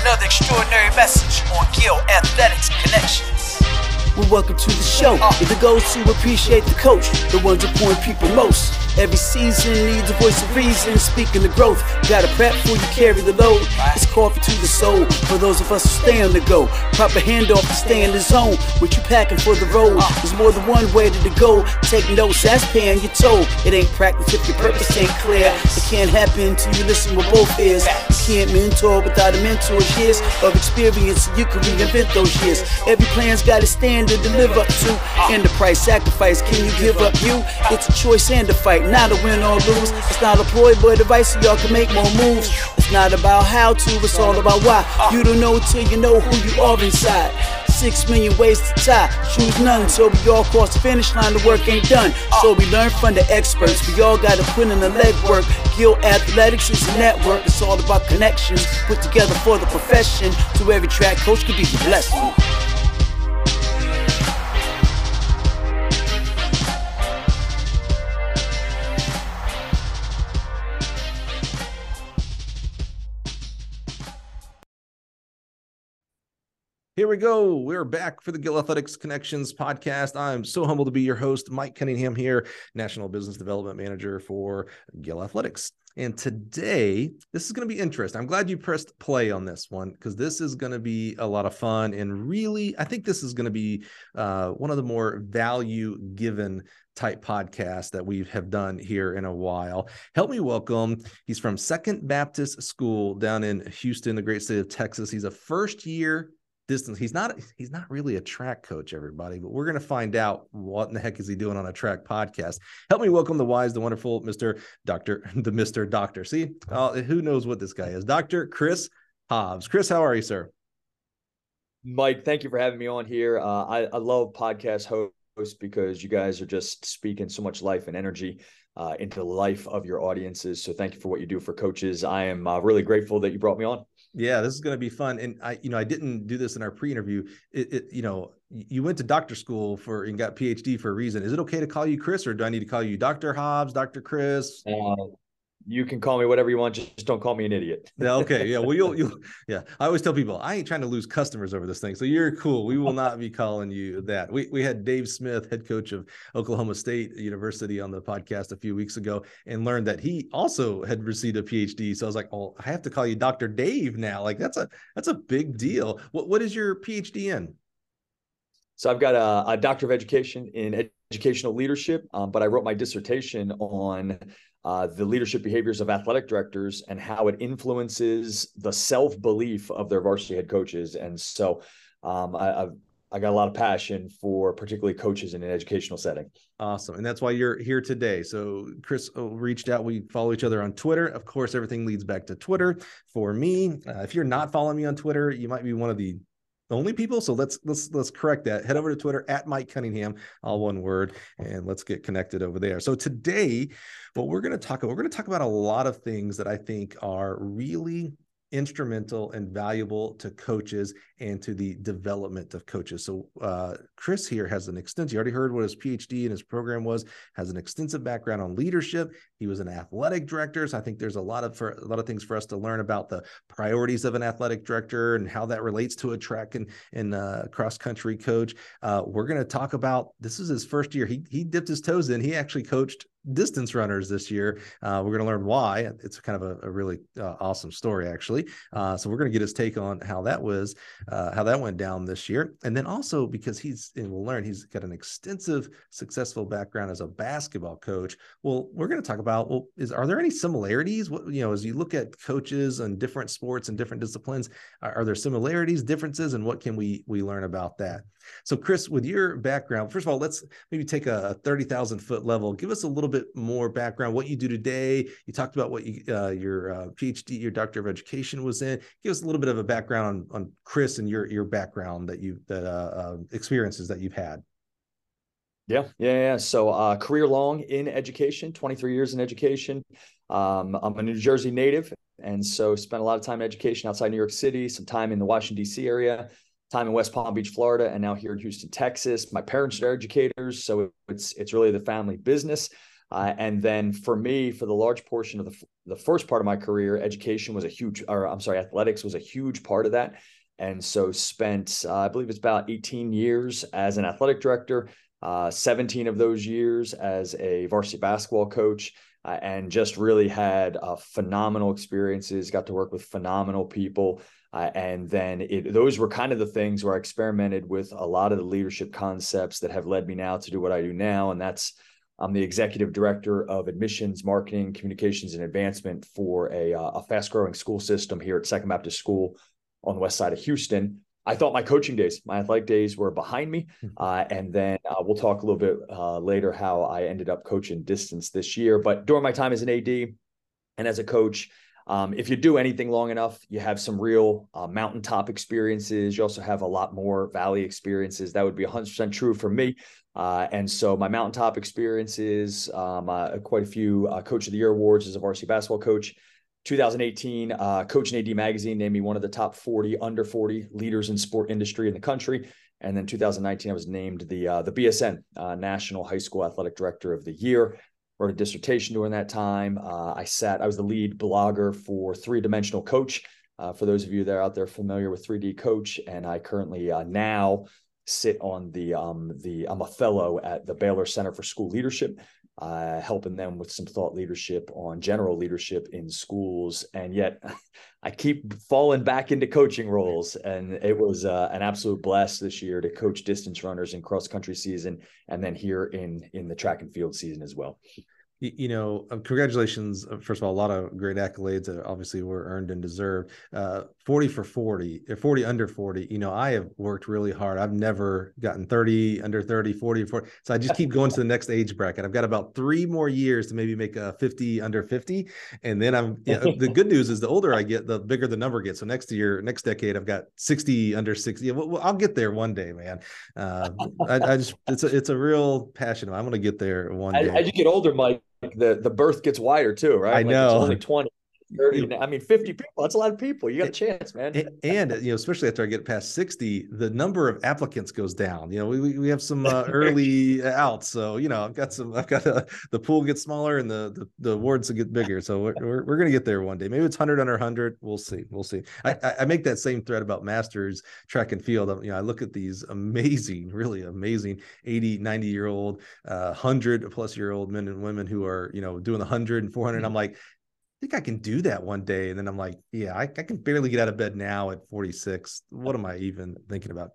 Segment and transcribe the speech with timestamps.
[0.00, 3.58] Another extraordinary message on Gill Athletics Connections.
[4.14, 5.14] Well, welcome to the show.
[5.14, 5.32] Uh.
[5.40, 8.85] If it goes to appreciate the coach, the ones who point people most.
[8.98, 10.96] Every season needs a voice of reason.
[10.98, 13.60] Speaking the growth, gotta prep before you carry the load.
[13.94, 16.66] It's coffee to the soul for those of us who stay on the go.
[16.96, 18.56] Proper handoff to stay in the zone.
[18.78, 20.00] What you packing for the road?
[20.22, 21.62] There's more than one way to go.
[21.82, 23.44] Take notes, that's paying your toll.
[23.66, 25.52] It ain't practice if your purpose ain't clear.
[25.52, 27.84] It can't happen till you listen with both ears.
[28.08, 31.28] You can't mentor without a mentor's years of experience.
[31.36, 32.64] You can reinvent those years.
[32.86, 34.92] Every plan's got a standard to live up to.
[35.28, 37.44] And the price sacrifice, can you give up you?
[37.70, 39.90] It's a choice and a fight not a win or lose.
[39.90, 42.48] It's not a ploy, but advice so y'all can make more moves.
[42.78, 44.84] It's not about how to, it's all about why.
[45.12, 47.32] You don't know till you know who you are inside.
[47.68, 51.34] Six million ways to tie, choose none till we all cross the finish line.
[51.34, 53.86] The work ain't done, so we learn from the experts.
[53.94, 55.44] We all gotta put in the legwork.
[55.76, 57.44] Gill Athletics is a network.
[57.44, 60.32] It's all about connections put together for the profession.
[60.56, 62.32] To every track coach could be blessing.
[76.96, 77.56] Here we go.
[77.58, 80.18] We're back for the Gill Athletics Connections podcast.
[80.18, 84.68] I'm so humbled to be your host, Mike Cunningham here, National Business Development Manager for
[85.02, 85.72] Gill Athletics.
[85.98, 88.18] And today, this is going to be interesting.
[88.18, 91.26] I'm glad you pressed play on this one because this is going to be a
[91.26, 91.92] lot of fun.
[91.92, 95.98] And really, I think this is going to be uh, one of the more value
[96.14, 96.62] given
[96.94, 99.90] type podcasts that we have done here in a while.
[100.14, 100.96] Help me welcome.
[101.26, 105.10] He's from Second Baptist School down in Houston, the great state of Texas.
[105.10, 106.30] He's a first year
[106.68, 106.98] distance.
[106.98, 110.46] He's not he's not really a track coach, everybody, but we're going to find out
[110.50, 112.58] what in the heck is he doing on a track podcast.
[112.90, 114.60] Help me welcome the wise, the wonderful Mr.
[114.84, 115.88] Doctor, the Mr.
[115.88, 116.24] Doctor.
[116.24, 118.04] See, uh, who knows what this guy is?
[118.04, 118.46] Dr.
[118.46, 118.88] Chris
[119.28, 119.68] Hobbs.
[119.68, 120.50] Chris, how are you, sir?
[121.84, 123.38] Mike, thank you for having me on here.
[123.38, 127.86] Uh, I, I love podcast hosts because you guys are just speaking so much life
[127.86, 128.40] and energy
[128.76, 130.62] uh, into the life of your audiences.
[130.62, 132.02] So thank you for what you do for coaches.
[132.02, 133.84] I am uh, really grateful that you brought me on.
[134.18, 135.18] Yeah, this is going to be fun.
[135.18, 137.28] And I, you know, I didn't do this in our pre-interview.
[137.52, 140.94] It, it, you know, you went to doctor school for and got PhD for a
[140.94, 141.22] reason.
[141.22, 143.34] Is it okay to call you Chris, or do I need to call you Doctor
[143.34, 144.62] Hobbs, Doctor Chris?
[144.66, 144.94] Uh,
[145.66, 146.74] you can call me whatever you want.
[146.74, 147.90] Just don't call me an idiot.
[147.98, 148.14] yeah.
[148.14, 148.46] Okay.
[148.46, 148.58] Yeah.
[148.58, 149.18] Well, you'll, you'll,
[149.48, 149.62] yeah.
[149.80, 151.94] I always tell people I ain't trying to lose customers over this thing.
[151.94, 152.66] So you're cool.
[152.66, 154.30] We will not be calling you that.
[154.30, 158.56] We, we had Dave Smith, head coach of Oklahoma State University on the podcast a
[158.56, 161.96] few weeks ago and learned that he also had received a PhD.
[161.96, 163.48] So I was like, oh, I have to call you Dr.
[163.48, 164.22] Dave now.
[164.22, 166.00] Like that's a, that's a big deal.
[166.12, 167.54] What, what is your PhD in?
[168.76, 172.62] So I've got a, a doctor of education in educational leadership, um, but I wrote
[172.62, 174.18] my dissertation on
[174.66, 179.88] uh, the leadership behaviors of athletic directors and how it influences the self belief of
[179.88, 180.96] their varsity head coaches.
[180.96, 181.62] And so
[182.02, 182.72] um, I, I've
[183.12, 186.28] I got a lot of passion for particularly coaches in an educational setting.
[186.58, 186.96] Awesome.
[186.96, 188.24] And that's why you're here today.
[188.24, 189.84] So Chris uh, reached out.
[189.84, 191.06] We follow each other on Twitter.
[191.06, 192.76] Of course, everything leads back to Twitter
[193.12, 193.78] for me.
[193.86, 196.16] Uh, if you're not following me on Twitter, you might be one of the
[196.70, 197.20] only people.
[197.20, 198.64] So let's let's let's correct that.
[198.64, 202.58] Head over to Twitter at Mike Cunningham, all one word, and let's get connected over
[202.58, 202.80] there.
[202.80, 203.68] So today,
[204.14, 206.36] what we're going to talk about, we're going to talk about a lot of things
[206.38, 208.12] that I think are really
[208.52, 213.04] instrumental and valuable to coaches and to the development of coaches.
[213.04, 216.42] So uh, Chris here has an extensive, you already heard what his PhD and his
[216.42, 219.12] program was, has an extensive background on leadership.
[219.38, 220.66] He was an athletic director.
[220.68, 222.56] So I think there's a lot of, for, a lot of things for us to
[222.56, 226.54] learn about the priorities of an athletic director and how that relates to a track
[226.54, 228.54] and, and uh, cross country coach.
[228.82, 231.06] Uh, we're going to talk about, this is his first year.
[231.06, 232.20] He, he dipped his toes in.
[232.20, 234.60] He actually coached distance runners this year.
[234.82, 235.90] Uh, we're going to learn why.
[236.02, 238.46] It's kind of a, a really uh, awesome story, actually.
[238.72, 240.74] Uh, so we're going to get his take on how that was,
[241.08, 244.44] uh, how that went down this year, and then also because he's and we'll learn
[244.44, 248.16] he's got an extensive, successful background as a basketball coach.
[248.42, 251.10] Well, we're going to talk about well, is are there any similarities?
[251.10, 254.48] What you know, as you look at coaches and different sports and different disciplines,
[254.82, 258.02] are, are there similarities, differences, and what can we we learn about that?
[258.44, 262.52] So, Chris, with your background, first of all, let's maybe take a 30,000 foot level.
[262.52, 265.08] Give us a little bit more background, what you do today.
[265.26, 268.80] You talked about what you, uh, your uh, PhD, your doctor of education was in.
[269.02, 272.08] Give us a little bit of a background on, on Chris and your, your background
[272.08, 274.42] that you, that uh, uh experiences that you've had.
[275.68, 276.36] Yeah, yeah, yeah.
[276.36, 279.84] So, uh, career long in education, 23 years in education.
[280.30, 281.92] Um, I'm a New Jersey native,
[282.22, 285.10] and so spent a lot of time in education outside New York City, some time
[285.10, 285.86] in the Washington D.C.
[285.86, 286.28] area,
[286.70, 289.32] time in West Palm Beach, Florida, and now here in Houston, Texas.
[289.32, 292.70] My parents are educators, so it's it's really the family business.
[293.10, 295.56] Uh, and then for me, for the large portion of the,
[295.86, 299.14] the first part of my career, education was a huge, or I'm sorry, athletics was
[299.14, 300.20] a huge part of that.
[300.58, 304.88] And so spent, uh, I believe it's about 18 years as an athletic director,
[305.22, 308.92] uh, 17 of those years as a varsity basketball coach,
[309.24, 314.20] uh, and just really had uh, phenomenal experiences, got to work with phenomenal people.
[314.52, 318.06] Uh, and then it, those were kind of the things where I experimented with a
[318.06, 320.92] lot of the leadership concepts that have led me now to do what I do
[320.92, 321.32] now.
[321.32, 321.74] And that's
[322.18, 327.30] I'm the executive director of admissions, marketing, communications, and advancement for a, uh, a fast
[327.30, 329.36] growing school system here at Second Baptist School
[329.84, 331.00] on the west side of Houston.
[331.26, 333.66] I thought my coaching days, my athletic days were behind me.
[333.80, 333.88] Hmm.
[333.96, 337.44] Uh, and then uh, we'll talk a little bit uh, later how I ended up
[337.44, 338.78] coaching distance this year.
[338.78, 341.50] But during my time as an AD and as a coach,
[341.86, 346.16] um, if you do anything long enough, you have some real uh, mountaintop experiences.
[346.16, 348.32] You also have a lot more valley experiences.
[348.32, 349.76] That would be 100% true for me.
[350.14, 354.58] Uh, and so my mountaintop experiences, um, uh, quite a few uh, Coach of the
[354.58, 356.14] Year awards as a varsity basketball coach.
[356.64, 360.68] 2018, uh, Coach and AD Magazine named me one of the top 40 under 40
[360.72, 362.48] leaders in sport industry in the country.
[362.80, 365.22] And then 2019, I was named the uh, the BSN
[365.58, 367.78] National High School Athletic Director of the Year.
[368.18, 369.78] Wrote a dissertation during that time.
[369.78, 370.62] Uh, I sat.
[370.62, 373.22] I was the lead blogger for Three Dimensional Coach.
[373.58, 376.38] Uh, for those of you that are out there familiar with 3D Coach, and I
[376.38, 377.66] currently uh, now
[378.06, 382.20] sit on the um, the I'm a fellow at the Baylor Center for School Leadership,
[382.58, 386.84] uh, helping them with some thought leadership on general leadership in schools.
[386.94, 387.42] And yet,
[388.06, 390.36] I keep falling back into coaching roles.
[390.36, 394.28] And it was uh, an absolute blast this year to coach distance runners in cross
[394.28, 397.80] country season, and then here in in the track and field season as well
[398.40, 400.06] you know, um, congratulations.
[400.06, 403.30] Uh, first of all, a lot of great accolades that obviously were earned and deserved.
[403.52, 406.06] Uh, 40 for 40, or 40 under 40.
[406.08, 407.58] You know, I have worked really hard.
[407.58, 410.30] I've never gotten 30, under 30, 40, 40.
[410.44, 412.04] So I just keep going to the next age bracket.
[412.04, 415.28] I've got about three more years to maybe make a 50 under 50.
[415.64, 418.28] And then I'm, you know, the good news is the older I get, the bigger
[418.28, 418.78] the number gets.
[418.78, 421.50] So next year, next decade, I've got 60 under 60.
[421.50, 423.00] Well, I'll get there one day, man.
[423.34, 423.70] Uh,
[424.08, 426.10] I, I, just, it's a, it's a real passion.
[426.10, 427.28] I'm going to get there one day.
[427.28, 428.22] As you get older, Mike,
[428.54, 430.12] the the berth gets wider too, right?
[430.12, 430.50] I like know.
[430.50, 431.10] only 20.
[431.56, 433.50] 30 i mean 50 people that's a lot of people.
[433.50, 434.48] You got a chance man.
[434.62, 438.50] and, you know especially after i get past 60 the number of applicants goes down.
[438.50, 441.94] You know we, we have some uh, early outs so you know i've got some
[441.94, 445.20] i've got a, the pool gets smaller and the the, the awards get bigger.
[445.20, 446.68] So we're, we're, we're gonna get there one day.
[446.68, 448.62] Maybe it's 100 under 100 we'll see we'll see.
[448.84, 451.68] I i make that same thread about masters track and field.
[451.84, 456.90] You know i look at these amazing really amazing 80 90 year old uh 100
[456.90, 459.84] plus year old men and women who are you know doing the 100 and 400
[459.84, 460.16] i'm like
[460.80, 462.10] think I can do that one day.
[462.10, 464.68] And then I'm like, yeah, I, I, can barely get out of bed now at
[464.68, 465.42] 46.
[465.50, 466.90] What am I even thinking about?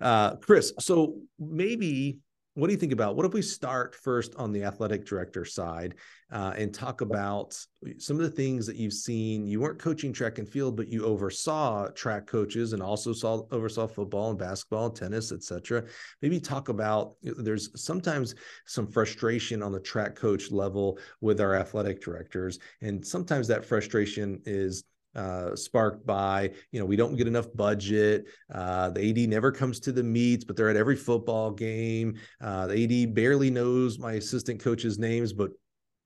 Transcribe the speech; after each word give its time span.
Uh, 0.00 0.36
Chris, 0.36 0.72
so 0.80 1.16
maybe 1.38 2.18
what 2.54 2.66
do 2.66 2.72
you 2.72 2.78
think 2.78 2.92
about 2.92 3.16
what 3.16 3.24
if 3.24 3.32
we 3.32 3.40
start 3.40 3.94
first 3.94 4.34
on 4.36 4.52
the 4.52 4.62
athletic 4.62 5.06
director 5.06 5.44
side 5.44 5.94
uh, 6.30 6.52
and 6.56 6.74
talk 6.74 7.00
about 7.00 7.56
some 7.98 8.16
of 8.16 8.22
the 8.22 8.30
things 8.30 8.66
that 8.66 8.76
you've 8.76 8.92
seen? 8.92 9.46
You 9.46 9.60
weren't 9.60 9.78
coaching 9.78 10.12
track 10.12 10.38
and 10.38 10.48
field 10.48 10.76
but 10.76 10.88
you 10.88 11.04
oversaw 11.04 11.88
track 11.88 12.26
coaches 12.26 12.72
and 12.72 12.82
also 12.82 13.12
saw 13.12 13.42
oversaw 13.50 13.86
football 13.86 14.30
and 14.30 14.38
basketball 14.38 14.86
and 14.86 14.94
tennis 14.94 15.32
etc 15.32 15.84
maybe 16.20 16.38
talk 16.38 16.68
about 16.68 17.14
there's 17.22 17.70
sometimes 17.80 18.34
some 18.66 18.86
frustration 18.86 19.62
on 19.62 19.72
the 19.72 19.80
track 19.80 20.14
coach 20.14 20.50
level 20.50 20.98
with 21.20 21.40
our 21.40 21.54
athletic 21.54 22.02
directors 22.02 22.58
and 22.82 23.06
sometimes 23.06 23.48
that 23.48 23.64
frustration 23.64 24.40
is 24.44 24.84
uh, 25.14 25.54
sparked 25.54 26.06
by 26.06 26.50
you 26.70 26.80
know 26.80 26.86
we 26.86 26.96
don't 26.96 27.16
get 27.16 27.26
enough 27.26 27.46
budget. 27.54 28.26
Uh, 28.52 28.90
the 28.90 29.10
ad 29.10 29.28
never 29.28 29.52
comes 29.52 29.80
to 29.80 29.92
the 29.92 30.02
meets 30.02 30.44
but 30.44 30.56
they're 30.56 30.70
at 30.70 30.76
every 30.76 30.96
football 30.96 31.50
game. 31.50 32.18
Uh, 32.40 32.66
the 32.66 33.04
ad 33.04 33.14
barely 33.14 33.50
knows 33.50 33.98
my 33.98 34.12
assistant 34.12 34.60
coaches 34.60 34.98
names 34.98 35.32
but 35.32 35.50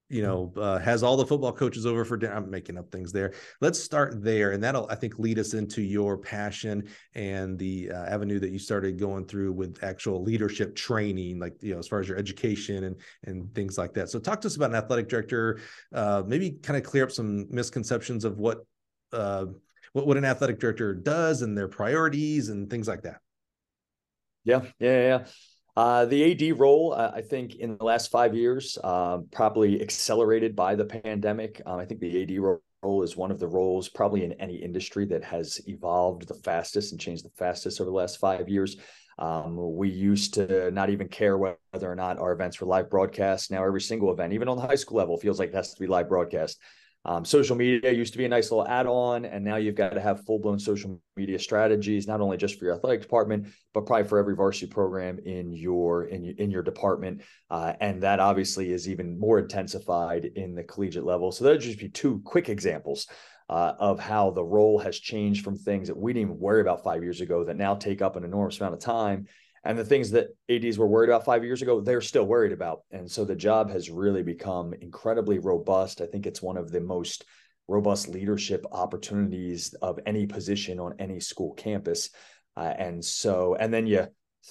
you 0.09 0.23
know 0.23 0.53
uh, 0.57 0.79
has 0.79 1.03
all 1.03 1.17
the 1.17 1.27
football 1.27 1.53
coaches 1.53 1.85
over 1.85 2.05
for 2.05 2.17
dinner 2.17 2.35
i'm 2.35 2.51
making 2.51 2.79
up 2.79 2.91
things 2.91 3.13
there. 3.13 3.33
Let's 3.61 3.83
start 3.83 4.23
there 4.23 4.53
and 4.53 4.63
that'll 4.63 4.89
i 4.89 4.95
think 4.95 5.19
lead 5.19 5.39
us 5.39 5.55
into 5.55 5.83
your 5.83 6.17
passion 6.17 6.89
and 7.15 7.59
the 7.59 7.91
uh, 7.91 8.05
avenue 8.05 8.39
that 8.39 8.51
you 8.51 8.59
started 8.59 8.99
going 8.99 9.27
through 9.27 9.53
with 9.53 9.83
actual 9.83 10.23
leadership 10.23 10.77
training 10.77 11.41
like 11.41 11.55
you 11.61 11.73
know 11.73 11.79
as 11.79 11.89
far 11.89 12.01
as 12.01 12.09
your 12.09 12.19
education 12.19 12.85
and 12.85 12.97
and 13.25 13.53
things 13.55 13.79
like 13.79 13.95
that. 13.95 14.09
So 14.09 14.19
talk 14.19 14.41
to 14.43 14.49
us 14.49 14.57
about 14.57 14.71
an 14.71 14.77
athletic 14.77 15.09
director. 15.09 15.61
Uh, 15.93 16.23
maybe 16.27 16.53
kind 16.63 16.77
of 16.77 16.85
clear 16.85 17.05
up 17.05 17.11
some 17.11 17.47
misconceptions 17.51 18.25
of 18.25 18.39
what 18.39 18.65
uh, 19.17 19.47
what, 19.93 20.07
what 20.07 20.17
an 20.17 20.25
athletic 20.25 20.61
director 20.61 20.95
does 20.95 21.43
and 21.43 21.57
their 21.57 21.69
priorities 21.69 22.49
and 22.49 22.69
things 22.71 22.87
like 22.87 23.03
that. 23.03 23.21
Yeah, 24.45 24.63
yeah, 24.79 25.01
yeah. 25.01 25.25
Uh, 25.77 26.07
the 26.07 26.33
AD 26.33 26.59
role, 26.59 26.95
uh, 26.95 27.13
I 27.15 27.21
think, 27.21 27.57
in 27.57 27.77
the 27.77 27.85
last 27.85 28.11
five 28.11 28.35
years, 28.35 28.79
uh, 28.83 29.19
probably 29.33 29.83
accelerated 29.83 30.57
by 30.57 30.75
the 30.75 30.87
pandemic. 30.87 31.61
Um, 31.67 31.79
I 31.79 31.85
think 31.85 32.01
the 32.01 32.23
AD 32.23 32.61
role 32.83 33.03
is 33.03 33.17
one 33.17 33.31
of 33.31 33.39
the 33.39 33.49
roles, 33.49 33.89
probably 33.89 34.25
in 34.25 34.33
any 34.35 34.57
industry, 34.57 35.05
that 35.07 35.25
has 35.25 35.61
evolved 35.67 36.29
the 36.29 36.35
fastest 36.35 36.93
and 36.93 37.01
changed 37.01 37.25
the 37.25 37.31
fastest 37.37 37.81
over 37.81 37.91
the 37.91 37.97
last 37.97 38.19
five 38.19 38.49
years. 38.49 38.77
Um, 39.19 39.77
we 39.77 39.89
used 39.89 40.35
to 40.35 40.71
not 40.71 40.91
even 40.91 41.09
care 41.09 41.37
whether 41.37 41.57
or 41.83 41.95
not 41.95 42.19
our 42.19 42.33
events 42.33 42.61
were 42.61 42.67
live 42.67 42.89
broadcast. 42.91 43.51
Now, 43.51 43.65
every 43.65 43.81
single 43.81 44.13
event, 44.13 44.33
even 44.33 44.49
on 44.49 44.57
the 44.57 44.67
high 44.67 44.75
school 44.77 44.99
level, 44.99 45.19
feels 45.19 45.39
like 45.39 45.51
it 45.51 45.55
has 45.55 45.75
to 45.75 45.81
be 45.81 45.87
live 45.87 46.09
broadcast. 46.09 46.59
Um, 47.09 47.25
social 47.25 47.55
media 47.55 47.93
used 47.93 48.13
to 48.15 48.19
be 48.19 48.25
a 48.25 48.29
nice 48.29 48.51
little 48.51 48.67
add-on, 48.67 49.25
and 49.25 49.45
now 49.45 49.57
you've 49.57 49.77
got 49.77 49.91
to 49.91 50.01
have 50.01 50.25
full-blown 50.25 50.59
social 50.59 51.01
media 51.17 51.39
strategies, 51.39 52.09
not 52.09 52.21
only 52.21 52.37
just 52.37 52.59
for 52.59 52.65
your 52.65 52.75
athletic 52.75 53.01
department, 53.01 53.47
but 53.73 53.87
probably 53.87 54.09
for 54.09 54.19
every 54.19 54.35
varsity 54.35 54.67
program 54.67 55.21
in 55.21 55.53
your 55.53 56.07
in, 56.07 56.25
your, 56.25 56.35
in 56.37 56.51
your 56.51 56.65
department. 56.65 57.23
Uh, 57.49 57.75
and 57.81 58.03
that 58.03 58.19
obviously 58.19 58.73
is 58.73 58.89
even 58.89 59.19
more 59.19 59.39
intensified 59.39 60.25
in 60.35 60.57
the 60.57 60.65
collegiate 60.65 61.07
level. 61.07 61.31
So 61.31 61.45
that'd 61.45 61.61
just 61.61 61.79
be 61.79 61.89
two 61.89 62.21
quick 62.25 62.49
examples 62.49 63.07
uh, 63.49 63.75
of 63.79 64.01
how 64.01 64.31
the 64.31 64.45
role 64.45 64.79
has 64.81 64.99
changed 64.99 65.45
from 65.45 65.57
things 65.57 65.87
that 65.87 65.97
we 65.97 66.13
didn't 66.13 66.31
even 66.31 66.41
worry 66.41 66.61
about 66.61 66.83
five 66.83 67.05
years 67.05 67.21
ago 67.21 67.45
that 67.45 67.57
now 67.57 67.77
take 67.77 68.03
up 68.03 68.17
an 68.17 68.25
enormous 68.25 68.59
amount 68.61 68.75
of 68.75 68.81
time 68.81 69.29
and 69.67 69.79
the 69.79 69.85
things 69.85 70.11
that 70.13 70.29
ads 70.49 70.79
were 70.79 70.87
worried 70.87 71.11
about 71.11 71.25
five 71.25 71.45
years 71.45 71.63
ago 71.63 71.81
they're 71.81 72.01
still 72.01 72.25
worried 72.25 72.53
about. 72.53 72.81
And 72.91 73.11
so 73.11 73.25
the 73.25 73.35
job 73.35 73.71
has 73.71 73.91
really 73.91 74.23
become 74.23 74.75
incredibly 74.81 75.39
robust. 75.39 76.01
I 76.01 76.07
think 76.07 76.27
it's 76.27 76.43
one 76.43 76.57
of 76.57 76.71
the 76.71 76.81
most 76.81 77.25
robust 77.69 78.09
leadership 78.09 78.65
opportunities 78.71 79.75
of 79.83 79.99
any 80.07 80.27
position 80.27 80.79
on 80.79 80.95
any 80.99 81.21
school 81.21 81.53
campus. 81.55 82.11
Uh, 82.57 82.73
and 82.79 83.05
so 83.05 83.57
and 83.57 83.73
then 83.75 83.87
you 83.87 84.07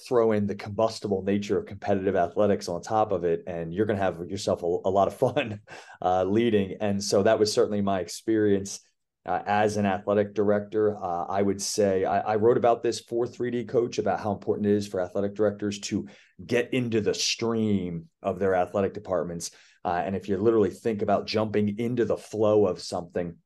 throw 0.06 0.32
in 0.32 0.46
the 0.46 0.54
combustible 0.54 1.22
nature 1.22 1.58
of 1.58 1.66
competitive 1.66 2.16
athletics 2.16 2.68
on 2.68 2.82
top 2.82 3.12
of 3.12 3.24
it, 3.24 3.42
and 3.46 3.72
you're 3.72 3.86
going 3.86 3.98
to 3.98 4.04
have 4.04 4.20
yourself 4.28 4.62
a, 4.62 4.66
a 4.66 4.90
lot 4.90 5.08
of 5.08 5.16
fun 5.16 5.60
uh, 6.02 6.24
leading. 6.24 6.76
And 6.80 7.02
so 7.02 7.22
that 7.22 7.38
was 7.38 7.52
certainly 7.52 7.80
my 7.80 8.00
experience 8.00 8.80
uh, 9.26 9.42
as 9.46 9.76
an 9.76 9.86
athletic 9.86 10.34
director. 10.34 10.96
Uh, 10.96 11.24
I 11.24 11.42
would 11.42 11.60
say 11.60 12.04
I, 12.04 12.20
I, 12.20 12.36
wrote 12.36 12.56
about 12.56 12.82
this 12.82 13.00
for 13.00 13.26
3D 13.26 13.68
Coach 13.68 13.98
about 13.98 14.20
how 14.20 14.32
important 14.32 14.66
it 14.66 14.72
is 14.72 14.86
for 14.86 15.00
athletic 15.00 15.34
directors 15.34 15.80
to 15.80 16.06
get 16.44 16.72
into 16.72 17.00
the 17.00 17.12
stream 17.12 18.06
of 18.22 18.38
their 18.38 18.54
athletic 18.54 18.94
departments. 18.94 19.50
Uh, 19.84 20.02
and 20.04 20.14
if 20.14 20.28
you 20.28 20.36
literally 20.36 20.70
think 20.70 21.02
about 21.02 21.26
jumping 21.26 21.78
into 21.78 22.04
the 22.04 22.16
flow 22.16 22.66
of 22.66 22.80
something, 22.80 23.36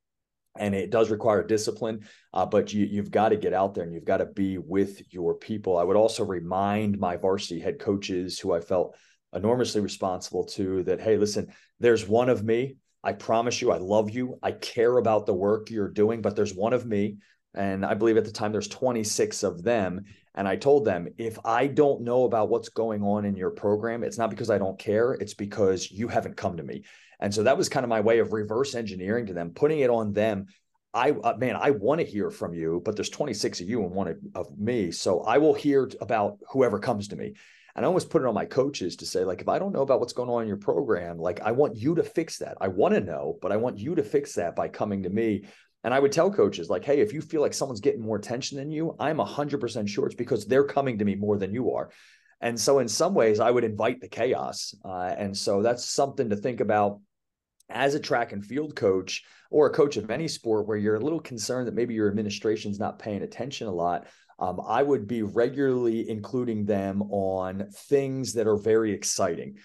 and 0.59 0.75
it 0.75 0.91
does 0.91 1.11
require 1.11 1.43
discipline, 1.47 2.01
uh, 2.35 2.45
but 2.45 2.73
you, 2.73 2.85
you've 2.85 3.11
got 3.11 3.31
to 3.31 3.37
get 3.37 3.55
out 3.55 3.75
there 3.75 3.85
and 3.85 3.95
you've 3.95 4.05
got 4.05 4.19
to 4.19 4.27
be 4.27 4.59
with 4.59 5.01
your 5.13 5.35
people. 5.35 5.79
I 5.79 5.85
would 5.85 5.97
also 5.97 6.25
remind 6.25 6.99
my 6.99 7.17
varsity 7.17 7.61
head 7.61 7.79
coaches 7.79 8.39
who 8.39 8.53
I 8.53 8.61
felt 8.61 8.97
enormously 9.33 9.81
responsible 9.81 10.45
to 10.45 10.83
that, 10.83 11.01
hey, 11.01 11.17
listen, 11.17 11.53
there's 11.79 12.07
one 12.07 12.29
of 12.29 12.43
me 12.43 12.77
I 13.03 13.13
promise 13.13 13.63
you, 13.63 13.73
I 13.73 13.79
love 13.79 14.11
you. 14.11 14.39
I 14.43 14.53
care 14.53 14.99
about 14.99 15.27
the 15.27 15.35
work 15.35 15.71
you're 15.71 15.89
doing, 15.89 16.21
but 16.21 16.37
there's 16.37 16.55
one 16.55 16.73
of 16.73 16.87
me. 16.87 17.17
And 17.55 17.85
I 17.85 17.95
believe 17.95 18.17
at 18.17 18.25
the 18.25 18.33
time 18.33 18.53
there's 18.53 18.69
26 18.69 19.43
of 19.43 19.63
them. 19.63 20.05
And 20.35 20.47
I 20.47 20.57
told 20.57 20.85
them, 20.85 21.09
if 21.19 21.39
I 21.45 21.67
don't 21.67 22.03
know 22.03 22.25
about 22.25 22.49
what's 22.49 22.69
going 22.69 23.03
on 23.03 23.25
in 23.25 23.37
your 23.37 23.51
program, 23.51 24.05
it's 24.05 24.19
not 24.19 24.31
because 24.31 24.51
I 24.51 24.59
don't 24.59 24.79
care, 24.79 25.15
it's 25.15 25.35
because 25.35 25.91
you 25.91 26.09
haven't 26.09 26.37
come 26.37 26.57
to 26.57 26.63
me. 26.63 26.85
And 27.19 27.35
so 27.35 27.43
that 27.43 27.59
was 27.59 27.69
kind 27.69 27.85
of 27.85 27.91
my 27.91 28.01
way 28.01 28.19
of 28.19 28.33
reverse 28.33 28.75
engineering 28.75 29.27
to 29.27 29.35
them, 29.35 29.51
putting 29.51 29.81
it 29.81 29.91
on 29.91 30.13
them. 30.13 30.47
I, 30.93 31.11
uh, 31.11 31.37
man, 31.37 31.57
I 31.57 31.71
want 31.71 32.01
to 32.01 32.07
hear 32.07 32.31
from 32.31 32.55
you, 32.55 32.83
but 32.85 32.97
there's 32.97 33.11
26 33.11 33.61
of 33.61 33.69
you 33.69 33.85
and 33.85 33.93
one 33.93 34.09
of, 34.09 34.19
of 34.35 34.59
me. 34.59 34.91
So 34.91 35.21
I 35.21 35.39
will 35.39 35.55
hear 35.55 35.91
about 36.01 36.39
whoever 36.51 36.79
comes 36.79 37.09
to 37.09 37.17
me. 37.17 37.35
And 37.75 37.85
I 37.85 37.89
always 37.89 38.05
put 38.05 38.23
it 38.23 38.29
on 38.29 38.35
my 38.35 38.45
coaches 38.45 38.97
to 38.97 39.07
say, 39.07 39.25
like, 39.25 39.41
if 39.41 39.49
I 39.49 39.59
don't 39.59 39.73
know 39.73 39.83
about 39.83 40.01
what's 40.01 40.13
going 40.13 40.29
on 40.29 40.43
in 40.43 40.49
your 40.49 40.57
program, 40.57 41.19
like, 41.19 41.41
I 41.41 41.53
want 41.53 41.77
you 41.77 41.95
to 41.95 42.03
fix 42.03 42.39
that. 42.39 42.57
I 42.61 42.69
want 42.69 42.95
to 42.95 43.01
know, 43.01 43.39
but 43.41 43.53
I 43.53 43.57
want 43.57 43.79
you 43.79 43.95
to 43.95 44.03
fix 44.03 44.35
that 44.35 44.57
by 44.57 44.69
coming 44.69 45.03
to 45.05 45.11
me. 45.11 45.45
And 45.83 45.95
I 45.95 45.99
would 45.99 46.13
tell 46.13 46.31
coaches, 46.31 46.69
like, 46.69 46.85
hey, 46.85 47.01
if 47.01 47.13
you 47.13 47.21
feel 47.21 47.41
like 47.41 47.55
someone's 47.55 47.81
getting 47.81 48.03
more 48.03 48.17
attention 48.17 48.59
than 48.59 48.71
you, 48.71 48.97
I'm 48.99 49.19
100% 49.19 49.89
sure 49.89 50.07
it's 50.07 50.15
because 50.15 50.47
they're 50.47 50.65
coming 50.65 50.99
to 50.99 51.05
me 51.05 51.15
more 51.15 51.39
than 51.39 51.55
you 51.55 51.73
are. 51.73 51.91
And 52.41 52.59
so, 52.59 52.79
in 52.79 52.89
some 52.89 53.15
ways, 53.15 53.41
I 53.41 53.51
would 53.51 53.65
invite 53.65 54.01
the 54.01 54.09
chaos. 54.09 54.75
Uh, 54.85 55.15
and 55.17 55.37
so, 55.37 55.63
that's 55.63 55.85
something 55.85 56.31
to 56.31 56.37
think 56.37 56.61
about 56.61 57.01
as 57.71 57.95
a 57.95 58.01
track 58.01 58.33
and 58.33 58.45
field 58.45 58.75
coach 58.75 59.25
or 59.51 59.67
a 59.67 59.73
coach 59.73 59.97
of 59.97 60.11
any 60.11 60.29
sport 60.29 60.67
where 60.67 60.77
you're 60.77 60.97
a 60.97 61.01
little 61.01 61.21
concerned 61.21 61.67
that 61.67 61.75
maybe 61.75 61.95
your 61.95 62.09
administration's 62.09 62.79
not 62.79 62.99
paying 62.99 63.23
attention 63.23 63.67
a 63.67 63.73
lot 63.73 64.07
um, 64.41 64.61
I 64.67 64.83
would 64.83 65.07
be 65.07 65.23
regularly 65.23 66.09
including 66.09 66.65
them 66.65 67.03
on 67.03 67.71
things 67.73 68.33
that 68.35 68.47
are 68.47 68.57
very 68.57 68.93
exciting. 68.93 69.59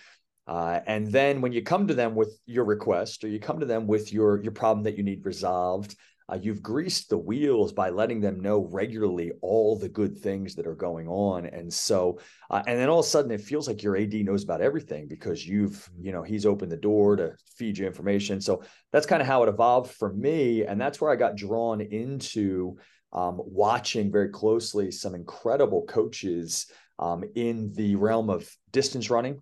Uh, 0.48 0.80
and 0.86 1.08
then 1.08 1.42
when 1.42 1.54
you 1.54 1.64
come 1.64 1.88
to 1.88 1.96
them 1.96 2.14
with 2.14 2.38
your 2.46 2.66
request 2.66 3.24
or 3.24 3.30
you 3.30 3.40
come 3.40 3.60
to 3.60 3.66
them 3.66 3.88
with 3.88 4.14
your 4.14 4.44
your 4.44 4.52
problem 4.52 4.84
that 4.84 4.96
you 4.96 5.04
need 5.04 5.26
resolved, 5.26 5.96
uh, 6.32 6.38
you've 6.42 6.62
greased 6.62 7.10
the 7.10 7.18
wheels 7.18 7.72
by 7.72 7.90
letting 7.90 8.20
them 8.20 8.40
know 8.40 8.68
regularly 8.72 9.32
all 9.42 9.78
the 9.78 9.90
good 9.90 10.18
things 10.18 10.56
that 10.56 10.66
are 10.66 10.76
going 10.76 11.08
on. 11.08 11.46
And 11.46 11.72
so, 11.72 12.20
uh, 12.50 12.64
and 12.66 12.80
then 12.80 12.90
all 12.90 13.00
of 13.00 13.06
a 13.06 13.10
sudden 13.10 13.32
it 13.32 13.42
feels 13.42 13.68
like 13.68 13.84
your 13.84 13.96
AD 13.96 14.14
knows 14.14 14.44
about 14.44 14.62
everything 14.62 15.08
because 15.08 15.46
you've, 15.46 15.88
you 16.00 16.12
know, 16.12 16.24
he's 16.24 16.46
opened 16.46 16.72
the 16.72 16.78
door 16.78 17.16
to 17.16 17.36
feed 17.56 17.78
you 17.78 17.86
information. 17.86 18.42
So 18.42 18.64
that's 18.92 19.06
kind 19.06 19.22
of 19.22 19.28
how 19.28 19.44
it 19.44 19.50
evolved 19.50 19.92
for 19.92 20.12
me. 20.14 20.66
And 20.66 20.82
that's 20.82 21.00
where 21.00 21.12
I 21.12 21.16
got 21.16 21.38
drawn 21.38 21.82
into 21.82 22.78
um, 23.16 23.40
watching 23.46 24.12
very 24.12 24.30
closely 24.30 24.92
some 24.92 25.16
incredible 25.16 25.86
coaches 25.88 26.68
um, 27.00 27.24
in 27.36 27.72
the 27.74 27.96
realm 27.96 28.30
of 28.30 28.48
distance 28.72 29.10
running, 29.10 29.42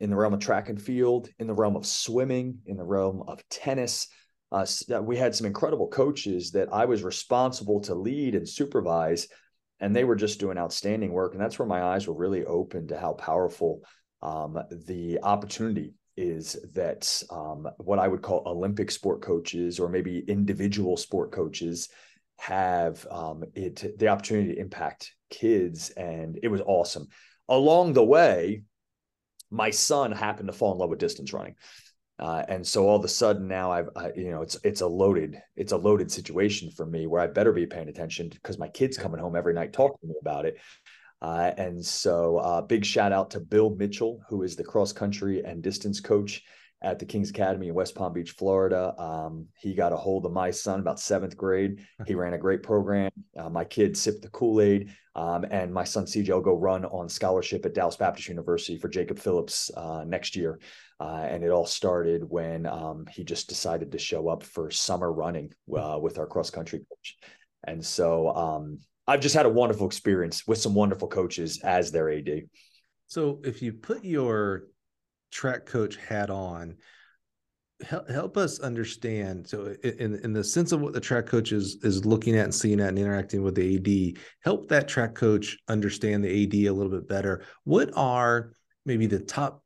in 0.00 0.08
the 0.08 0.16
realm 0.16 0.32
of 0.32 0.40
track 0.40 0.70
and 0.70 0.80
field, 0.80 1.28
in 1.38 1.46
the 1.46 1.54
realm 1.54 1.76
of 1.76 1.86
swimming, 1.86 2.58
in 2.66 2.78
the 2.78 2.84
realm 2.84 3.22
of 3.28 3.46
tennis. 3.50 4.08
Uh, 4.50 4.66
we 5.02 5.16
had 5.16 5.34
some 5.34 5.46
incredible 5.46 5.86
coaches 5.86 6.50
that 6.52 6.72
I 6.72 6.86
was 6.86 7.02
responsible 7.02 7.80
to 7.82 7.94
lead 7.94 8.34
and 8.34 8.48
supervise, 8.48 9.28
and 9.80 9.94
they 9.94 10.04
were 10.04 10.16
just 10.16 10.40
doing 10.40 10.58
outstanding 10.58 11.12
work. 11.12 11.34
And 11.34 11.40
that's 11.40 11.58
where 11.58 11.68
my 11.68 11.82
eyes 11.82 12.08
were 12.08 12.16
really 12.16 12.44
open 12.46 12.88
to 12.88 12.98
how 12.98 13.12
powerful 13.12 13.82
um, 14.22 14.58
the 14.86 15.18
opportunity 15.22 15.92
is 16.16 16.56
that 16.74 17.22
um, 17.30 17.68
what 17.78 17.98
I 17.98 18.08
would 18.08 18.22
call 18.22 18.42
Olympic 18.46 18.90
sport 18.90 19.20
coaches 19.22 19.78
or 19.78 19.88
maybe 19.88 20.24
individual 20.26 20.96
sport 20.96 21.32
coaches 21.32 21.88
have 22.40 23.06
um, 23.10 23.44
it 23.54 23.98
the 23.98 24.08
opportunity 24.08 24.54
to 24.54 24.60
impact 24.60 25.14
kids, 25.28 25.90
and 25.90 26.38
it 26.42 26.48
was 26.48 26.62
awesome. 26.62 27.06
Along 27.48 27.92
the 27.92 28.04
way, 28.04 28.62
my 29.50 29.70
son 29.70 30.12
happened 30.12 30.48
to 30.48 30.52
fall 30.52 30.72
in 30.72 30.78
love 30.78 30.90
with 30.90 30.98
distance 30.98 31.32
running. 31.32 31.56
Uh, 32.18 32.44
and 32.48 32.66
so 32.66 32.86
all 32.86 32.96
of 32.96 33.04
a 33.04 33.08
sudden 33.08 33.48
now 33.48 33.72
I've, 33.72 33.88
I, 33.96 34.10
you 34.14 34.30
know, 34.30 34.42
it's, 34.42 34.58
it's 34.62 34.82
a 34.82 34.86
loaded, 34.86 35.40
it's 35.56 35.72
a 35.72 35.76
loaded 35.76 36.12
situation 36.12 36.70
for 36.70 36.84
me 36.84 37.06
where 37.06 37.22
I 37.22 37.26
better 37.26 37.50
be 37.50 37.66
paying 37.66 37.88
attention 37.88 38.28
because 38.28 38.58
my 38.58 38.68
kid's 38.68 38.98
coming 38.98 39.20
home 39.20 39.34
every 39.34 39.54
night 39.54 39.72
talking 39.72 39.96
to 40.02 40.06
me 40.06 40.14
about 40.20 40.44
it. 40.44 40.58
Uh, 41.22 41.50
and 41.56 41.84
so 41.84 42.36
uh, 42.36 42.60
big 42.60 42.84
shout 42.84 43.12
out 43.12 43.30
to 43.30 43.40
Bill 43.40 43.70
Mitchell, 43.70 44.20
who 44.28 44.42
is 44.42 44.54
the 44.54 44.64
cross 44.64 44.92
country 44.92 45.42
and 45.42 45.62
distance 45.62 45.98
coach 45.98 46.42
at 46.82 46.98
the 46.98 47.04
King's 47.04 47.30
Academy 47.30 47.68
in 47.68 47.74
West 47.74 47.94
Palm 47.94 48.12
Beach, 48.12 48.30
Florida. 48.32 48.94
Um, 48.98 49.46
he 49.58 49.74
got 49.74 49.92
a 49.92 49.96
hold 49.96 50.24
of 50.24 50.32
my 50.32 50.50
son 50.50 50.80
about 50.80 51.00
seventh 51.00 51.36
grade. 51.36 51.84
He 52.06 52.14
ran 52.14 52.32
a 52.32 52.38
great 52.38 52.62
program. 52.62 53.10
Uh, 53.36 53.50
my 53.50 53.64
kid 53.64 53.96
sipped 53.96 54.22
the 54.22 54.30
Kool 54.30 54.60
Aid, 54.60 54.90
um, 55.14 55.44
and 55.50 55.72
my 55.72 55.84
son 55.84 56.06
CJ 56.06 56.30
will 56.30 56.40
go 56.40 56.56
run 56.56 56.84
on 56.86 57.08
scholarship 57.08 57.64
at 57.66 57.74
Dallas 57.74 57.96
Baptist 57.96 58.28
University 58.28 58.78
for 58.78 58.88
Jacob 58.88 59.18
Phillips 59.18 59.70
uh, 59.76 60.04
next 60.06 60.34
year. 60.34 60.58
Uh, 60.98 61.26
and 61.28 61.44
it 61.44 61.50
all 61.50 61.66
started 61.66 62.24
when 62.28 62.66
um, 62.66 63.06
he 63.10 63.24
just 63.24 63.48
decided 63.48 63.92
to 63.92 63.98
show 63.98 64.28
up 64.28 64.42
for 64.42 64.70
summer 64.70 65.12
running 65.12 65.52
uh, 65.76 65.98
with 66.00 66.18
our 66.18 66.26
cross 66.26 66.50
country 66.50 66.78
coach. 66.78 67.16
And 67.64 67.84
so 67.84 68.34
um, 68.34 68.78
I've 69.06 69.20
just 69.20 69.34
had 69.34 69.46
a 69.46 69.50
wonderful 69.50 69.86
experience 69.86 70.46
with 70.46 70.58
some 70.58 70.74
wonderful 70.74 71.08
coaches 71.08 71.60
as 71.62 71.90
their 71.90 72.10
AD. 72.10 72.42
So 73.06 73.40
if 73.44 73.60
you 73.60 73.72
put 73.72 74.04
your 74.04 74.64
track 75.30 75.66
coach 75.66 75.96
hat 75.96 76.30
on 76.30 76.76
help, 77.82 78.08
help 78.10 78.36
us 78.36 78.60
understand 78.60 79.46
so 79.48 79.74
in 79.82 80.16
in 80.16 80.32
the 80.32 80.44
sense 80.44 80.72
of 80.72 80.80
what 80.80 80.92
the 80.92 81.00
track 81.00 81.26
coach 81.26 81.52
is 81.52 81.78
is 81.82 82.04
looking 82.04 82.36
at 82.36 82.44
and 82.44 82.54
seeing 82.54 82.80
at 82.80 82.88
and 82.88 82.98
interacting 82.98 83.42
with 83.42 83.54
the 83.54 83.76
ad 83.76 84.20
help 84.42 84.68
that 84.68 84.88
track 84.88 85.14
coach 85.14 85.58
understand 85.68 86.24
the 86.24 86.44
ad 86.44 86.54
a 86.54 86.72
little 86.72 86.92
bit 86.92 87.08
better. 87.08 87.44
What 87.64 87.90
are 87.94 88.52
maybe 88.84 89.06
the 89.06 89.20
top 89.20 89.62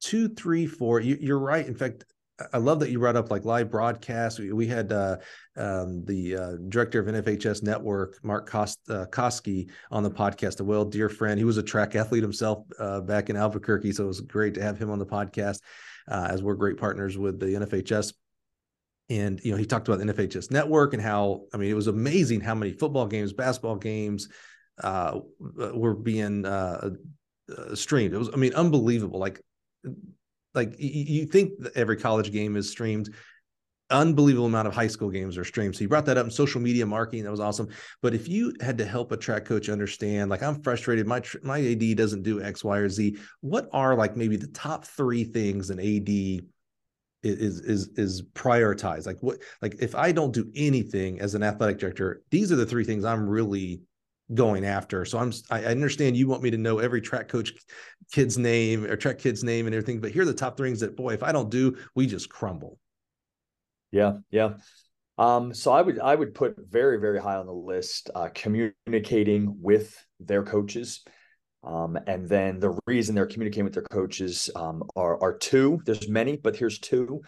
two 0.00 0.28
three 0.28 0.66
four 0.66 1.00
you, 1.00 1.16
you're 1.20 1.38
right 1.38 1.66
in 1.66 1.74
fact 1.74 2.04
I 2.52 2.58
love 2.58 2.80
that 2.80 2.90
you 2.90 2.98
brought 2.98 3.16
up 3.16 3.30
like 3.30 3.44
live 3.44 3.70
broadcast. 3.70 4.38
We, 4.38 4.52
we 4.52 4.66
had 4.66 4.92
uh, 4.92 5.16
um, 5.56 6.04
the 6.04 6.36
uh, 6.36 6.52
director 6.68 7.00
of 7.00 7.06
NFHS 7.06 7.62
Network, 7.62 8.22
Mark 8.22 8.48
Kost, 8.48 8.78
uh, 8.90 9.06
Koski, 9.06 9.70
on 9.90 10.02
the 10.02 10.10
podcast. 10.10 10.60
A 10.60 10.64
well 10.64 10.84
dear 10.84 11.08
friend. 11.08 11.38
He 11.38 11.44
was 11.44 11.56
a 11.56 11.62
track 11.62 11.94
athlete 11.94 12.22
himself 12.22 12.64
uh, 12.78 13.00
back 13.00 13.30
in 13.30 13.36
Albuquerque, 13.36 13.92
so 13.92 14.04
it 14.04 14.08
was 14.08 14.20
great 14.20 14.54
to 14.54 14.62
have 14.62 14.78
him 14.78 14.90
on 14.90 14.98
the 14.98 15.06
podcast. 15.06 15.60
Uh, 16.08 16.28
as 16.30 16.42
we're 16.42 16.54
great 16.54 16.76
partners 16.76 17.18
with 17.18 17.40
the 17.40 17.46
NFHS. 17.46 18.12
And 19.08 19.40
you 19.42 19.52
know, 19.52 19.56
he 19.56 19.64
talked 19.64 19.88
about 19.88 19.98
the 19.98 20.12
NFHS 20.12 20.50
Network 20.50 20.92
and 20.92 21.02
how 21.02 21.42
I 21.54 21.56
mean, 21.56 21.70
it 21.70 21.74
was 21.74 21.86
amazing 21.86 22.40
how 22.42 22.54
many 22.54 22.72
football 22.72 23.06
games, 23.06 23.32
basketball 23.32 23.76
games 23.76 24.28
uh, 24.82 25.20
were 25.40 25.94
being 25.94 26.44
uh, 26.44 26.90
streamed. 27.74 28.14
It 28.14 28.18
was, 28.18 28.30
I 28.32 28.36
mean, 28.36 28.54
unbelievable. 28.54 29.18
Like 29.18 29.40
like 30.56 30.74
you 30.78 31.26
think 31.26 31.52
every 31.74 31.96
college 31.96 32.32
game 32.32 32.56
is 32.56 32.70
streamed. 32.70 33.14
Unbelievable 33.90 34.46
amount 34.46 34.66
of 34.66 34.74
high 34.74 34.88
school 34.88 35.10
games 35.10 35.38
are 35.38 35.44
streamed. 35.44 35.76
So 35.76 35.82
you 35.82 35.88
brought 35.88 36.06
that 36.06 36.18
up 36.18 36.24
in 36.24 36.30
social 36.30 36.60
media 36.60 36.84
marketing. 36.84 37.22
That 37.22 37.30
was 37.30 37.38
awesome. 37.38 37.68
But 38.02 38.14
if 38.14 38.26
you 38.26 38.52
had 38.60 38.78
to 38.78 38.84
help 38.84 39.12
a 39.12 39.16
track 39.16 39.44
coach 39.44 39.68
understand 39.68 40.28
like 40.28 40.42
i'm 40.42 40.60
frustrated. 40.62 41.06
My 41.06 41.22
my 41.42 41.60
ad 41.60 41.96
doesn't 41.96 42.22
do 42.22 42.42
x 42.42 42.64
y 42.64 42.78
or 42.78 42.88
z. 42.88 43.18
What 43.42 43.68
are 43.72 43.94
like 43.94 44.16
maybe 44.16 44.36
the 44.36 44.48
top 44.48 44.84
three 44.86 45.22
things 45.22 45.70
an 45.70 45.78
ad 45.78 46.08
is 47.22 47.60
is 47.60 47.90
is 47.96 48.22
prioritized? 48.22 49.06
Like 49.06 49.18
what 49.20 49.38
like 49.62 49.76
if 49.80 49.94
i 49.94 50.10
don't 50.10 50.32
do 50.32 50.50
anything 50.54 51.20
as 51.20 51.34
an 51.34 51.42
athletic 51.42 51.78
director 51.78 52.22
these 52.30 52.50
are 52.50 52.56
the 52.56 52.66
three 52.66 52.84
things 52.84 53.04
i'm 53.04 53.28
really 53.28 53.80
going 54.34 54.64
after. 54.64 55.04
So 55.04 55.18
I'm 55.18 55.32
I 55.50 55.64
understand 55.64 56.16
you 56.16 56.28
want 56.28 56.42
me 56.42 56.50
to 56.50 56.58
know 56.58 56.78
every 56.78 57.00
track 57.00 57.28
coach 57.28 57.52
kid's 58.12 58.38
name 58.38 58.84
or 58.84 58.96
track 58.96 59.18
kid's 59.18 59.44
name 59.44 59.66
and 59.66 59.74
everything, 59.74 60.00
but 60.00 60.10
here 60.10 60.22
are 60.22 60.26
the 60.26 60.34
top 60.34 60.56
things 60.56 60.80
that 60.80 60.96
boy, 60.96 61.14
if 61.14 61.22
I 61.22 61.32
don't 61.32 61.50
do, 61.50 61.76
we 61.94 62.06
just 62.06 62.28
crumble. 62.28 62.78
Yeah, 63.92 64.14
yeah. 64.30 64.54
Um, 65.18 65.54
so 65.54 65.72
I 65.72 65.80
would 65.80 65.98
I 65.98 66.14
would 66.14 66.34
put 66.34 66.56
very 66.58 66.98
very 66.98 67.20
high 67.20 67.36
on 67.36 67.46
the 67.46 67.52
list 67.52 68.10
uh, 68.14 68.28
communicating 68.34 69.56
with 69.60 69.96
their 70.20 70.42
coaches, 70.42 71.04
um, 71.62 71.98
and 72.06 72.28
then 72.28 72.58
the 72.58 72.78
reason 72.86 73.14
they're 73.14 73.26
communicating 73.26 73.64
with 73.64 73.74
their 73.74 73.82
coaches 73.84 74.50
um, 74.54 74.82
are 74.94 75.20
are 75.22 75.38
two. 75.38 75.80
There's 75.86 76.08
many, 76.08 76.36
but 76.36 76.56
here's 76.56 76.78
two 76.78 77.22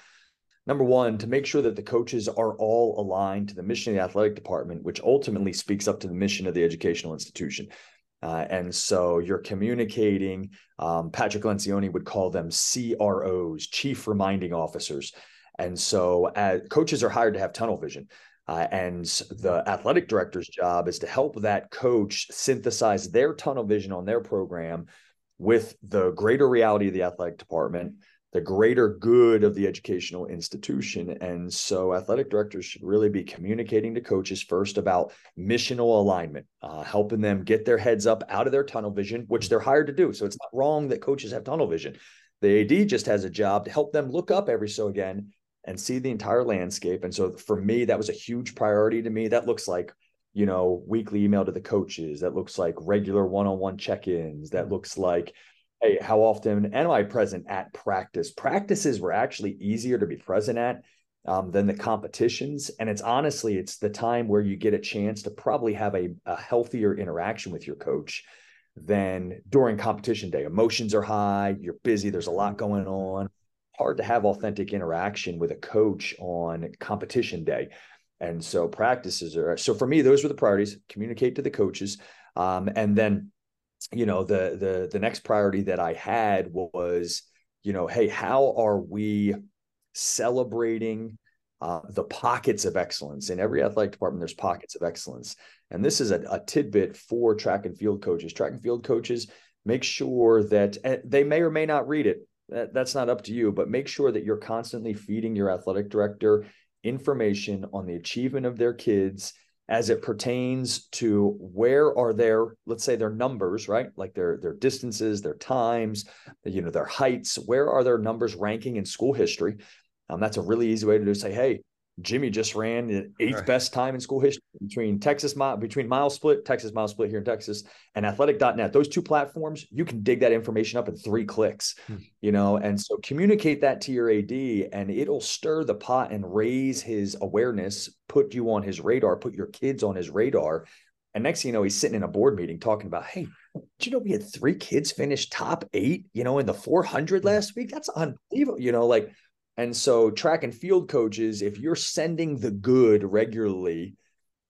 number 0.68 0.84
one, 0.84 1.18
to 1.18 1.26
make 1.26 1.46
sure 1.46 1.62
that 1.62 1.74
the 1.74 1.82
coaches 1.82 2.28
are 2.28 2.54
all 2.56 3.00
aligned 3.00 3.48
to 3.48 3.54
the 3.54 3.62
mission 3.62 3.92
of 3.92 3.96
the 3.96 4.02
athletic 4.04 4.34
department, 4.34 4.84
which 4.84 5.00
ultimately 5.00 5.52
speaks 5.52 5.88
up 5.88 5.98
to 6.00 6.06
the 6.06 6.14
mission 6.14 6.46
of 6.46 6.54
the 6.54 6.62
educational 6.62 7.14
institution. 7.14 7.66
Uh, 8.22 8.44
and 8.50 8.74
so 8.74 9.18
you're 9.18 9.38
communicating. 9.38 10.50
Um, 10.78 11.10
Patrick 11.10 11.44
Lencioni 11.44 11.90
would 11.90 12.04
call 12.04 12.30
them 12.30 12.50
CROs, 12.50 13.66
chief 13.68 14.06
reminding 14.06 14.52
officers. 14.52 15.12
And 15.58 15.78
so 15.78 16.26
uh, 16.26 16.58
coaches 16.68 17.02
are 17.02 17.08
hired 17.08 17.34
to 17.34 17.40
have 17.40 17.52
tunnel 17.52 17.78
vision. 17.78 18.08
Uh, 18.46 18.66
and 18.70 19.04
the 19.04 19.62
athletic 19.66 20.08
director's 20.08 20.48
job 20.48 20.88
is 20.88 20.98
to 20.98 21.06
help 21.06 21.40
that 21.42 21.70
coach 21.70 22.26
synthesize 22.30 23.10
their 23.10 23.34
tunnel 23.34 23.64
vision 23.64 23.92
on 23.92 24.04
their 24.04 24.20
program 24.20 24.86
with 25.38 25.76
the 25.82 26.10
greater 26.12 26.48
reality 26.48 26.88
of 26.88 26.94
the 26.94 27.02
athletic 27.02 27.38
department, 27.38 27.94
the 28.32 28.40
greater 28.40 28.88
good 28.88 29.42
of 29.42 29.54
the 29.54 29.66
educational 29.66 30.26
institution. 30.26 31.16
And 31.20 31.52
so 31.52 31.94
athletic 31.94 32.30
directors 32.30 32.66
should 32.66 32.82
really 32.82 33.08
be 33.08 33.24
communicating 33.24 33.94
to 33.94 34.00
coaches 34.00 34.42
first 34.42 34.76
about 34.76 35.12
missional 35.38 35.98
alignment, 35.98 36.46
uh, 36.62 36.82
helping 36.82 37.20
them 37.20 37.44
get 37.44 37.64
their 37.64 37.78
heads 37.78 38.06
up 38.06 38.22
out 38.28 38.46
of 38.46 38.52
their 38.52 38.64
tunnel 38.64 38.90
vision, 38.90 39.24
which 39.28 39.48
they're 39.48 39.58
hired 39.58 39.86
to 39.86 39.92
do. 39.94 40.12
So 40.12 40.26
it's 40.26 40.38
not 40.42 40.58
wrong 40.58 40.88
that 40.88 41.00
coaches 41.00 41.32
have 41.32 41.44
tunnel 41.44 41.66
vision. 41.66 41.96
The 42.42 42.60
AD 42.60 42.88
just 42.88 43.06
has 43.06 43.24
a 43.24 43.30
job 43.30 43.64
to 43.64 43.70
help 43.70 43.92
them 43.92 44.10
look 44.10 44.30
up 44.30 44.48
every 44.48 44.68
so 44.68 44.88
again 44.88 45.32
and 45.64 45.80
see 45.80 45.98
the 45.98 46.10
entire 46.10 46.44
landscape. 46.44 47.04
And 47.04 47.14
so 47.14 47.32
for 47.36 47.60
me, 47.60 47.86
that 47.86 47.98
was 47.98 48.10
a 48.10 48.12
huge 48.12 48.54
priority 48.54 49.02
to 49.02 49.10
me. 49.10 49.28
That 49.28 49.46
looks 49.46 49.66
like 49.66 49.92
you 50.34 50.46
know 50.46 50.84
weekly 50.86 51.24
email 51.24 51.44
to 51.44 51.52
the 51.52 51.60
coaches 51.60 52.20
that 52.20 52.34
looks 52.34 52.58
like 52.58 52.74
regular 52.80 53.26
one-on-one 53.26 53.78
check-ins 53.78 54.50
that 54.50 54.68
looks 54.68 54.98
like 54.98 55.34
hey, 55.80 55.98
how 56.00 56.20
often 56.20 56.74
am 56.74 56.90
I 56.90 57.02
present 57.04 57.46
at 57.48 57.72
practice? 57.72 58.30
Practices 58.30 59.00
were 59.00 59.12
actually 59.12 59.52
easier 59.60 59.98
to 59.98 60.06
be 60.06 60.16
present 60.16 60.58
at 60.58 60.82
um, 61.26 61.50
than 61.50 61.66
the 61.66 61.74
competitions. 61.74 62.70
And 62.80 62.88
it's 62.88 63.02
honestly, 63.02 63.56
it's 63.56 63.78
the 63.78 63.90
time 63.90 64.28
where 64.28 64.40
you 64.40 64.56
get 64.56 64.74
a 64.74 64.78
chance 64.78 65.22
to 65.22 65.30
probably 65.30 65.74
have 65.74 65.94
a, 65.94 66.08
a 66.26 66.40
healthier 66.40 66.96
interaction 66.96 67.52
with 67.52 67.66
your 67.66 67.76
coach 67.76 68.24
than 68.76 69.40
during 69.48 69.76
competition 69.76 70.30
day. 70.30 70.44
Emotions 70.44 70.94
are 70.94 71.02
high, 71.02 71.56
you're 71.60 71.76
busy, 71.84 72.10
there's 72.10 72.28
a 72.28 72.32
lot 72.32 72.56
going 72.56 72.86
on. 72.86 73.28
Hard 73.76 73.98
to 73.98 74.02
have 74.02 74.24
authentic 74.24 74.72
interaction 74.72 75.38
with 75.38 75.52
a 75.52 75.56
coach 75.56 76.14
on 76.18 76.72
competition 76.80 77.44
day. 77.44 77.68
And 78.20 78.44
so 78.44 78.66
practices 78.66 79.36
are 79.36 79.56
so 79.56 79.74
for 79.74 79.86
me, 79.86 80.02
those 80.02 80.24
were 80.24 80.28
the 80.28 80.34
priorities 80.34 80.76
communicate 80.88 81.36
to 81.36 81.42
the 81.42 81.50
coaches. 81.50 81.98
Um, 82.34 82.68
and 82.74 82.96
then 82.96 83.30
you 83.92 84.06
know 84.06 84.24
the 84.24 84.56
the 84.58 84.88
the 84.92 84.98
next 84.98 85.20
priority 85.20 85.62
that 85.62 85.80
i 85.80 85.92
had 85.92 86.48
was 86.52 87.22
you 87.62 87.72
know 87.72 87.86
hey 87.86 88.08
how 88.08 88.54
are 88.56 88.78
we 88.78 89.34
celebrating 89.94 91.18
uh, 91.60 91.80
the 91.90 92.04
pockets 92.04 92.64
of 92.64 92.76
excellence? 92.76 93.30
In 93.30 93.40
every 93.40 93.62
athletic 93.62 93.92
department 93.92 94.20
there's 94.20 94.34
pockets 94.34 94.76
of 94.76 94.82
excellence. 94.82 95.36
And 95.70 95.84
this 95.84 96.00
is 96.00 96.12
a, 96.12 96.20
a 96.30 96.40
tidbit 96.44 96.96
for 96.96 97.34
track 97.34 97.66
and 97.66 97.76
field 97.76 98.00
coaches. 98.02 98.32
Track 98.32 98.52
and 98.52 98.62
field 98.62 98.84
coaches 98.84 99.28
make 99.64 99.82
sure 99.82 100.44
that 100.44 100.78
they 101.04 101.24
may 101.24 101.40
or 101.40 101.50
may 101.50 101.66
not 101.66 101.88
read 101.88 102.06
it. 102.06 102.26
That, 102.48 102.72
that's 102.72 102.94
not 102.94 103.10
up 103.10 103.24
to 103.24 103.34
you 103.34 103.52
but 103.52 103.68
make 103.68 103.88
sure 103.88 104.10
that 104.10 104.24
you're 104.24 104.38
constantly 104.38 104.94
feeding 104.94 105.36
your 105.36 105.50
athletic 105.50 105.90
director 105.90 106.46
information 106.82 107.66
on 107.74 107.86
the 107.86 107.96
achievement 107.96 108.46
of 108.46 108.56
their 108.56 108.72
kids 108.72 109.34
as 109.68 109.90
it 109.90 110.02
pertains 110.02 110.86
to 110.88 111.36
where 111.38 111.96
are 111.96 112.12
their 112.12 112.54
let's 112.66 112.84
say 112.84 112.96
their 112.96 113.10
numbers 113.10 113.68
right? 113.68 113.88
Like 113.96 114.14
their 114.14 114.38
their 114.40 114.54
distances 114.54 115.20
their 115.22 115.36
times 115.36 116.06
you 116.44 116.62
know 116.62 116.70
their 116.70 116.86
heights. 116.86 117.36
Where 117.36 117.70
are 117.70 117.84
their 117.84 117.98
numbers 117.98 118.34
ranking 118.34 118.76
in 118.76 118.84
school 118.84 119.12
history? 119.12 119.56
Um, 120.08 120.20
that's 120.20 120.38
a 120.38 120.42
really 120.42 120.68
easy 120.68 120.86
way 120.86 120.98
to 120.98 121.04
do 121.04 121.14
say 121.14 121.32
hey 121.32 121.60
Jimmy 122.00 122.30
just 122.30 122.54
ran 122.54 122.86
the 122.86 123.10
eighth 123.18 123.36
right. 123.36 123.46
best 123.46 123.72
time 123.72 123.94
in 123.94 124.00
school 124.00 124.20
history 124.20 124.42
between 124.60 125.00
Texas 125.00 125.34
mile 125.34 125.56
between 125.56 125.88
mile 125.88 126.10
split, 126.10 126.44
Texas 126.44 126.72
mile 126.72 126.88
split 126.88 127.10
here 127.10 127.18
in 127.18 127.24
Texas, 127.24 127.64
and 127.94 128.06
athletic.net. 128.06 128.72
Those 128.72 128.88
two 128.88 129.02
platforms, 129.02 129.66
you 129.70 129.84
can 129.84 130.02
dig 130.02 130.20
that 130.20 130.32
information 130.32 130.78
up 130.78 130.88
in 130.88 130.96
three 130.96 131.24
clicks, 131.24 131.74
hmm. 131.86 131.96
you 132.20 132.32
know, 132.32 132.56
and 132.56 132.80
so 132.80 132.98
communicate 133.02 133.60
that 133.62 133.80
to 133.82 133.92
your 133.92 134.10
AD 134.10 134.30
and 134.30 134.90
it'll 134.90 135.20
stir 135.20 135.64
the 135.64 135.74
pot 135.74 136.12
and 136.12 136.34
raise 136.34 136.80
his 136.80 137.16
awareness, 137.20 137.90
put 138.08 138.34
you 138.34 138.50
on 138.52 138.62
his 138.62 138.80
radar, 138.80 139.16
put 139.16 139.34
your 139.34 139.46
kids 139.46 139.82
on 139.82 139.96
his 139.96 140.10
radar. 140.10 140.66
And 141.14 141.24
next 141.24 141.42
thing 141.42 141.48
you 141.48 141.52
know, 141.54 141.62
he's 141.62 141.74
sitting 141.74 141.96
in 141.96 142.02
a 142.04 142.08
board 142.08 142.36
meeting 142.36 142.60
talking 142.60 142.86
about, 142.86 143.06
hey, 143.06 143.26
did 143.78 143.86
you 143.86 143.92
know 143.92 143.98
we 143.98 144.12
had 144.12 144.22
three 144.22 144.54
kids 144.54 144.92
finish 144.92 145.28
top 145.30 145.64
eight, 145.72 146.06
you 146.12 146.22
know, 146.22 146.38
in 146.38 146.46
the 146.46 146.54
400 146.54 147.22
hmm. 147.22 147.26
last 147.26 147.56
week? 147.56 147.70
That's 147.70 147.88
unbelievable. 147.88 148.60
You 148.60 148.72
know, 148.72 148.86
like 148.86 149.10
and 149.58 149.76
so, 149.76 150.12
track 150.12 150.44
and 150.44 150.54
field 150.54 150.88
coaches, 150.88 151.42
if 151.42 151.58
you're 151.58 151.74
sending 151.74 152.38
the 152.38 152.52
good 152.52 153.02
regularly 153.02 153.96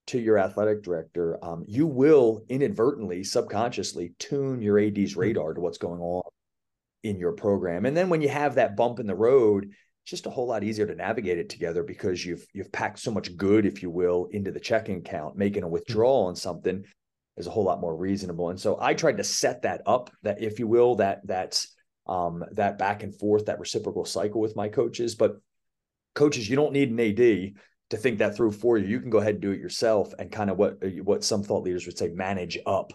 to 0.08 0.18
your 0.18 0.38
athletic 0.38 0.82
director, 0.82 1.42
um, 1.42 1.64
you 1.66 1.86
will 1.86 2.44
inadvertently, 2.50 3.24
subconsciously 3.24 4.12
tune 4.18 4.60
your 4.60 4.78
AD's 4.78 5.14
hmm. 5.14 5.20
radar 5.20 5.54
to 5.54 5.62
what's 5.62 5.78
going 5.78 6.02
on 6.02 6.22
in 7.04 7.18
your 7.18 7.32
program. 7.32 7.86
And 7.86 7.96
then 7.96 8.10
when 8.10 8.20
you 8.20 8.28
have 8.28 8.56
that 8.56 8.76
bump 8.76 9.00
in 9.00 9.06
the 9.06 9.14
road, 9.14 9.64
it's 9.64 10.10
just 10.10 10.26
a 10.26 10.30
whole 10.30 10.46
lot 10.46 10.62
easier 10.62 10.86
to 10.86 10.94
navigate 10.94 11.38
it 11.38 11.48
together 11.48 11.82
because 11.82 12.24
you've 12.24 12.46
you've 12.52 12.70
packed 12.70 12.98
so 12.98 13.10
much 13.10 13.34
good, 13.34 13.64
if 13.64 13.82
you 13.82 13.88
will, 13.88 14.28
into 14.32 14.50
the 14.50 14.60
checking 14.60 14.98
account. 14.98 15.38
Making 15.38 15.62
a 15.62 15.66
hmm. 15.66 15.72
withdrawal 15.72 16.26
on 16.26 16.36
something 16.36 16.84
is 17.38 17.46
a 17.46 17.50
whole 17.50 17.64
lot 17.64 17.80
more 17.80 17.96
reasonable. 17.96 18.50
And 18.50 18.60
so 18.60 18.76
I 18.78 18.92
tried 18.92 19.16
to 19.16 19.24
set 19.24 19.62
that 19.62 19.80
up, 19.86 20.10
that 20.22 20.42
if 20.42 20.58
you 20.58 20.66
will, 20.66 20.96
that 20.96 21.26
that's 21.26 21.74
um, 22.08 22.44
that 22.52 22.78
back 22.78 23.02
and 23.02 23.14
forth, 23.14 23.46
that 23.46 23.60
reciprocal 23.60 24.04
cycle 24.04 24.40
with 24.40 24.56
my 24.56 24.68
coaches. 24.68 25.14
But 25.14 25.36
coaches, 26.14 26.48
you 26.48 26.56
don't 26.56 26.72
need 26.72 26.90
an 26.90 27.00
AD 27.00 27.54
to 27.90 27.96
think 27.96 28.18
that 28.18 28.36
through 28.36 28.52
for 28.52 28.78
you. 28.78 28.86
You 28.86 29.00
can 29.00 29.10
go 29.10 29.18
ahead 29.18 29.34
and 29.34 29.42
do 29.42 29.50
it 29.50 29.60
yourself 29.60 30.12
and 30.18 30.30
kind 30.30 30.50
of 30.50 30.58
what 30.58 30.78
what 31.02 31.24
some 31.24 31.42
thought 31.42 31.64
leaders 31.64 31.86
would 31.86 31.98
say 31.98 32.08
manage 32.08 32.58
up 32.66 32.92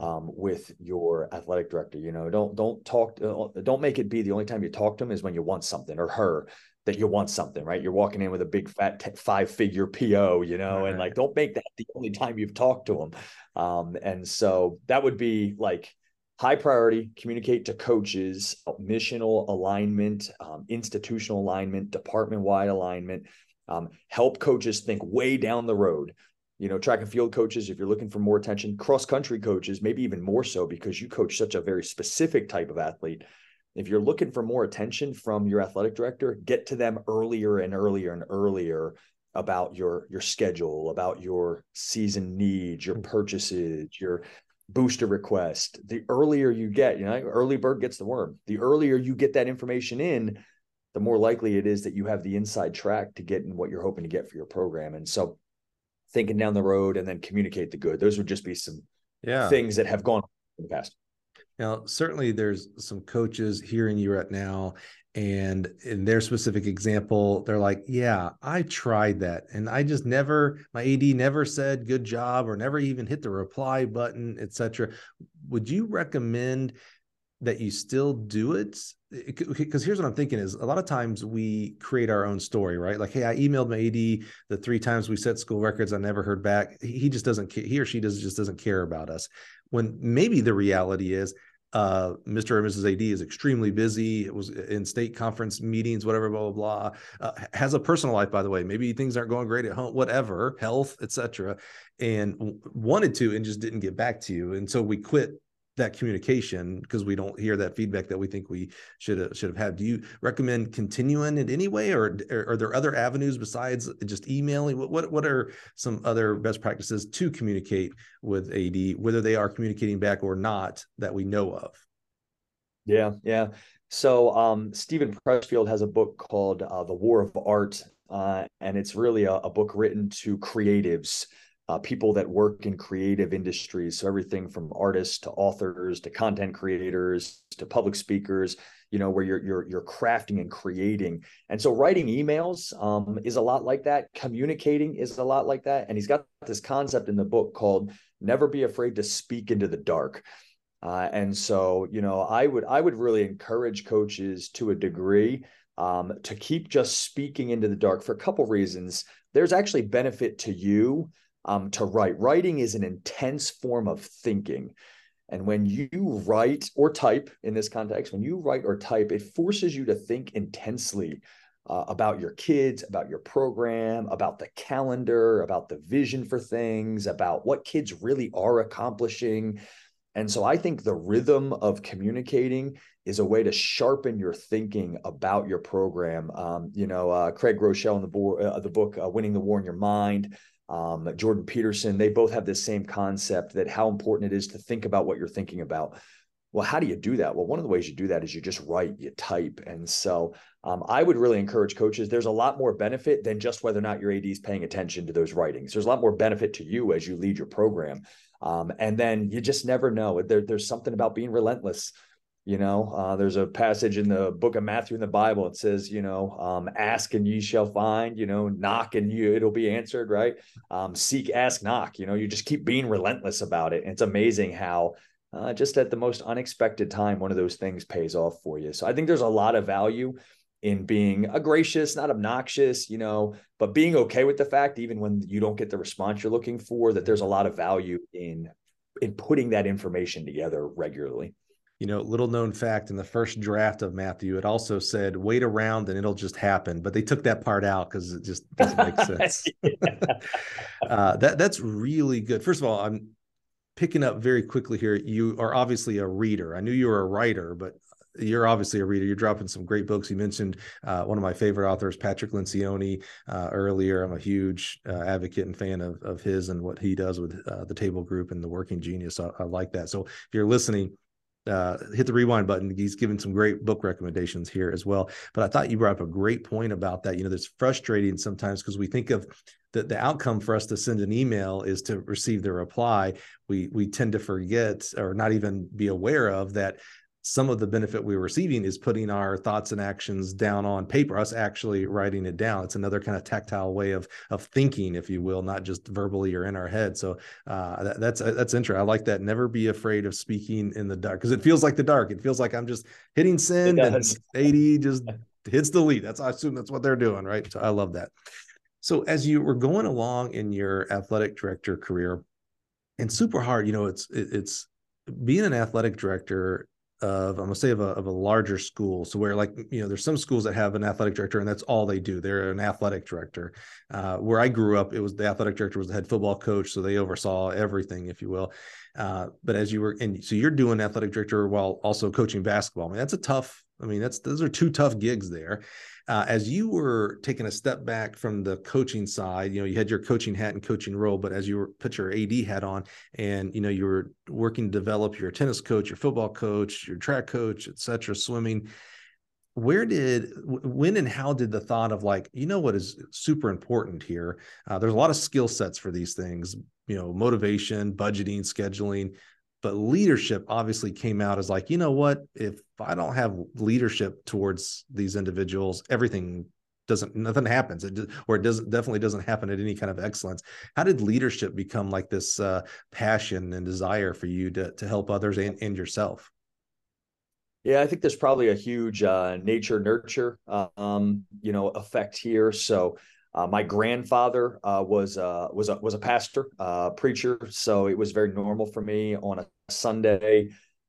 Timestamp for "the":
4.22-4.32, 11.76-11.86, 25.66-25.74, 45.86-46.02, 47.98-48.04, 48.46-48.58, 50.94-51.00, 52.22-52.36, 56.54-56.62, 57.70-57.76, 60.64-60.68, 73.22-73.30, 84.48-84.56, 90.40-90.54, 98.42-98.50, 126.84-126.94, 147.16-147.24, 149.66-149.76, 157.66-157.74, 174.38-174.48, 175.68-175.78, 180.82-180.94, 188.02-188.08, 188.60-188.70, 189.32-189.40, 197.64-197.68, 214.08-214.30, 215.00-215.08, 225.90-225.96, 234.36-234.44, 235.68-235.78, 242.96-243.04, 267.64-267.74, 268.42-268.48, 272.06-272.12, 279.72-279.82, 279.82-279.98, 282.42-282.52, 287.58-287.66, 300.86-300.94, 301.74-301.82, 325.14-325.26, 325.88-325.94, 338.44-338.58, 351.50-351.60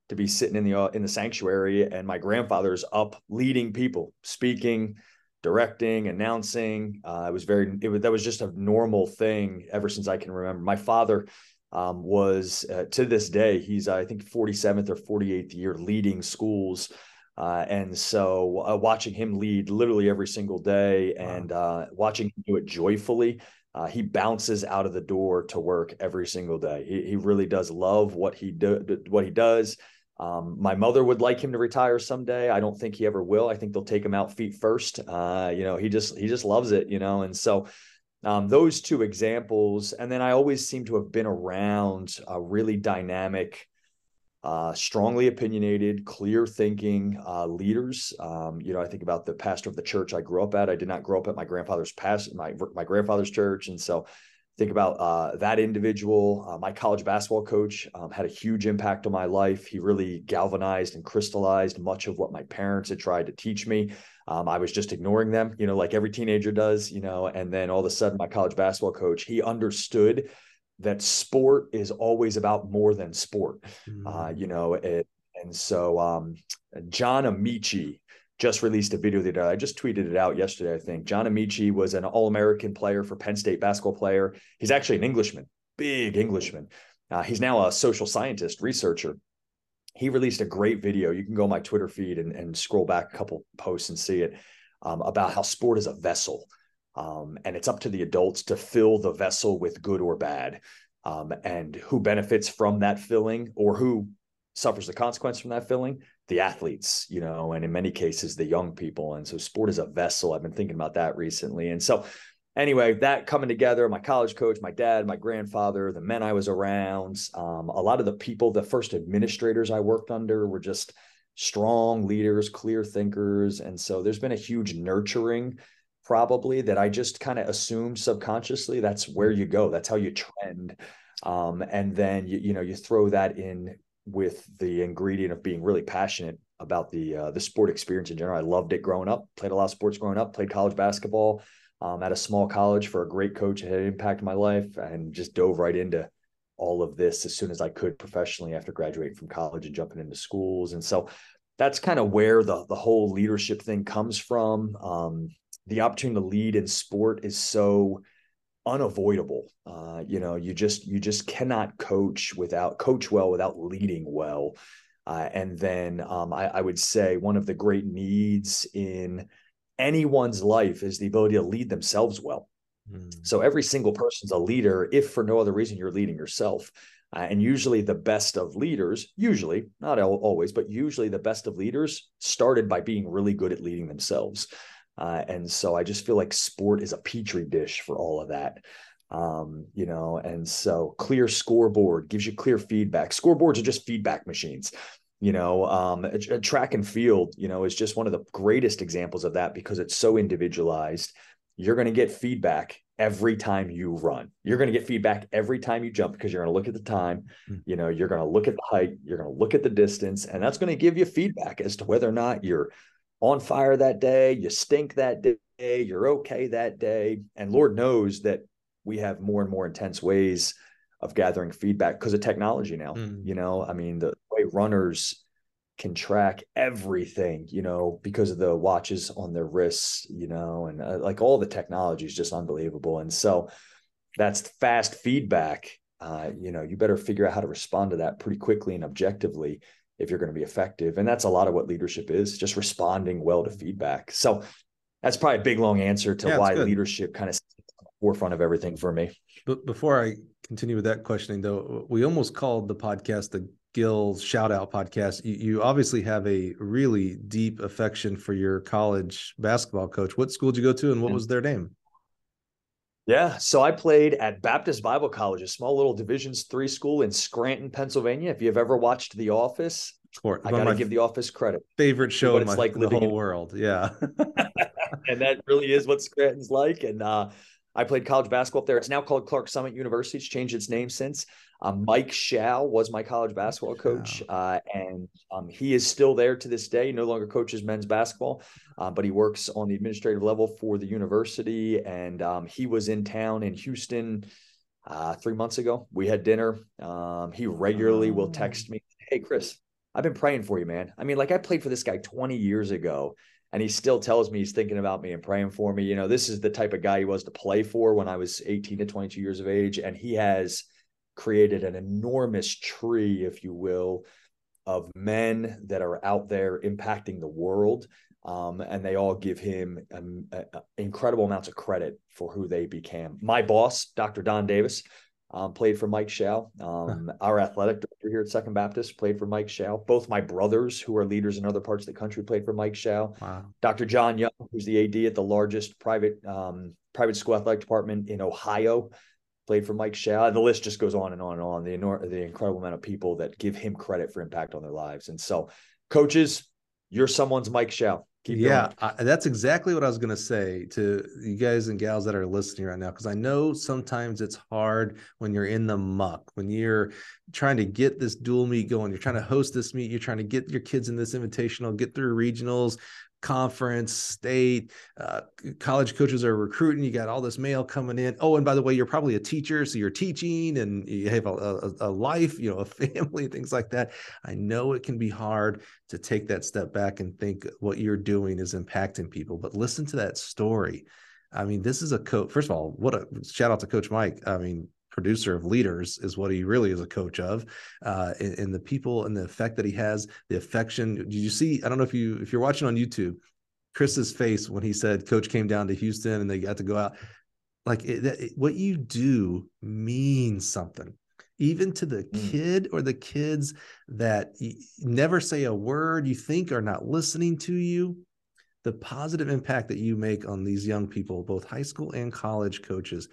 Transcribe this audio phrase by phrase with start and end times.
[0.09, 4.13] to be sitting in the uh, in the sanctuary, and my grandfather's up leading people,
[4.23, 4.95] speaking,
[5.43, 7.01] directing, announcing.
[7.03, 10.17] Uh, it was very it was that was just a normal thing ever since I
[10.17, 10.61] can remember.
[10.63, 11.27] My father
[11.71, 16.91] um, was uh, to this day, he's, I think, 47th or 48th year leading schools.
[17.37, 22.43] Uh, and so uh, watching him lead literally every single day and uh, watching him
[22.47, 23.39] do it joyfully,
[23.75, 26.83] uh, he bounces out of the door to work every single day.
[26.87, 29.77] He, he really does love what he do, what he does.
[30.19, 32.49] Um, my mother would like him to retire someday.
[32.49, 33.49] I don't think he ever will.
[33.49, 34.99] I think they'll take him out feet first.
[35.07, 36.89] Uh, you know, he just he just loves it.
[36.89, 37.67] You know, and so
[38.23, 42.77] um, those two examples, and then I always seem to have been around a really
[42.77, 43.67] dynamic,
[44.43, 48.13] uh, strongly opinionated, clear thinking uh, leaders.
[48.19, 50.69] Um, you know, I think about the pastor of the church I grew up at.
[50.69, 54.05] I did not grow up at my grandfather's past my my grandfather's church, and so
[54.57, 56.45] think about uh, that individual.
[56.47, 59.67] Uh, my college basketball coach um, had a huge impact on my life.
[59.67, 63.91] He really galvanized and crystallized much of what my parents had tried to teach me.
[64.27, 67.27] Um, I was just ignoring them, you know, like every teenager does, you know.
[67.27, 70.29] And then all of a sudden, my college basketball coach, he understood
[70.79, 74.07] that sport is always about more than sport, mm-hmm.
[74.07, 74.75] uh, you know.
[74.75, 75.07] It,
[75.41, 76.35] and so, um,
[76.89, 77.99] John Amaechi
[78.39, 80.75] just released a video that I just tweeted it out yesterday.
[80.75, 84.35] I think John Amaechi was an All American player for Penn State basketball player.
[84.59, 86.67] He's actually an Englishman, big Englishman.
[87.09, 89.17] Uh, he's now a social scientist researcher.
[89.95, 91.09] He released a great video.
[91.09, 93.97] You can go on my Twitter feed and, and scroll back a couple posts and
[93.97, 94.37] see it
[94.83, 96.45] um, about how sport is a vessel.
[96.97, 100.61] Um, and it's up to the adults to fill the vessel with good or bad.
[101.03, 104.09] Um, and who benefits from that filling or who
[104.55, 106.01] suffers the consequence from that filling?
[106.27, 109.15] The athletes you know and in many cases the young people.
[109.15, 110.33] And so sport is a vessel.
[110.33, 111.69] I've been thinking about that recently.
[111.69, 112.05] And so
[112.57, 116.47] anyway that coming together my college coach my dad my grandfather the men i was
[116.47, 120.91] around um, a lot of the people the first administrators i worked under were just
[121.37, 123.61] strong leaders clear thinkers.
[123.61, 125.59] And so there's been a huge nurturing
[126.07, 130.11] probably that i just kind of assumed subconsciously that's where you go that's how you
[130.11, 130.75] trend
[131.23, 135.61] um, and then you, you know you throw that in with the ingredient of being
[135.61, 138.37] really passionate about the uh, the sport experience in general.
[138.37, 139.27] I loved it growing up.
[139.35, 140.33] Played a lot of sports growing up.
[140.33, 141.43] Played college basketball
[141.81, 145.13] um, at a small college for a great coach that had impacted my life, and
[145.13, 146.09] just dove right into
[146.57, 149.99] all of this as soon as I could professionally after graduating from college and jumping
[149.99, 150.73] into schools.
[150.73, 151.09] And so
[151.59, 154.75] that's kind of where the the whole leadership thing comes from.
[154.77, 155.29] Um,
[155.67, 158.01] the opportunity to lead in sport is so
[158.65, 159.51] unavoidable.
[159.65, 164.55] Uh, you know, you just you just cannot coach without coach well without leading well.
[165.05, 169.29] Uh, and then um, I, I, would say one of the great needs in
[169.79, 172.49] anyone's life is the ability to lead themselves well.
[172.91, 173.25] Mm.
[173.25, 176.71] So every single person's a leader, if for no other reason you're leading yourself.
[177.15, 181.55] Uh, and usually the best of leaders, usually, not always, but usually the best of
[181.55, 184.47] leaders started by being really good at leading themselves.
[184.97, 188.29] Uh, and so I just feel like sport is a petri dish for all of
[188.29, 188.57] that.
[189.09, 193.11] Um, you know, and so clear scoreboard gives you clear feedback.
[193.11, 194.71] Scoreboards are just feedback machines.
[195.19, 198.23] You know, um, a, a track and field, you know, is just one of the
[198.33, 201.13] greatest examples of that because it's so individualized.
[201.55, 204.31] You're going to get feedback every time you run.
[204.43, 206.73] You're going to get feedback every time you jump because you're going to look at
[206.73, 207.61] the time, mm.
[207.65, 209.69] you know, you're going to look at the height, you're going to look at the
[209.69, 212.69] distance, and that's going to give you feedback as to whether or not you're
[213.19, 217.21] on fire that day, you stink that day, you're okay that day.
[217.35, 218.41] And Lord knows that
[218.83, 220.53] we have more and more intense ways
[221.01, 222.93] of gathering feedback because of technology now.
[222.93, 223.25] Mm.
[223.25, 225.23] You know, I mean, the way runners
[225.77, 230.81] can track everything, you know, because of the watches on their wrists, you know, and
[230.81, 232.99] uh, like all the technology is just unbelievable.
[232.99, 233.49] And so
[234.17, 235.69] that's fast feedback.
[235.99, 238.83] Uh, you know, you better figure out how to respond to that pretty quickly and
[238.83, 239.61] objectively
[239.99, 240.97] if you're going to be effective.
[240.97, 244.11] And that's a lot of what leadership is just responding well to feedback.
[244.11, 244.43] So
[245.01, 247.39] that's probably a big, long answer to yeah, why leadership kind of
[247.99, 249.17] forefront of everything for me.
[249.45, 254.23] But before I continue with that questioning, though, we almost called the podcast the Gills
[254.23, 255.23] Shout Out Podcast.
[255.23, 260.17] You, you obviously have a really deep affection for your college basketball coach.
[260.17, 261.15] What school did you go to, and what mm-hmm.
[261.15, 261.71] was their name?
[263.07, 267.11] Yeah, so I played at Baptist Bible College, a small little Divisions three school in
[267.11, 268.31] Scranton, Pennsylvania.
[268.31, 269.93] If you've ever watched The Office,
[270.25, 271.65] I got to give The Office credit.
[271.77, 273.11] Favorite show in it's my, like the whole in...
[273.11, 273.53] world.
[273.55, 273.91] Yeah,
[275.07, 276.83] and that really is what Scranton's like.
[276.83, 277.29] And uh,
[277.77, 278.77] I played college basketball up there.
[278.77, 280.17] It's now called Clarks Summit University.
[280.17, 281.27] It's changed its name since.
[281.61, 286.35] Um, Mike Shao was my college basketball coach, uh, and um, he is still there
[286.35, 286.87] to this day.
[286.87, 288.41] He no longer coaches men's basketball,
[288.79, 291.83] uh, but he works on the administrative level for the university.
[291.83, 294.25] And um, he was in town in Houston
[294.85, 295.87] uh, three months ago.
[295.93, 296.57] We had dinner.
[296.81, 299.55] Um, he regularly will text me, "Hey, Chris,
[299.93, 300.93] I've been praying for you, man.
[300.97, 303.15] I mean, like I played for this guy 20 years ago."
[303.57, 305.81] And he still tells me he's thinking about me and praying for me.
[305.81, 308.15] You know, this is the type of guy he was to play for when I
[308.15, 309.79] was 18 to 22 years of age.
[309.79, 310.65] And he has
[311.15, 314.03] created an enormous tree, if you will,
[314.67, 317.87] of men that are out there impacting the world.
[318.23, 322.67] Um, and they all give him um, uh, incredible amounts of credit for who they
[322.67, 323.17] became.
[323.23, 324.21] My boss, Dr.
[324.21, 324.83] Don Davis,
[325.31, 326.51] um, played for Mike Shao.
[326.59, 329.77] Um, our athletic director here at Second Baptist played for Mike Shao.
[329.77, 332.75] Both my brothers, who are leaders in other parts of the country, played for Mike
[332.75, 333.13] Shao.
[333.21, 333.45] Wow.
[333.61, 333.85] Dr.
[333.85, 338.21] John Young, who's the AD at the largest private um, private school athletic department in
[338.21, 338.89] Ohio,
[339.47, 340.29] played for Mike Shao.
[340.29, 341.63] The list just goes on and on and on.
[341.65, 344.71] The enormous, the incredible amount of people that give him credit for impact on their
[344.71, 345.09] lives.
[345.09, 345.49] And so,
[345.89, 346.49] coaches,
[346.89, 348.05] you're someone's Mike Shao.
[348.27, 351.79] Keep yeah, I, that's exactly what I was going to say to you guys and
[351.79, 352.91] gals that are listening right now.
[352.91, 356.91] Because I know sometimes it's hard when you're in the muck, when you're
[357.31, 360.17] trying to get this dual meet going, you're trying to host this meet, you're trying
[360.17, 362.77] to get your kids in this invitational, get through regionals,
[363.21, 365.21] conference, state, uh,
[365.59, 366.83] college coaches are recruiting.
[366.83, 368.15] You got all this mail coming in.
[368.19, 371.25] Oh, and by the way, you're probably a teacher, so you're teaching and you have
[371.25, 373.91] a, a, a life, you know, a family, things like that.
[374.23, 377.97] I know it can be hard to take that step back and think what you're
[377.97, 380.85] doing is impacting people, but listen to that story.
[381.31, 382.31] I mean, this is a coach.
[382.31, 384.21] First of all, what a shout out to Coach Mike.
[384.25, 387.45] I mean, producer of leaders is what he really is a coach of
[387.85, 391.29] uh, and, and, the people and the effect that he has the affection did you
[391.29, 393.15] see i don't know if you if you're watching on youtube
[393.75, 396.75] chris's face when he said coach came down to houston and they got to go
[396.75, 396.97] out
[397.67, 400.91] like it, it, what you do means something
[401.37, 402.31] even to the mm.
[402.31, 403.53] kid or the kids
[403.87, 404.33] that
[404.79, 407.95] never say a word you think are not listening to you
[408.63, 412.63] the positive impact that you make on these young people both high school and college
[412.63, 413.07] coaches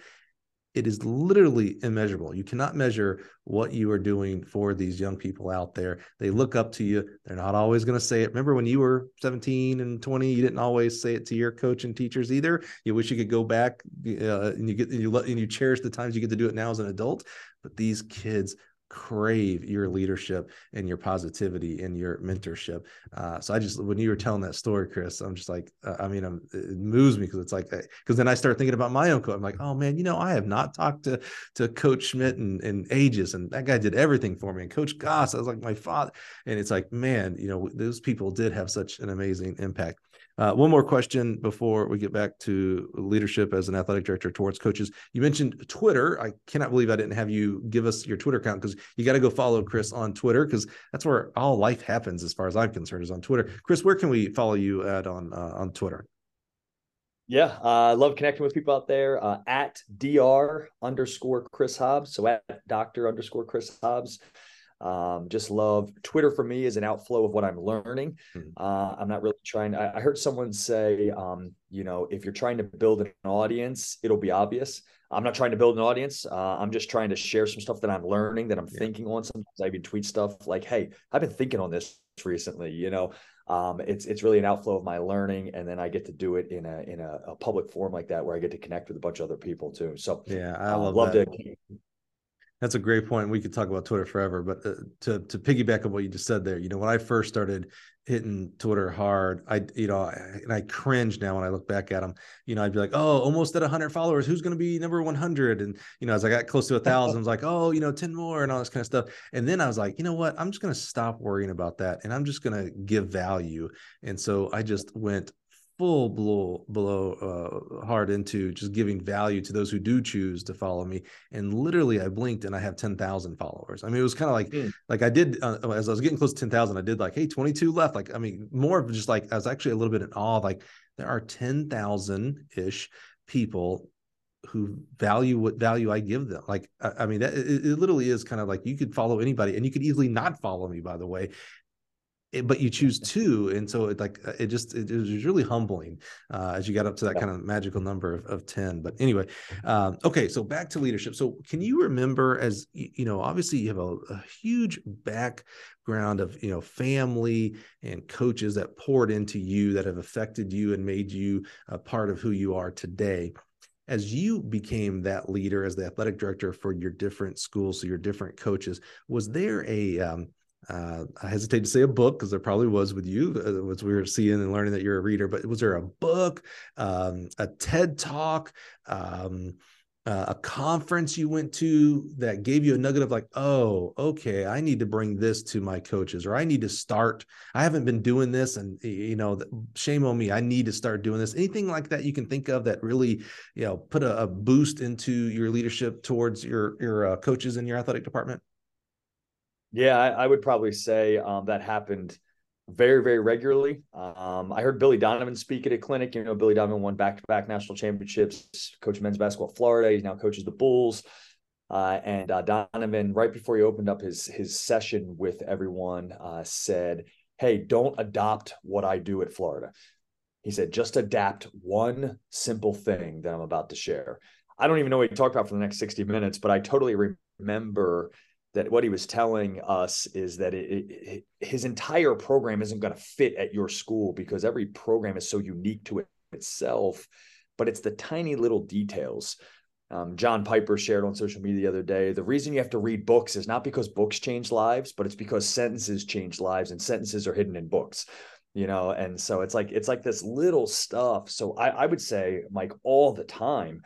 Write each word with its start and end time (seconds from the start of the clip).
it 0.75 0.87
is 0.87 1.03
literally 1.05 1.77
immeasurable. 1.83 2.35
You 2.35 2.43
cannot 2.43 2.75
measure 2.75 3.21
what 3.45 3.71
you 3.71 3.89
are 3.91 3.97
doing 3.97 4.43
for 4.43 4.73
these 4.73 4.99
young 4.99 5.15
people 5.15 5.49
out 5.49 5.73
there. 5.73 5.99
They 6.19 6.29
look 6.29 6.55
up 6.55 6.73
to 6.73 6.83
you. 6.83 7.07
They're 7.25 7.37
not 7.37 7.55
always 7.55 7.85
going 7.85 7.97
to 7.97 8.05
say 8.05 8.23
it. 8.23 8.29
Remember 8.29 8.53
when 8.53 8.65
you 8.65 8.81
were 8.81 9.07
17 9.21 9.79
and 9.79 10.01
20, 10.01 10.33
you 10.33 10.41
didn't 10.41 10.59
always 10.59 11.01
say 11.01 11.15
it 11.15 11.25
to 11.27 11.35
your 11.35 11.53
coach 11.53 11.85
and 11.85 11.95
teachers 11.95 12.31
either. 12.31 12.61
You 12.83 12.93
wish 12.93 13.09
you 13.09 13.15
could 13.15 13.29
go 13.29 13.43
back 13.43 13.81
uh, 14.05 14.51
and 14.51 14.67
you 14.67 14.75
get 14.75 14.89
and 14.89 15.01
you 15.01 15.17
and 15.17 15.39
you 15.39 15.47
cherish 15.47 15.79
the 15.79 15.89
times 15.89 16.13
you 16.13 16.21
get 16.21 16.29
to 16.31 16.35
do 16.35 16.47
it 16.47 16.55
now 16.55 16.71
as 16.71 16.79
an 16.79 16.87
adult. 16.87 17.25
But 17.63 17.77
these 17.77 18.01
kids 18.01 18.55
crave 18.89 19.65
your 19.65 19.89
leadership 19.89 20.51
and 20.73 20.87
your 20.87 20.97
positivity 20.97 21.81
and 21.81 21.97
your 21.97 22.19
mentorship. 22.19 22.85
Uh, 23.13 23.39
so 23.39 23.53
I 23.53 23.59
just, 23.59 23.83
when 23.83 23.97
you 23.97 24.09
were 24.09 24.15
telling 24.15 24.41
that 24.41 24.55
story, 24.55 24.87
Chris, 24.87 25.21
I'm 25.21 25.35
just 25.35 25.49
like, 25.49 25.71
uh, 25.83 25.95
I 25.99 26.07
mean, 26.07 26.23
I'm, 26.23 26.41
it 26.53 26.77
moves 26.77 27.17
me 27.17 27.25
because 27.25 27.39
it's 27.39 27.51
like, 27.53 27.69
because 27.69 28.15
then 28.15 28.27
I 28.27 28.35
start 28.35 28.57
thinking 28.57 28.73
about 28.73 28.91
my 28.91 29.11
own 29.11 29.21
coach. 29.21 29.35
I'm 29.35 29.41
like, 29.41 29.59
oh 29.59 29.73
man, 29.73 29.97
you 29.97 30.03
know, 30.03 30.17
I 30.17 30.31
have 30.33 30.47
not 30.47 30.73
talked 30.73 31.03
to 31.03 31.19
to 31.55 31.67
Coach 31.67 32.03
Schmidt 32.03 32.37
in, 32.37 32.61
in 32.61 32.85
ages, 32.91 33.33
and 33.33 33.49
that 33.51 33.65
guy 33.65 33.77
did 33.77 33.95
everything 33.95 34.35
for 34.35 34.53
me. 34.53 34.63
And 34.63 34.71
Coach 34.71 34.97
Goss, 34.97 35.33
I 35.33 35.37
was 35.37 35.47
like 35.47 35.61
my 35.61 35.73
father, 35.73 36.11
and 36.45 36.59
it's 36.59 36.71
like, 36.71 36.91
man, 36.91 37.35
you 37.39 37.47
know, 37.47 37.69
those 37.73 37.99
people 37.99 38.31
did 38.31 38.53
have 38.53 38.69
such 38.69 38.99
an 38.99 39.09
amazing 39.09 39.55
impact. 39.59 39.99
Uh, 40.37 40.51
one 40.53 40.69
more 40.69 40.83
question 40.83 41.37
before 41.37 41.87
we 41.87 41.97
get 41.97 42.11
back 42.11 42.37
to 42.39 42.89
leadership 42.95 43.53
as 43.53 43.69
an 43.69 43.75
athletic 43.75 44.03
director 44.03 44.29
towards 44.29 44.59
coaches. 44.59 44.91
You 45.13 45.21
mentioned 45.21 45.63
Twitter. 45.69 46.21
I 46.21 46.33
cannot 46.45 46.71
believe 46.71 46.89
I 46.89 46.97
didn't 46.97 47.13
have 47.13 47.29
you 47.29 47.63
give 47.69 47.85
us 47.85 48.05
your 48.05 48.17
Twitter 48.17 48.39
account 48.39 48.61
because 48.61 48.75
you 48.97 49.05
got 49.05 49.13
to 49.13 49.19
go 49.19 49.29
follow 49.29 49.63
Chris 49.63 49.93
on 49.93 50.13
Twitter 50.13 50.45
because 50.45 50.67
that's 50.91 51.05
where 51.05 51.31
all 51.37 51.57
life 51.57 51.81
happens, 51.81 52.23
as 52.23 52.33
far 52.33 52.47
as 52.47 52.57
I'm 52.57 52.73
concerned, 52.73 53.03
is 53.03 53.11
on 53.11 53.21
Twitter. 53.21 53.49
Chris, 53.63 53.83
where 53.83 53.95
can 53.95 54.09
we 54.09 54.27
follow 54.27 54.55
you 54.55 54.87
at 54.87 55.07
on 55.07 55.31
uh, 55.31 55.53
on 55.55 55.71
Twitter? 55.71 56.05
Yeah, 57.27 57.57
I 57.63 57.91
uh, 57.91 57.95
love 57.95 58.15
connecting 58.15 58.43
with 58.43 58.53
people 58.53 58.75
out 58.75 58.87
there 58.87 59.23
uh, 59.23 59.39
at 59.47 59.81
dr 59.97 60.69
underscore 60.83 61.49
Chris 61.49 61.75
Hobbs. 61.75 62.13
So 62.13 62.27
at 62.27 62.43
Doctor 62.67 63.07
underscore 63.07 63.45
Chris 63.45 63.79
Hobbs. 63.81 64.19
Um, 64.85 65.29
just 65.29 65.49
love 65.49 65.91
Twitter 66.03 66.29
for 66.29 66.43
me 66.43 66.65
is 66.65 66.77
an 66.77 66.83
outflow 66.83 67.25
of 67.25 67.31
what 67.31 67.43
I'm 67.43 67.59
learning. 67.59 68.19
Mm-hmm. 68.35 68.49
Uh, 68.55 68.95
I'm 68.99 69.07
not 69.07 69.23
really 69.23 69.35
trying. 69.43 69.73
I, 69.73 69.97
I 69.97 69.99
heard 69.99 70.15
someone 70.17 70.53
say, 70.53 71.09
um, 71.09 71.53
you 71.71 71.83
know, 71.83 72.07
if 72.11 72.23
you're 72.23 72.33
trying 72.33 72.57
to 72.59 72.63
build 72.63 73.01
an 73.01 73.11
audience, 73.23 73.97
it'll 74.03 74.17
be 74.17 74.29
obvious. 74.29 74.83
I'm 75.09 75.23
not 75.23 75.33
trying 75.33 75.51
to 75.51 75.57
build 75.57 75.77
an 75.77 75.83
audience. 75.83 76.27
Uh, 76.27 76.57
I'm 76.59 76.69
just 76.69 76.89
trying 76.89 77.09
to 77.09 77.15
share 77.15 77.47
some 77.47 77.61
stuff 77.61 77.81
that 77.81 77.89
I'm 77.89 78.05
learning, 78.05 78.49
that 78.49 78.59
I'm 78.59 78.67
yeah. 78.71 78.79
thinking 78.79 79.07
on. 79.07 79.23
Sometimes 79.23 79.61
I 79.61 79.67
even 79.67 79.81
tweet 79.81 80.05
stuff 80.05 80.45
like, 80.45 80.63
"Hey, 80.63 80.91
I've 81.11 81.21
been 81.21 81.31
thinking 81.31 81.59
on 81.59 81.71
this 81.71 81.99
recently." 82.23 82.71
You 82.71 82.91
know, 82.91 83.13
um, 83.47 83.81
it's 83.81 84.05
it's 84.05 84.21
really 84.21 84.37
an 84.39 84.45
outflow 84.45 84.77
of 84.77 84.83
my 84.83 84.99
learning, 84.99 85.51
and 85.55 85.67
then 85.67 85.79
I 85.79 85.89
get 85.89 86.05
to 86.05 86.11
do 86.11 86.35
it 86.35 86.51
in 86.51 86.65
a 86.65 86.81
in 86.81 86.99
a, 86.99 87.19
a, 87.27 87.35
public 87.35 87.71
forum 87.71 87.93
like 87.93 88.09
that 88.09 88.23
where 88.23 88.35
I 88.35 88.39
get 88.39 88.51
to 88.51 88.57
connect 88.57 88.89
with 88.89 88.97
a 88.97 88.99
bunch 88.99 89.19
of 89.19 89.25
other 89.25 89.37
people 89.37 89.71
too. 89.71 89.97
So 89.97 90.23
yeah, 90.27 90.55
I 90.59 90.75
love, 90.75 90.95
love 90.95 91.13
to 91.13 91.25
that's 92.61 92.75
a 92.75 92.79
great 92.79 93.07
point. 93.07 93.29
We 93.29 93.41
could 93.41 93.53
talk 93.53 93.67
about 93.67 93.85
Twitter 93.85 94.05
forever, 94.05 94.41
but 94.41 94.65
uh, 94.65 94.75
to 95.01 95.19
to 95.19 95.37
piggyback 95.39 95.85
on 95.85 95.91
what 95.91 96.03
you 96.03 96.09
just 96.09 96.25
said 96.25 96.45
there, 96.45 96.57
you 96.57 96.69
know, 96.69 96.77
when 96.77 96.89
I 96.89 96.97
first 96.97 97.29
started 97.29 97.71
hitting 98.05 98.51
Twitter 98.59 98.89
hard, 98.89 99.43
I 99.47 99.61
you 99.75 99.87
know, 99.87 100.05
and 100.05 100.53
I 100.53 100.61
cringe 100.61 101.19
now 101.19 101.35
when 101.35 101.43
I 101.43 101.49
look 101.49 101.67
back 101.67 101.91
at 101.91 102.01
them. 102.01 102.13
You 102.45 102.55
know, 102.55 102.63
I'd 102.63 102.71
be 102.71 102.79
like, 102.79 102.91
oh, 102.93 103.19
almost 103.19 103.55
at 103.55 103.61
100 103.61 103.89
followers. 103.91 104.25
Who's 104.25 104.41
going 104.41 104.53
to 104.55 104.59
be 104.59 104.79
number 104.79 105.01
100? 105.03 105.61
And 105.61 105.77
you 105.99 106.07
know, 106.07 106.13
as 106.13 106.23
I 106.23 106.29
got 106.29 106.47
close 106.47 106.67
to 106.69 106.75
a 106.75 106.79
thousand, 106.91 107.17
I 107.17 107.19
was 107.19 107.27
like, 107.27 107.43
oh, 107.43 107.71
you 107.71 107.81
know, 107.81 107.91
10 107.91 108.15
more 108.15 108.43
and 108.43 108.51
all 108.51 108.59
this 108.59 108.69
kind 108.69 108.81
of 108.81 108.87
stuff. 108.87 109.05
And 109.33 109.47
then 109.47 109.59
I 109.59 109.67
was 109.67 109.77
like, 109.77 109.95
you 109.97 110.05
know 110.05 110.13
what? 110.13 110.39
I'm 110.39 110.51
just 110.51 110.61
going 110.61 110.73
to 110.73 110.79
stop 110.79 111.19
worrying 111.19 111.49
about 111.49 111.79
that, 111.79 112.01
and 112.03 112.13
I'm 112.13 112.25
just 112.25 112.41
going 112.41 112.65
to 112.65 112.71
give 112.71 113.07
value. 113.07 113.69
And 114.03 114.19
so 114.19 114.49
I 114.53 114.63
just 114.63 114.95
went 114.95 115.31
full 115.77 116.09
blow 116.09 116.63
blow 116.69 117.13
uh, 117.81 117.85
hard 117.85 118.09
into 118.09 118.51
just 118.53 118.71
giving 118.71 119.03
value 119.03 119.41
to 119.41 119.51
those 119.51 119.69
who 119.69 119.79
do 119.79 120.01
choose 120.01 120.43
to 120.43 120.53
follow 120.53 120.85
me 120.85 121.01
and 121.31 121.53
literally 121.53 121.99
i 121.99 122.07
blinked 122.07 122.45
and 122.45 122.55
i 122.55 122.59
have 122.59 122.75
10,000 122.75 123.37
followers 123.37 123.83
i 123.83 123.87
mean 123.87 123.99
it 123.99 124.03
was 124.03 124.13
kind 124.13 124.29
of 124.29 124.33
like 124.33 124.49
mm. 124.49 124.71
like 124.87 125.01
i 125.01 125.09
did 125.09 125.37
uh, 125.43 125.57
as 125.71 125.89
i 125.89 125.91
was 125.91 126.01
getting 126.01 126.17
close 126.17 126.33
to 126.33 126.39
10,000 126.39 126.77
i 126.77 126.81
did 126.81 126.99
like 126.99 127.13
hey 127.13 127.27
22 127.27 127.71
left 127.71 127.95
like 127.95 128.13
i 128.15 128.17
mean 128.17 128.47
more 128.51 128.79
of 128.79 128.91
just 128.91 129.09
like 129.09 129.31
i 129.31 129.35
was 129.35 129.47
actually 129.47 129.71
a 129.71 129.75
little 129.75 129.91
bit 129.91 130.01
in 130.01 130.11
awe 130.13 130.37
like 130.37 130.61
there 130.97 131.07
are 131.07 131.19
10,000 131.19 132.45
ish 132.55 132.89
people 133.27 133.89
who 134.47 134.77
value 134.97 135.39
what 135.39 135.55
value 135.55 135.91
I 135.91 135.99
give 135.99 136.27
them. 136.27 136.43
Like, 136.47 136.69
I, 136.79 136.91
I 136.99 137.05
mean, 137.07 137.21
that, 137.21 137.33
it, 137.33 137.65
it, 137.65 137.79
literally 137.79 138.09
is 138.09 138.23
kind 138.23 138.39
of 138.39 138.47
like 138.47 138.63
you 138.63 138.77
could 138.77 138.93
follow 138.93 139.19
anybody 139.19 139.55
and 139.55 139.65
you 139.65 139.71
could 139.71 139.81
easily 139.81 140.07
not 140.07 140.39
follow 140.39 140.67
me, 140.67 140.81
by 140.81 140.97
the 140.97 141.07
way 141.07 141.29
but 142.41 142.59
you 142.59 142.69
choose 142.69 142.99
two 142.99 143.49
and 143.49 143.69
so 143.69 143.87
it 143.87 143.99
like 143.99 144.19
it 144.39 144.47
just 144.47 144.75
it, 144.75 144.89
it 144.89 144.97
was 144.97 145.25
really 145.25 145.43
humbling 145.43 145.99
uh, 146.31 146.53
as 146.55 146.67
you 146.67 146.73
got 146.73 146.85
up 146.85 146.95
to 146.95 147.05
that 147.05 147.15
kind 147.15 147.29
of 147.29 147.43
magical 147.43 147.81
number 147.81 148.13
of, 148.13 148.25
of 148.25 148.45
10 148.45 148.81
but 148.81 148.93
anyway 148.99 149.25
um, 149.63 149.97
okay 150.03 150.27
so 150.27 150.43
back 150.43 150.69
to 150.69 150.79
leadership 150.79 151.15
so 151.15 151.37
can 151.47 151.61
you 151.61 151.83
remember 151.83 152.39
as 152.39 152.67
you 152.73 153.05
know 153.05 153.21
obviously 153.21 153.59
you 153.59 153.67
have 153.67 153.77
a, 153.77 153.95
a 154.09 154.23
huge 154.41 154.79
background 154.85 156.19
of 156.19 156.41
you 156.43 156.49
know 156.49 156.61
family 156.61 157.55
and 157.83 158.07
coaches 158.07 158.55
that 158.55 158.77
poured 158.77 159.11
into 159.11 159.39
you 159.39 159.73
that 159.73 159.85
have 159.85 159.97
affected 159.97 160.51
you 160.51 160.73
and 160.73 160.85
made 160.85 161.11
you 161.11 161.43
a 161.67 161.77
part 161.77 162.09
of 162.09 162.19
who 162.19 162.31
you 162.31 162.55
are 162.55 162.71
today. 162.71 163.33
As 163.87 164.11
you 164.11 164.41
became 164.41 165.03
that 165.03 165.29
leader 165.29 165.63
as 165.63 165.75
the 165.75 165.85
athletic 165.85 166.17
director 166.17 166.51
for 166.51 166.73
your 166.73 166.89
different 166.89 167.37
schools 167.37 167.81
so 167.81 167.87
your 167.87 167.99
different 167.99 168.35
coaches 168.35 168.81
was 169.07 169.29
there 169.29 169.63
a 169.69 169.99
um, 169.99 170.29
uh, 170.69 171.05
I 171.21 171.27
hesitate 171.27 171.63
to 171.63 171.69
say 171.69 171.81
a 171.81 171.87
book 171.87 172.17
because 172.17 172.31
there 172.31 172.39
probably 172.39 172.67
was 172.67 172.93
with 172.93 173.05
you, 173.05 173.33
uh, 173.35 173.71
as 173.71 173.83
we 173.83 173.93
were 173.93 174.05
seeing 174.05 174.41
and 174.41 174.51
learning 174.51 174.73
that 174.73 174.81
you're 174.81 174.97
a 174.97 175.01
reader. 175.01 175.27
But 175.27 175.45
was 175.45 175.59
there 175.59 175.75
a 175.75 175.81
book, 175.81 176.43
um, 176.77 177.29
a 177.37 177.47
TED 177.47 177.97
talk, 177.97 178.53
um, 178.87 179.55
uh, 180.05 180.25
a 180.27 180.35
conference 180.35 181.17
you 181.17 181.27
went 181.27 181.51
to 181.51 182.07
that 182.17 182.43
gave 182.43 182.63
you 182.63 182.75
a 182.75 182.77
nugget 182.77 183.01
of 183.01 183.09
like, 183.09 183.25
oh, 183.35 183.91
okay, 183.97 184.45
I 184.45 184.61
need 184.61 184.79
to 184.79 184.85
bring 184.85 185.15
this 185.15 185.41
to 185.43 185.61
my 185.61 185.79
coaches, 185.79 186.27
or 186.27 186.35
I 186.35 186.45
need 186.45 186.61
to 186.61 186.69
start. 186.69 187.25
I 187.55 187.63
haven't 187.63 187.85
been 187.85 188.03
doing 188.03 188.31
this, 188.31 188.57
and 188.57 188.81
you 188.83 189.15
know, 189.15 189.41
shame 189.75 190.05
on 190.05 190.17
me. 190.17 190.31
I 190.31 190.41
need 190.41 190.67
to 190.67 190.73
start 190.73 191.01
doing 191.01 191.19
this. 191.19 191.33
Anything 191.33 191.67
like 191.67 191.89
that 191.89 192.03
you 192.03 192.13
can 192.13 192.27
think 192.27 192.49
of 192.49 192.65
that 192.65 192.83
really, 192.83 193.23
you 193.55 193.65
know, 193.65 193.77
put 193.77 194.03
a, 194.03 194.21
a 194.21 194.27
boost 194.27 194.79
into 194.79 195.11
your 195.11 195.49
leadership 195.49 196.03
towards 196.03 196.43
your 196.43 196.75
your 196.79 197.13
uh, 197.13 197.17
coaches 197.17 197.57
in 197.57 197.65
your 197.65 197.77
athletic 197.77 198.03
department. 198.03 198.41
Yeah, 199.75 199.99
I, 199.99 200.07
I 200.07 200.27
would 200.27 200.41
probably 200.41 200.71
say 200.71 201.17
um, 201.17 201.47
that 201.47 201.61
happened 201.61 202.17
very, 202.69 203.03
very 203.03 203.19
regularly. 203.19 203.83
Um, 203.93 204.53
I 204.53 204.61
heard 204.61 204.79
Billy 204.79 204.97
Donovan 204.97 205.35
speak 205.35 205.67
at 205.67 205.73
a 205.73 205.77
clinic. 205.77 206.15
You 206.15 206.23
know, 206.23 206.33
Billy 206.33 206.53
Donovan 206.53 206.81
won 206.81 206.95
back 206.95 207.17
to 207.17 207.23
back 207.27 207.49
national 207.49 207.75
championships, 207.75 208.77
coach 208.79 209.01
men's 209.01 209.17
basketball 209.17 209.49
at 209.49 209.57
Florida. 209.57 209.91
He's 209.91 210.03
now 210.03 210.15
coaches 210.15 210.45
the 210.45 210.51
Bulls. 210.51 211.03
Uh, 211.69 211.99
and 212.05 212.31
uh, 212.31 212.41
Donovan, 212.41 213.13
right 213.13 213.33
before 213.33 213.57
he 213.57 213.63
opened 213.63 213.89
up 213.89 213.99
his 213.99 214.25
his 214.25 214.57
session 214.57 215.15
with 215.17 215.41
everyone, 215.41 216.13
uh, 216.21 216.43
said, 216.45 217.03
"Hey, 217.37 217.57
don't 217.57 217.95
adopt 217.97 218.53
what 218.61 218.85
I 218.85 218.99
do 218.99 219.23
at 219.23 219.33
Florida." 219.33 219.73
He 220.43 220.51
said, 220.51 220.71
"Just 220.71 220.95
adapt 220.95 221.47
one 221.61 222.19
simple 222.29 222.73
thing 222.73 223.23
that 223.23 223.33
I'm 223.33 223.41
about 223.41 223.71
to 223.71 223.75
share." 223.75 224.19
I 224.57 224.67
don't 224.67 224.79
even 224.79 224.89
know 224.89 224.99
what 224.99 225.09
he 225.09 225.15
talked 225.17 225.35
about 225.35 225.49
for 225.49 225.55
the 225.55 225.59
next 225.59 225.79
60 225.79 226.05
minutes, 226.05 226.37
but 226.37 226.49
I 226.49 226.59
totally 226.59 226.95
remember 227.39 228.11
that 228.55 228.71
what 228.71 228.83
he 228.83 228.89
was 228.89 229.05
telling 229.05 229.61
us 229.61 230.07
is 230.07 230.37
that 230.37 230.53
it, 230.53 230.85
it, 230.89 231.25
his 231.39 231.65
entire 231.65 232.15
program 232.15 232.61
isn't 232.61 232.79
going 232.79 232.93
to 232.93 232.99
fit 232.99 233.35
at 233.35 233.53
your 233.53 233.69
school 233.69 234.13
because 234.13 234.43
every 234.43 234.65
program 234.65 235.17
is 235.17 235.29
so 235.29 235.37
unique 235.37 235.83
to 235.85 235.99
it 235.99 236.07
itself 236.33 237.07
but 237.57 237.69
it's 237.69 237.79
the 237.79 237.91
tiny 237.91 238.35
little 238.35 238.63
details. 238.63 239.37
Um, 239.91 240.17
john 240.17 240.43
piper 240.43 240.77
shared 240.77 241.05
on 241.05 241.13
social 241.13 241.41
media 241.41 241.61
the 241.61 241.67
other 241.67 241.83
day 241.83 242.11
the 242.11 242.23
reason 242.23 242.53
you 242.53 242.59
have 242.59 242.71
to 242.71 242.79
read 242.79 243.05
books 243.05 243.35
is 243.35 243.47
not 243.47 243.63
because 243.63 243.87
books 243.87 244.19
change 244.19 244.51
lives 244.51 244.91
but 244.91 245.05
it's 245.05 245.15
because 245.15 245.47
sentences 245.47 246.05
change 246.05 246.41
lives 246.41 246.71
and 246.71 246.81
sentences 246.81 247.27
are 247.27 247.33
hidden 247.35 247.55
in 247.55 247.67
books 247.67 248.07
you 248.55 248.67
know? 248.67 248.91
And 248.91 249.19
so 249.19 249.41
it's 249.41 249.53
like 249.53 249.71
it's 249.71 249.89
like 249.89 250.01
this 250.01 250.23
little 250.23 250.65
stuff. 250.65 251.29
So 251.29 251.53
i, 251.53 251.67
I 251.69 251.85
would 251.85 252.01
say 252.01 252.43
mike 252.49 252.71
all 252.83 253.13
the 253.13 253.25
time 253.25 253.83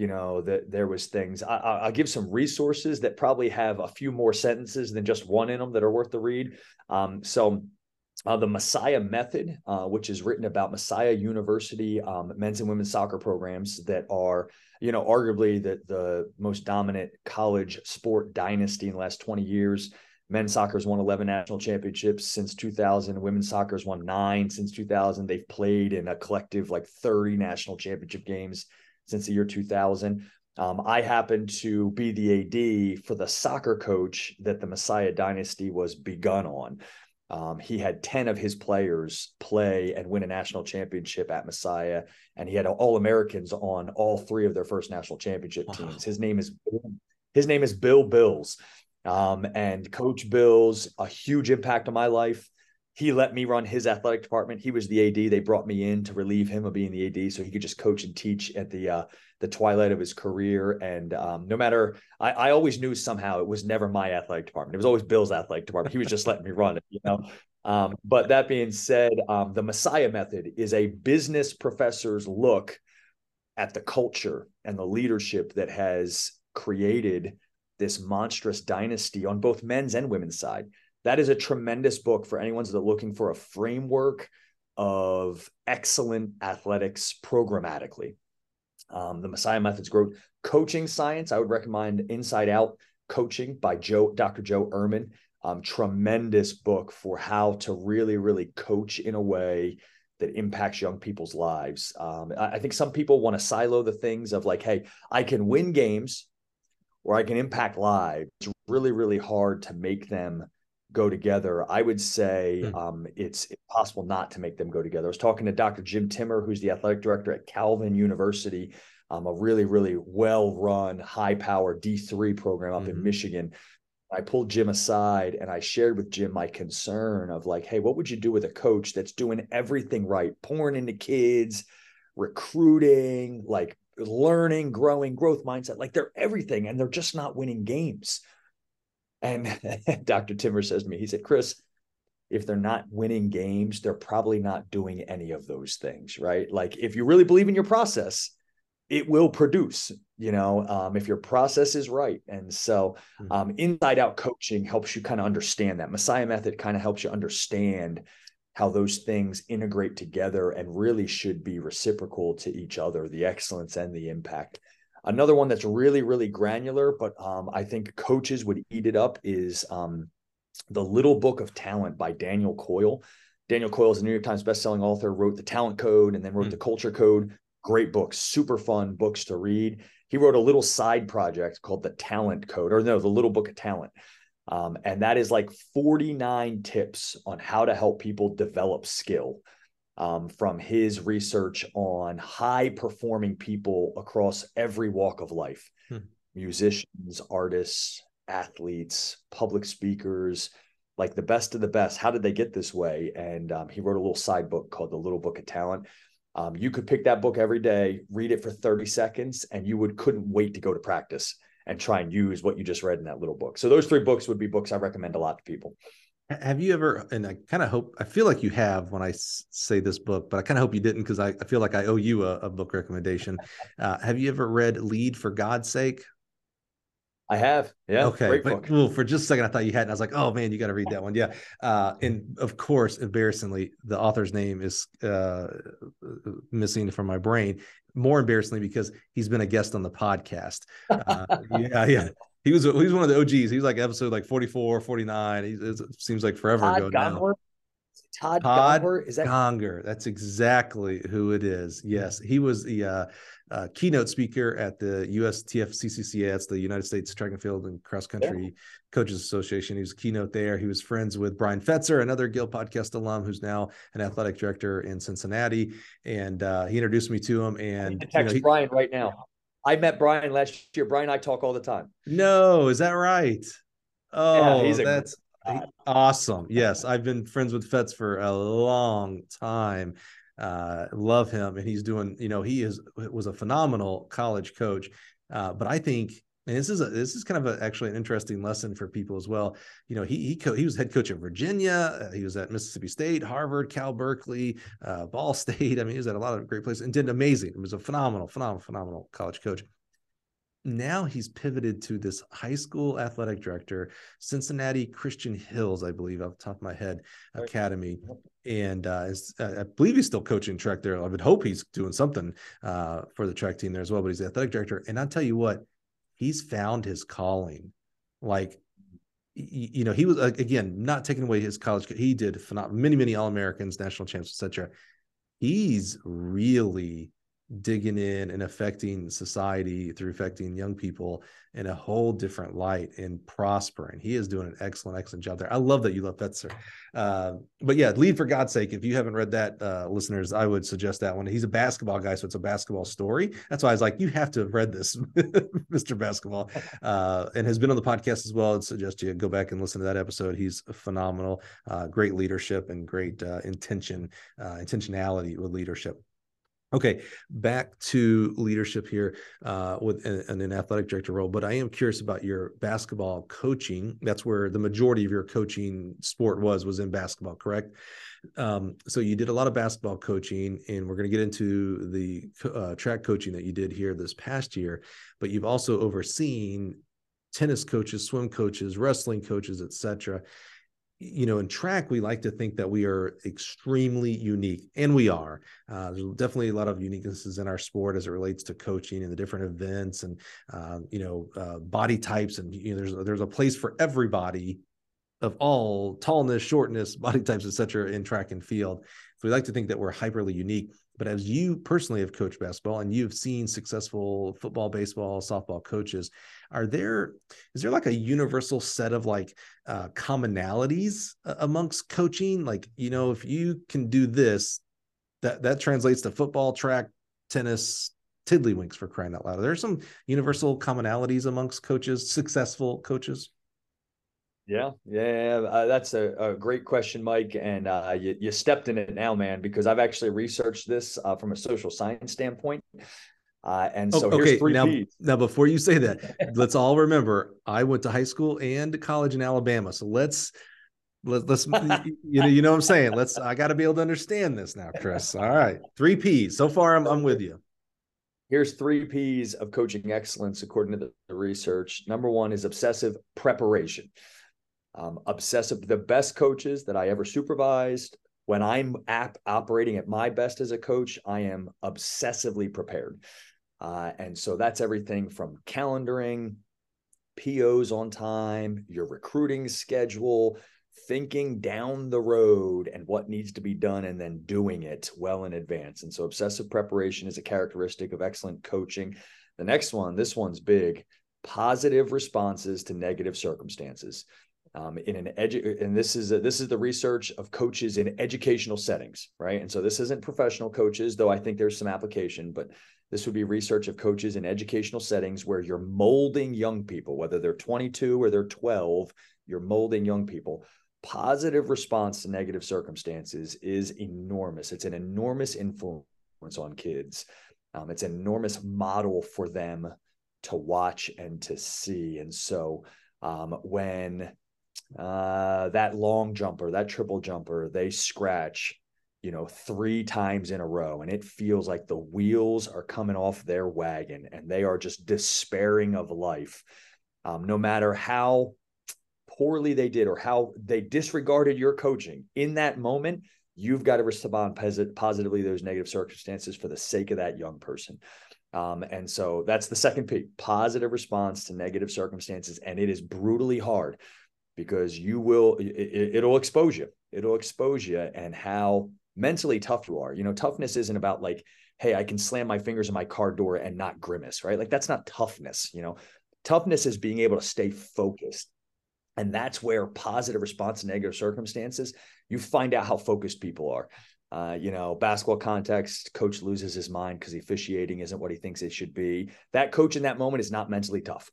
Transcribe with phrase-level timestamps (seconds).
[0.00, 3.88] you know that there was things I, will give some resources that probably have a
[3.88, 6.56] few more sentences than just one in them that are worth the read.
[6.88, 7.62] Um, so
[8.24, 12.90] uh, the messiah method uh, which is written about messiah university um, men's and women's
[12.90, 14.48] soccer programs that are
[14.80, 19.92] you know arguably the, the most dominant college sport dynasty in the last 20 years.
[20.32, 24.70] Men's soccer has won 11 national championships since 2000 women's soccer has won nine since
[24.70, 28.66] 2000 they've played in a collective like 30 national championship games
[29.10, 30.26] since the year 2000.
[30.56, 35.70] Um, I happened to be the AD for the soccer coach that the Messiah dynasty
[35.70, 36.78] was begun on.
[37.30, 42.02] Um, he had 10 of his players play and win a national championship at Messiah,
[42.36, 45.74] and he had All Americans on all three of their first national championship wow.
[45.74, 46.02] teams.
[46.02, 46.52] His name is
[47.32, 48.58] his name is Bill Bills,
[49.04, 52.50] um, and Coach Bills a huge impact on my life
[52.94, 54.60] he let me run his athletic department.
[54.60, 55.30] He was the AD.
[55.30, 57.78] They brought me in to relieve him of being the AD, so he could just
[57.78, 59.04] coach and teach at the uh,
[59.40, 60.72] the twilight of his career.
[60.82, 64.74] And um, no matter, I, I, always knew somehow it was never my athletic department.
[64.74, 65.92] It was always Bill's athletic department.
[65.92, 67.24] He was just letting me run it, you know.
[67.64, 72.78] Um, but that being said, um, the Messiah method is a business professor's look
[73.56, 77.38] at the culture and the leadership that has created
[77.78, 80.66] this monstrous dynasty on both men's and women's side
[81.04, 84.28] that is a tremendous book for anyone that's looking for a framework
[84.76, 88.16] of excellent athletics programmatically.
[88.90, 92.78] Um, the Messiah Methods Growth Coaching Science, I would recommend Inside Out
[93.08, 94.42] Coaching by Joe, Dr.
[94.42, 95.10] Joe Ehrmann.
[95.42, 99.78] Um, tremendous book for how to really, really coach in a way
[100.18, 101.94] that impacts young people's lives.
[101.98, 105.22] Um, I, I think some people want to silo the things of like, hey, I
[105.22, 106.26] can win games
[107.04, 108.28] or I can impact lives.
[108.40, 110.44] It's really, really hard to make them
[110.92, 111.70] go together.
[111.70, 112.74] I would say mm.
[112.74, 115.06] um, it's impossible not to make them go together.
[115.06, 115.82] I was talking to Dr.
[115.82, 118.74] Jim Timmer, who's the athletic director at Calvin University,
[119.10, 122.90] um, a really, really well run, high power D3 program up mm-hmm.
[122.90, 123.52] in Michigan.
[124.12, 127.96] I pulled Jim aside and I shared with Jim my concern of like, hey, what
[127.96, 131.64] would you do with a coach that's doing everything right, pouring into kids,
[132.16, 138.20] recruiting, like learning, growing, growth mindset, like they're everything, and they're just not winning games.
[139.22, 139.58] And
[140.04, 140.34] Dr.
[140.34, 141.60] Timmer says to me, he said, Chris,
[142.30, 146.50] if they're not winning games, they're probably not doing any of those things, right?
[146.50, 148.30] Like if you really believe in your process,
[148.88, 152.22] it will produce, you know, um, if your process is right.
[152.28, 153.32] And so mm-hmm.
[153.32, 155.90] um, inside out coaching helps you kind of understand that.
[155.90, 158.02] Messiah method kind of helps you understand
[158.54, 163.76] how those things integrate together and really should be reciprocal to each other, the excellence
[163.76, 164.58] and the impact.
[165.04, 169.18] Another one that's really, really granular, but um, I think coaches would eat it up
[169.24, 170.10] is um,
[170.70, 173.02] The Little Book of Talent by Daniel Coyle.
[173.48, 176.34] Daniel Coyle is a New York Times bestselling author, wrote The Talent Code and then
[176.34, 176.50] wrote mm.
[176.50, 177.36] The Culture Code.
[177.62, 179.82] Great books, super fun books to read.
[180.08, 183.48] He wrote a little side project called The Talent Code, or no, The Little Book
[183.48, 183.92] of Talent.
[184.48, 189.40] Um, and that is like 49 tips on how to help people develop skill
[190.00, 195.98] um, from his research on high performing people across every walk of life hmm.
[196.34, 200.50] musicians, artists, athletes, public speakers,
[200.96, 201.98] like the best of the best.
[201.98, 203.12] How did they get this way?
[203.14, 205.86] And um, he wrote a little side book called The Little Book of Talent.
[206.34, 209.76] Um, you could pick that book every day, read it for 30 seconds, and you
[209.76, 211.36] would couldn't wait to go to practice
[211.66, 213.58] and try and use what you just read in that little book.
[213.58, 215.76] So those three books would be books I recommend a lot to people.
[216.30, 219.08] Have you ever, and I kind of hope, I feel like you have when I
[219.08, 221.58] s- say this book, but I kind of hope you didn't because I, I, feel
[221.58, 223.36] like I owe you a, a book recommendation.
[223.78, 226.02] Uh, have you ever read Lead for God's Sake?
[227.28, 227.72] I have.
[227.88, 228.06] Yeah.
[228.06, 228.40] Okay.
[228.42, 229.90] But, well, for just a second, I thought you hadn't.
[229.90, 231.14] I was like, oh man, you got to read that one.
[231.14, 231.32] Yeah.
[231.60, 235.48] Uh, and of course, embarrassingly, the author's name is uh,
[236.52, 237.60] missing from my brain.
[237.94, 240.66] More embarrassingly, because he's been a guest on the podcast.
[240.88, 241.86] Uh, yeah.
[241.86, 242.08] Yeah.
[242.44, 243.50] He was he was one of the OGs.
[243.50, 245.44] He was like episode like 44, 49.
[245.44, 247.34] He, it seems like forever Todd ago now.
[248.18, 249.06] Todd, Todd Gongwer?
[249.06, 249.84] Is that Gonger.
[249.84, 251.82] That's exactly who it is.
[251.84, 253.06] Yes, he was the uh,
[253.50, 256.30] uh, keynote speaker at the USTFCCCA.
[256.30, 258.50] That's the United States Track and Field and Cross Country yeah.
[258.92, 259.76] Coaches Association.
[259.76, 260.58] He was a keynote there.
[260.58, 264.82] He was friends with Bryan Fetzer, another Gill podcast alum who's now an athletic director
[264.82, 265.72] in Cincinnati.
[266.04, 267.56] And uh, he introduced me to him.
[267.58, 269.26] And text you know, he, Bryan right now.
[269.64, 270.86] I met Bryan last year.
[270.86, 271.90] Bryan and I talk all the time.
[272.06, 273.44] No, is that right?
[274.12, 275.16] Oh, yeah, that's
[275.86, 276.46] awesome.
[276.50, 279.94] Yes, I've been friends with Fetz for a long time.
[280.38, 282.16] Uh, love him, and he's doing.
[282.18, 284.88] You know, he is was a phenomenal college coach.
[285.32, 286.12] Uh, but I think,
[286.50, 289.16] and this is a, this is kind of a, actually an interesting lesson for people
[289.16, 289.56] as well.
[289.86, 291.96] You know, he he co- he was head coach at Virginia.
[292.00, 295.78] Uh, he was at Mississippi State, Harvard, Cal Berkeley, uh, Ball State.
[295.78, 297.52] I mean, he was at a lot of great places and did amazing.
[297.54, 299.62] He was a phenomenal, phenomenal, phenomenal college coach
[300.64, 306.36] now he's pivoted to this high school athletic director, Cincinnati Christian Hills, I believe, off
[306.36, 307.00] the top of my head,
[307.34, 307.44] right.
[307.44, 307.98] academy.
[308.44, 311.02] And uh, I believe he's still coaching track there.
[311.02, 314.02] I would hope he's doing something uh, for the track team there as well.
[314.02, 315.64] But he's the athletic director, and I'll tell you what,
[316.20, 317.72] he's found his calling.
[318.22, 318.60] Like,
[319.34, 321.88] you know, he was again not taking away his college.
[321.88, 322.40] He did
[322.70, 324.68] many, many All Americans, national champs, etc.
[325.40, 327.10] He's really
[327.62, 331.22] digging in and affecting society through affecting young people
[331.54, 333.98] in a whole different light and prospering.
[333.98, 335.52] He is doing an excellent, excellent job there.
[335.52, 336.52] I love that you love Fetzer.
[336.94, 338.72] Uh, but yeah, lead for God's sake.
[338.72, 341.26] If you haven't read that, uh, listeners, I would suggest that one.
[341.26, 343.32] He's a basketball guy, so it's a basketball story.
[343.48, 344.94] That's why I was like, you have to have read this,
[345.72, 345.98] Mr.
[345.98, 346.50] Basketball,
[346.82, 348.54] uh, and has been on the podcast as well.
[348.54, 350.36] I'd suggest you go back and listen to that episode.
[350.36, 356.00] He's phenomenal, uh, great leadership and great uh, intention, uh, intentionality with leadership.
[356.72, 361.68] Okay, back to leadership here uh, with an, an, athletic director role, but I am
[361.68, 363.98] curious about your basketball coaching.
[364.02, 367.74] That's where the majority of your coaching sport was was in basketball, correct?
[368.36, 371.90] Um, so you did a lot of basketball coaching, and we're going to get into
[371.90, 374.84] the uh, track coaching that you did here this past year.
[375.18, 376.78] But you've also overseen
[377.32, 380.22] tennis coaches, swim coaches, wrestling coaches, etc
[381.02, 385.08] you know, in track, we like to think that we are extremely unique, and we
[385.08, 385.40] are.
[385.66, 389.02] Uh, there's definitely a lot of uniquenesses in our sport as it relates to coaching
[389.02, 390.20] and the different events, and
[390.52, 394.60] uh, you know, uh, body types, and you know, there's there's a place for everybody
[395.22, 397.90] of all tallness, shortness, body types, etc.
[397.90, 398.84] in track and field.
[398.84, 400.74] So we like to think that we're hyperly unique.
[401.00, 406.10] But as you personally have coached basketball and you've seen successful football, baseball, softball coaches,
[406.50, 407.14] are there
[407.54, 409.34] is there like a universal set of like
[409.64, 412.44] uh, commonalities uh, amongst coaching?
[412.44, 414.60] Like you know, if you can do this,
[415.22, 416.88] that that translates to football, track,
[417.30, 417.92] tennis,
[418.26, 419.38] tiddlywinks for crying out loud.
[419.38, 423.30] Are there some universal commonalities amongst coaches, successful coaches?
[424.50, 427.36] Yeah, yeah, uh, that's a, a, great question, Mike.
[427.40, 431.14] And uh, you, you, stepped in it now, man, because I've actually researched this uh,
[431.14, 432.64] from a social science standpoint.
[433.44, 434.88] Uh, and so oh, okay, now, P's.
[434.98, 439.14] now before you say that, let's all remember I went to high school and college
[439.14, 439.72] in Alabama.
[439.72, 440.32] So let's
[441.04, 442.90] let, let's you know you know what I'm saying.
[442.90, 445.14] Let's I got to be able to understand this now, Chris.
[445.14, 446.36] All right, three P's.
[446.36, 447.40] So far, I'm I'm with you.
[448.30, 451.84] Here's three P's of coaching excellence according to the research.
[451.86, 453.90] Number one is obsessive preparation
[454.74, 455.66] um, obsessive.
[455.66, 457.96] The best coaches that I ever supervised,
[458.26, 463.02] when I'm ap- operating at my best as a coach, I am obsessively prepared.
[463.60, 466.36] Uh, and so that's everything from calendaring,
[467.16, 470.38] POs on time, your recruiting schedule,
[470.88, 475.24] thinking down the road and what needs to be done, and then doing it well
[475.24, 475.82] in advance.
[475.82, 478.96] And so obsessive preparation is a characteristic of excellent coaching.
[479.36, 480.84] The next one, this one's big
[481.22, 484.06] positive responses to negative circumstances
[484.54, 487.94] um, in an edu- and this is a, this is the research of coaches in
[488.00, 489.40] educational settings right?
[489.40, 492.48] And so this isn't professional coaches though i think there's some application but
[492.90, 497.18] this would be research of coaches in educational settings where you're molding young people whether
[497.18, 498.92] they're 22 or they're 12
[499.30, 500.44] you're molding young people.
[500.82, 504.52] Positive response to negative circumstances is enormous.
[504.52, 505.84] It's an enormous influence
[506.38, 507.06] on kids.
[507.54, 509.72] Um, it's an enormous model for them
[510.24, 511.98] to watch and to see.
[511.98, 512.64] And so
[513.02, 514.10] um, when
[514.78, 518.60] uh, that long jumper, that triple jumper, they scratch,
[519.02, 522.96] you know, three times in a row, and it feels like the wheels are coming
[522.96, 526.44] off their wagon and they are just despairing of life.
[527.04, 528.34] Um, no matter how
[529.08, 533.04] poorly they did or how they disregarded your coaching in that moment,
[533.34, 534.38] you've got to respond
[534.74, 537.78] positively to those negative circumstances for the sake of that young person.
[538.32, 542.38] Um, and so that's the second P positive response to negative circumstances.
[542.38, 543.78] And it is brutally hard
[544.40, 546.68] because you will, it, will expose you.
[546.92, 549.92] It'll expose you and how mentally tough you are.
[549.92, 551.22] You know, toughness isn't about like,
[551.58, 554.38] hey, I can slam my fingers in my car door and not grimace, right?
[554.38, 555.50] Like that's not toughness.
[555.52, 555.76] You know,
[556.24, 558.30] toughness is being able to stay focused.
[558.96, 561.74] And that's where positive response to negative circumstances,
[562.08, 563.68] you find out how focused people are.
[564.10, 568.40] Uh, you know, basketball context, coach loses his mind because officiating isn't what he thinks
[568.40, 569.10] it should be.
[569.34, 571.10] That coach in that moment is not mentally tough.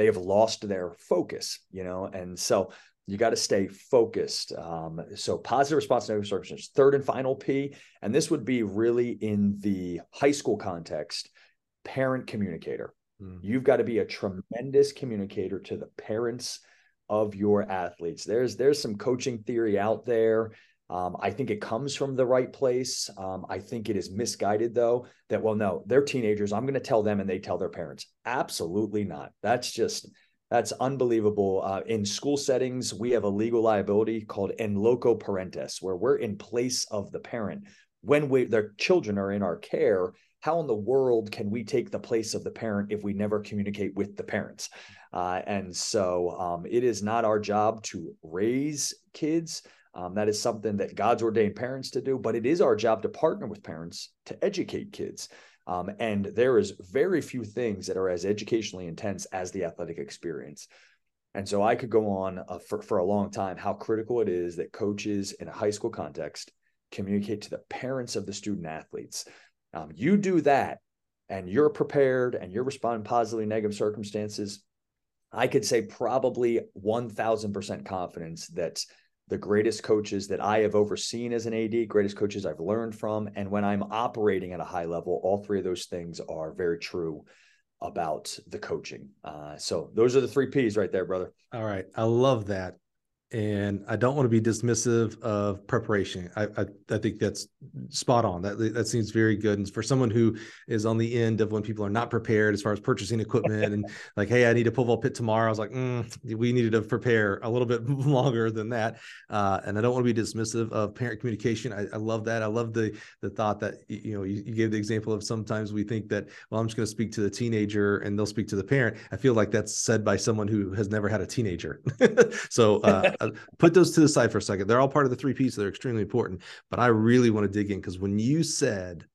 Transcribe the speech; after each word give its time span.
They 0.00 0.06
have 0.06 0.16
lost 0.16 0.66
their 0.66 0.94
focus, 0.98 1.58
you 1.70 1.84
know, 1.84 2.06
and 2.06 2.38
so 2.38 2.72
you 3.06 3.18
got 3.18 3.30
to 3.30 3.36
stay 3.36 3.68
focused. 3.68 4.50
Um, 4.56 4.98
so 5.14 5.36
positive 5.36 5.76
response 5.76 6.06
to 6.06 6.12
negative 6.12 6.30
circumstances. 6.30 6.70
Third 6.74 6.94
and 6.94 7.04
final 7.04 7.34
P, 7.34 7.74
and 8.00 8.14
this 8.14 8.30
would 8.30 8.46
be 8.46 8.62
really 8.62 9.10
in 9.10 9.58
the 9.60 10.00
high 10.10 10.30
school 10.30 10.56
context, 10.56 11.28
parent 11.84 12.26
communicator. 12.26 12.94
Mm. 13.22 13.40
You've 13.42 13.62
got 13.62 13.76
to 13.76 13.84
be 13.84 13.98
a 13.98 14.06
tremendous 14.06 14.92
communicator 14.92 15.58
to 15.58 15.76
the 15.76 15.90
parents 15.98 16.60
of 17.10 17.34
your 17.34 17.70
athletes. 17.70 18.24
There's 18.24 18.56
there's 18.56 18.80
some 18.80 18.96
coaching 18.96 19.40
theory 19.40 19.78
out 19.78 20.06
there 20.06 20.52
um, 20.90 21.16
I 21.20 21.30
think 21.30 21.50
it 21.50 21.60
comes 21.60 21.94
from 21.94 22.16
the 22.16 22.26
right 22.26 22.52
place. 22.52 23.08
Um, 23.16 23.46
I 23.48 23.58
think 23.60 23.88
it 23.88 23.96
is 23.96 24.10
misguided, 24.10 24.74
though, 24.74 25.06
that, 25.28 25.42
well, 25.42 25.54
no, 25.54 25.84
they're 25.86 26.02
teenagers. 26.02 26.52
I'm 26.52 26.64
going 26.64 26.74
to 26.74 26.80
tell 26.80 27.02
them 27.02 27.20
and 27.20 27.30
they 27.30 27.38
tell 27.38 27.58
their 27.58 27.68
parents. 27.68 28.06
Absolutely 28.26 29.04
not. 29.04 29.30
That's 29.42 29.70
just, 29.70 30.10
that's 30.50 30.72
unbelievable. 30.72 31.62
Uh, 31.64 31.82
in 31.86 32.04
school 32.04 32.36
settings, 32.36 32.92
we 32.92 33.12
have 33.12 33.22
a 33.22 33.28
legal 33.28 33.62
liability 33.62 34.22
called 34.22 34.50
in 34.58 34.74
loco 34.74 35.14
parentis, 35.14 35.80
where 35.80 35.96
we're 35.96 36.16
in 36.16 36.36
place 36.36 36.84
of 36.90 37.12
the 37.12 37.20
parent. 37.20 37.68
When 38.02 38.28
we, 38.28 38.44
their 38.44 38.72
children 38.76 39.16
are 39.16 39.30
in 39.30 39.42
our 39.42 39.58
care, 39.58 40.12
how 40.40 40.58
in 40.60 40.66
the 40.66 40.74
world 40.74 41.30
can 41.30 41.50
we 41.50 41.62
take 41.62 41.90
the 41.90 41.98
place 41.98 42.34
of 42.34 42.42
the 42.42 42.50
parent 42.50 42.90
if 42.90 43.04
we 43.04 43.12
never 43.12 43.40
communicate 43.40 43.94
with 43.94 44.16
the 44.16 44.24
parents? 44.24 44.70
Uh, 45.12 45.42
and 45.46 45.76
so 45.76 46.30
um, 46.30 46.66
it 46.68 46.82
is 46.82 47.02
not 47.02 47.24
our 47.24 47.38
job 47.38 47.82
to 47.82 48.14
raise 48.22 48.94
kids. 49.12 49.62
Um, 49.94 50.14
that 50.14 50.28
is 50.28 50.40
something 50.40 50.76
that 50.76 50.94
God's 50.94 51.22
ordained 51.22 51.56
parents 51.56 51.90
to 51.90 52.00
do, 52.00 52.18
but 52.18 52.36
it 52.36 52.46
is 52.46 52.60
our 52.60 52.76
job 52.76 53.02
to 53.02 53.08
partner 53.08 53.46
with 53.46 53.62
parents 53.62 54.10
to 54.26 54.44
educate 54.44 54.92
kids. 54.92 55.28
Um, 55.66 55.90
and 55.98 56.26
there 56.26 56.58
is 56.58 56.74
very 56.92 57.20
few 57.20 57.44
things 57.44 57.86
that 57.86 57.96
are 57.96 58.08
as 58.08 58.24
educationally 58.24 58.86
intense 58.86 59.26
as 59.26 59.50
the 59.50 59.64
athletic 59.64 59.98
experience. 59.98 60.68
And 61.34 61.48
so 61.48 61.62
I 61.62 61.76
could 61.76 61.90
go 61.90 62.10
on 62.10 62.38
uh, 62.38 62.58
for, 62.68 62.82
for 62.82 62.98
a 62.98 63.04
long 63.04 63.30
time 63.30 63.56
how 63.56 63.74
critical 63.74 64.20
it 64.20 64.28
is 64.28 64.56
that 64.56 64.72
coaches 64.72 65.32
in 65.32 65.48
a 65.48 65.52
high 65.52 65.70
school 65.70 65.90
context 65.90 66.52
communicate 66.90 67.42
to 67.42 67.50
the 67.50 67.62
parents 67.68 68.16
of 68.16 68.26
the 68.26 68.32
student 68.32 68.66
athletes. 68.66 69.26
Um, 69.72 69.90
you 69.94 70.16
do 70.16 70.40
that 70.40 70.78
and 71.28 71.48
you're 71.48 71.70
prepared 71.70 72.34
and 72.34 72.52
you're 72.52 72.64
responding 72.64 73.04
positively 73.04 73.46
negative 73.46 73.76
circumstances. 73.76 74.64
I 75.32 75.46
could 75.46 75.64
say 75.64 75.82
probably 75.82 76.60
1000% 76.76 77.84
confidence 77.84 78.48
that 78.48 78.84
the 79.30 79.38
greatest 79.38 79.82
coaches 79.84 80.28
that 80.28 80.40
I 80.40 80.58
have 80.58 80.74
overseen 80.74 81.32
as 81.32 81.46
an 81.46 81.54
AD, 81.54 81.88
greatest 81.88 82.16
coaches 82.16 82.44
I've 82.44 82.60
learned 82.60 82.94
from. 82.94 83.30
And 83.36 83.50
when 83.50 83.64
I'm 83.64 83.84
operating 83.84 84.52
at 84.52 84.60
a 84.60 84.64
high 84.64 84.84
level, 84.84 85.20
all 85.22 85.38
three 85.38 85.58
of 85.58 85.64
those 85.64 85.86
things 85.86 86.20
are 86.20 86.52
very 86.52 86.78
true 86.78 87.24
about 87.80 88.36
the 88.48 88.58
coaching. 88.58 89.08
Uh, 89.24 89.56
so 89.56 89.90
those 89.94 90.16
are 90.16 90.20
the 90.20 90.28
three 90.28 90.48
P's 90.48 90.76
right 90.76 90.90
there, 90.90 91.04
brother. 91.04 91.32
All 91.52 91.64
right. 91.64 91.86
I 91.96 92.02
love 92.02 92.48
that 92.48 92.76
and 93.32 93.84
I 93.86 93.94
don't 93.94 94.16
want 94.16 94.24
to 94.24 94.28
be 94.28 94.40
dismissive 94.40 95.20
of 95.22 95.64
preparation. 95.68 96.30
I, 96.34 96.44
I, 96.56 96.66
I 96.90 96.98
think 96.98 97.20
that's 97.20 97.46
spot 97.88 98.24
on. 98.24 98.42
That 98.42 98.58
that 98.74 98.88
seems 98.88 99.10
very 99.10 99.36
good. 99.36 99.58
And 99.58 99.72
for 99.72 99.84
someone 99.84 100.10
who 100.10 100.36
is 100.66 100.84
on 100.84 100.98
the 100.98 101.22
end 101.22 101.40
of 101.40 101.52
when 101.52 101.62
people 101.62 101.84
are 101.84 101.90
not 101.90 102.10
prepared 102.10 102.54
as 102.54 102.62
far 102.62 102.72
as 102.72 102.80
purchasing 102.80 103.20
equipment 103.20 103.72
and 103.72 103.88
like, 104.16 104.28
hey, 104.28 104.50
I 104.50 104.52
need 104.52 104.66
a 104.66 104.72
pole 104.72 104.84
vault 104.84 105.02
pit 105.02 105.14
tomorrow. 105.14 105.46
I 105.46 105.48
was 105.48 105.60
like, 105.60 105.70
mm, 105.70 106.36
we 106.36 106.52
needed 106.52 106.72
to 106.72 106.82
prepare 106.82 107.38
a 107.44 107.48
little 107.48 107.66
bit 107.66 107.88
longer 107.88 108.50
than 108.50 108.68
that. 108.70 108.98
Uh, 109.28 109.60
and 109.64 109.78
I 109.78 109.80
don't 109.80 109.94
want 109.94 110.04
to 110.04 110.12
be 110.12 110.20
dismissive 110.20 110.72
of 110.72 110.96
parent 110.96 111.20
communication. 111.20 111.72
I, 111.72 111.86
I, 111.92 111.98
love 111.98 112.24
that. 112.24 112.42
I 112.42 112.46
love 112.46 112.72
the 112.72 112.98
the 113.20 113.30
thought 113.30 113.60
that 113.60 113.74
you 113.88 114.14
know 114.14 114.24
you, 114.24 114.42
you 114.44 114.54
gave 114.54 114.72
the 114.72 114.78
example 114.78 115.12
of 115.12 115.22
sometimes 115.22 115.72
we 115.72 115.84
think 115.84 116.08
that 116.08 116.28
well, 116.50 116.60
I'm 116.60 116.66
just 116.66 116.76
going 116.76 116.86
to 116.86 116.90
speak 116.90 117.12
to 117.12 117.20
the 117.20 117.30
teenager 117.30 117.98
and 117.98 118.18
they'll 118.18 118.26
speak 118.26 118.48
to 118.48 118.56
the 118.56 118.64
parent. 118.64 118.96
I 119.12 119.16
feel 119.16 119.34
like 119.34 119.52
that's 119.52 119.76
said 119.76 120.04
by 120.04 120.16
someone 120.16 120.48
who 120.48 120.72
has 120.72 120.88
never 120.88 121.08
had 121.08 121.20
a 121.20 121.26
teenager. 121.26 121.80
so. 122.50 122.80
Uh, 122.80 123.12
uh, 123.20 123.30
put 123.58 123.74
those 123.74 123.92
to 123.92 124.00
the 124.00 124.08
side 124.08 124.32
for 124.32 124.38
a 124.38 124.42
second. 124.42 124.66
They're 124.66 124.80
all 124.80 124.88
part 124.88 125.04
of 125.04 125.10
the 125.10 125.16
three 125.16 125.34
pieces. 125.34 125.56
They're 125.56 125.68
extremely 125.68 126.02
important. 126.02 126.42
But 126.70 126.80
I 126.80 126.86
really 126.86 127.30
want 127.30 127.44
to 127.44 127.52
dig 127.52 127.70
in 127.70 127.80
because 127.80 127.98
when 127.98 128.18
you 128.18 128.42
said 128.42 129.06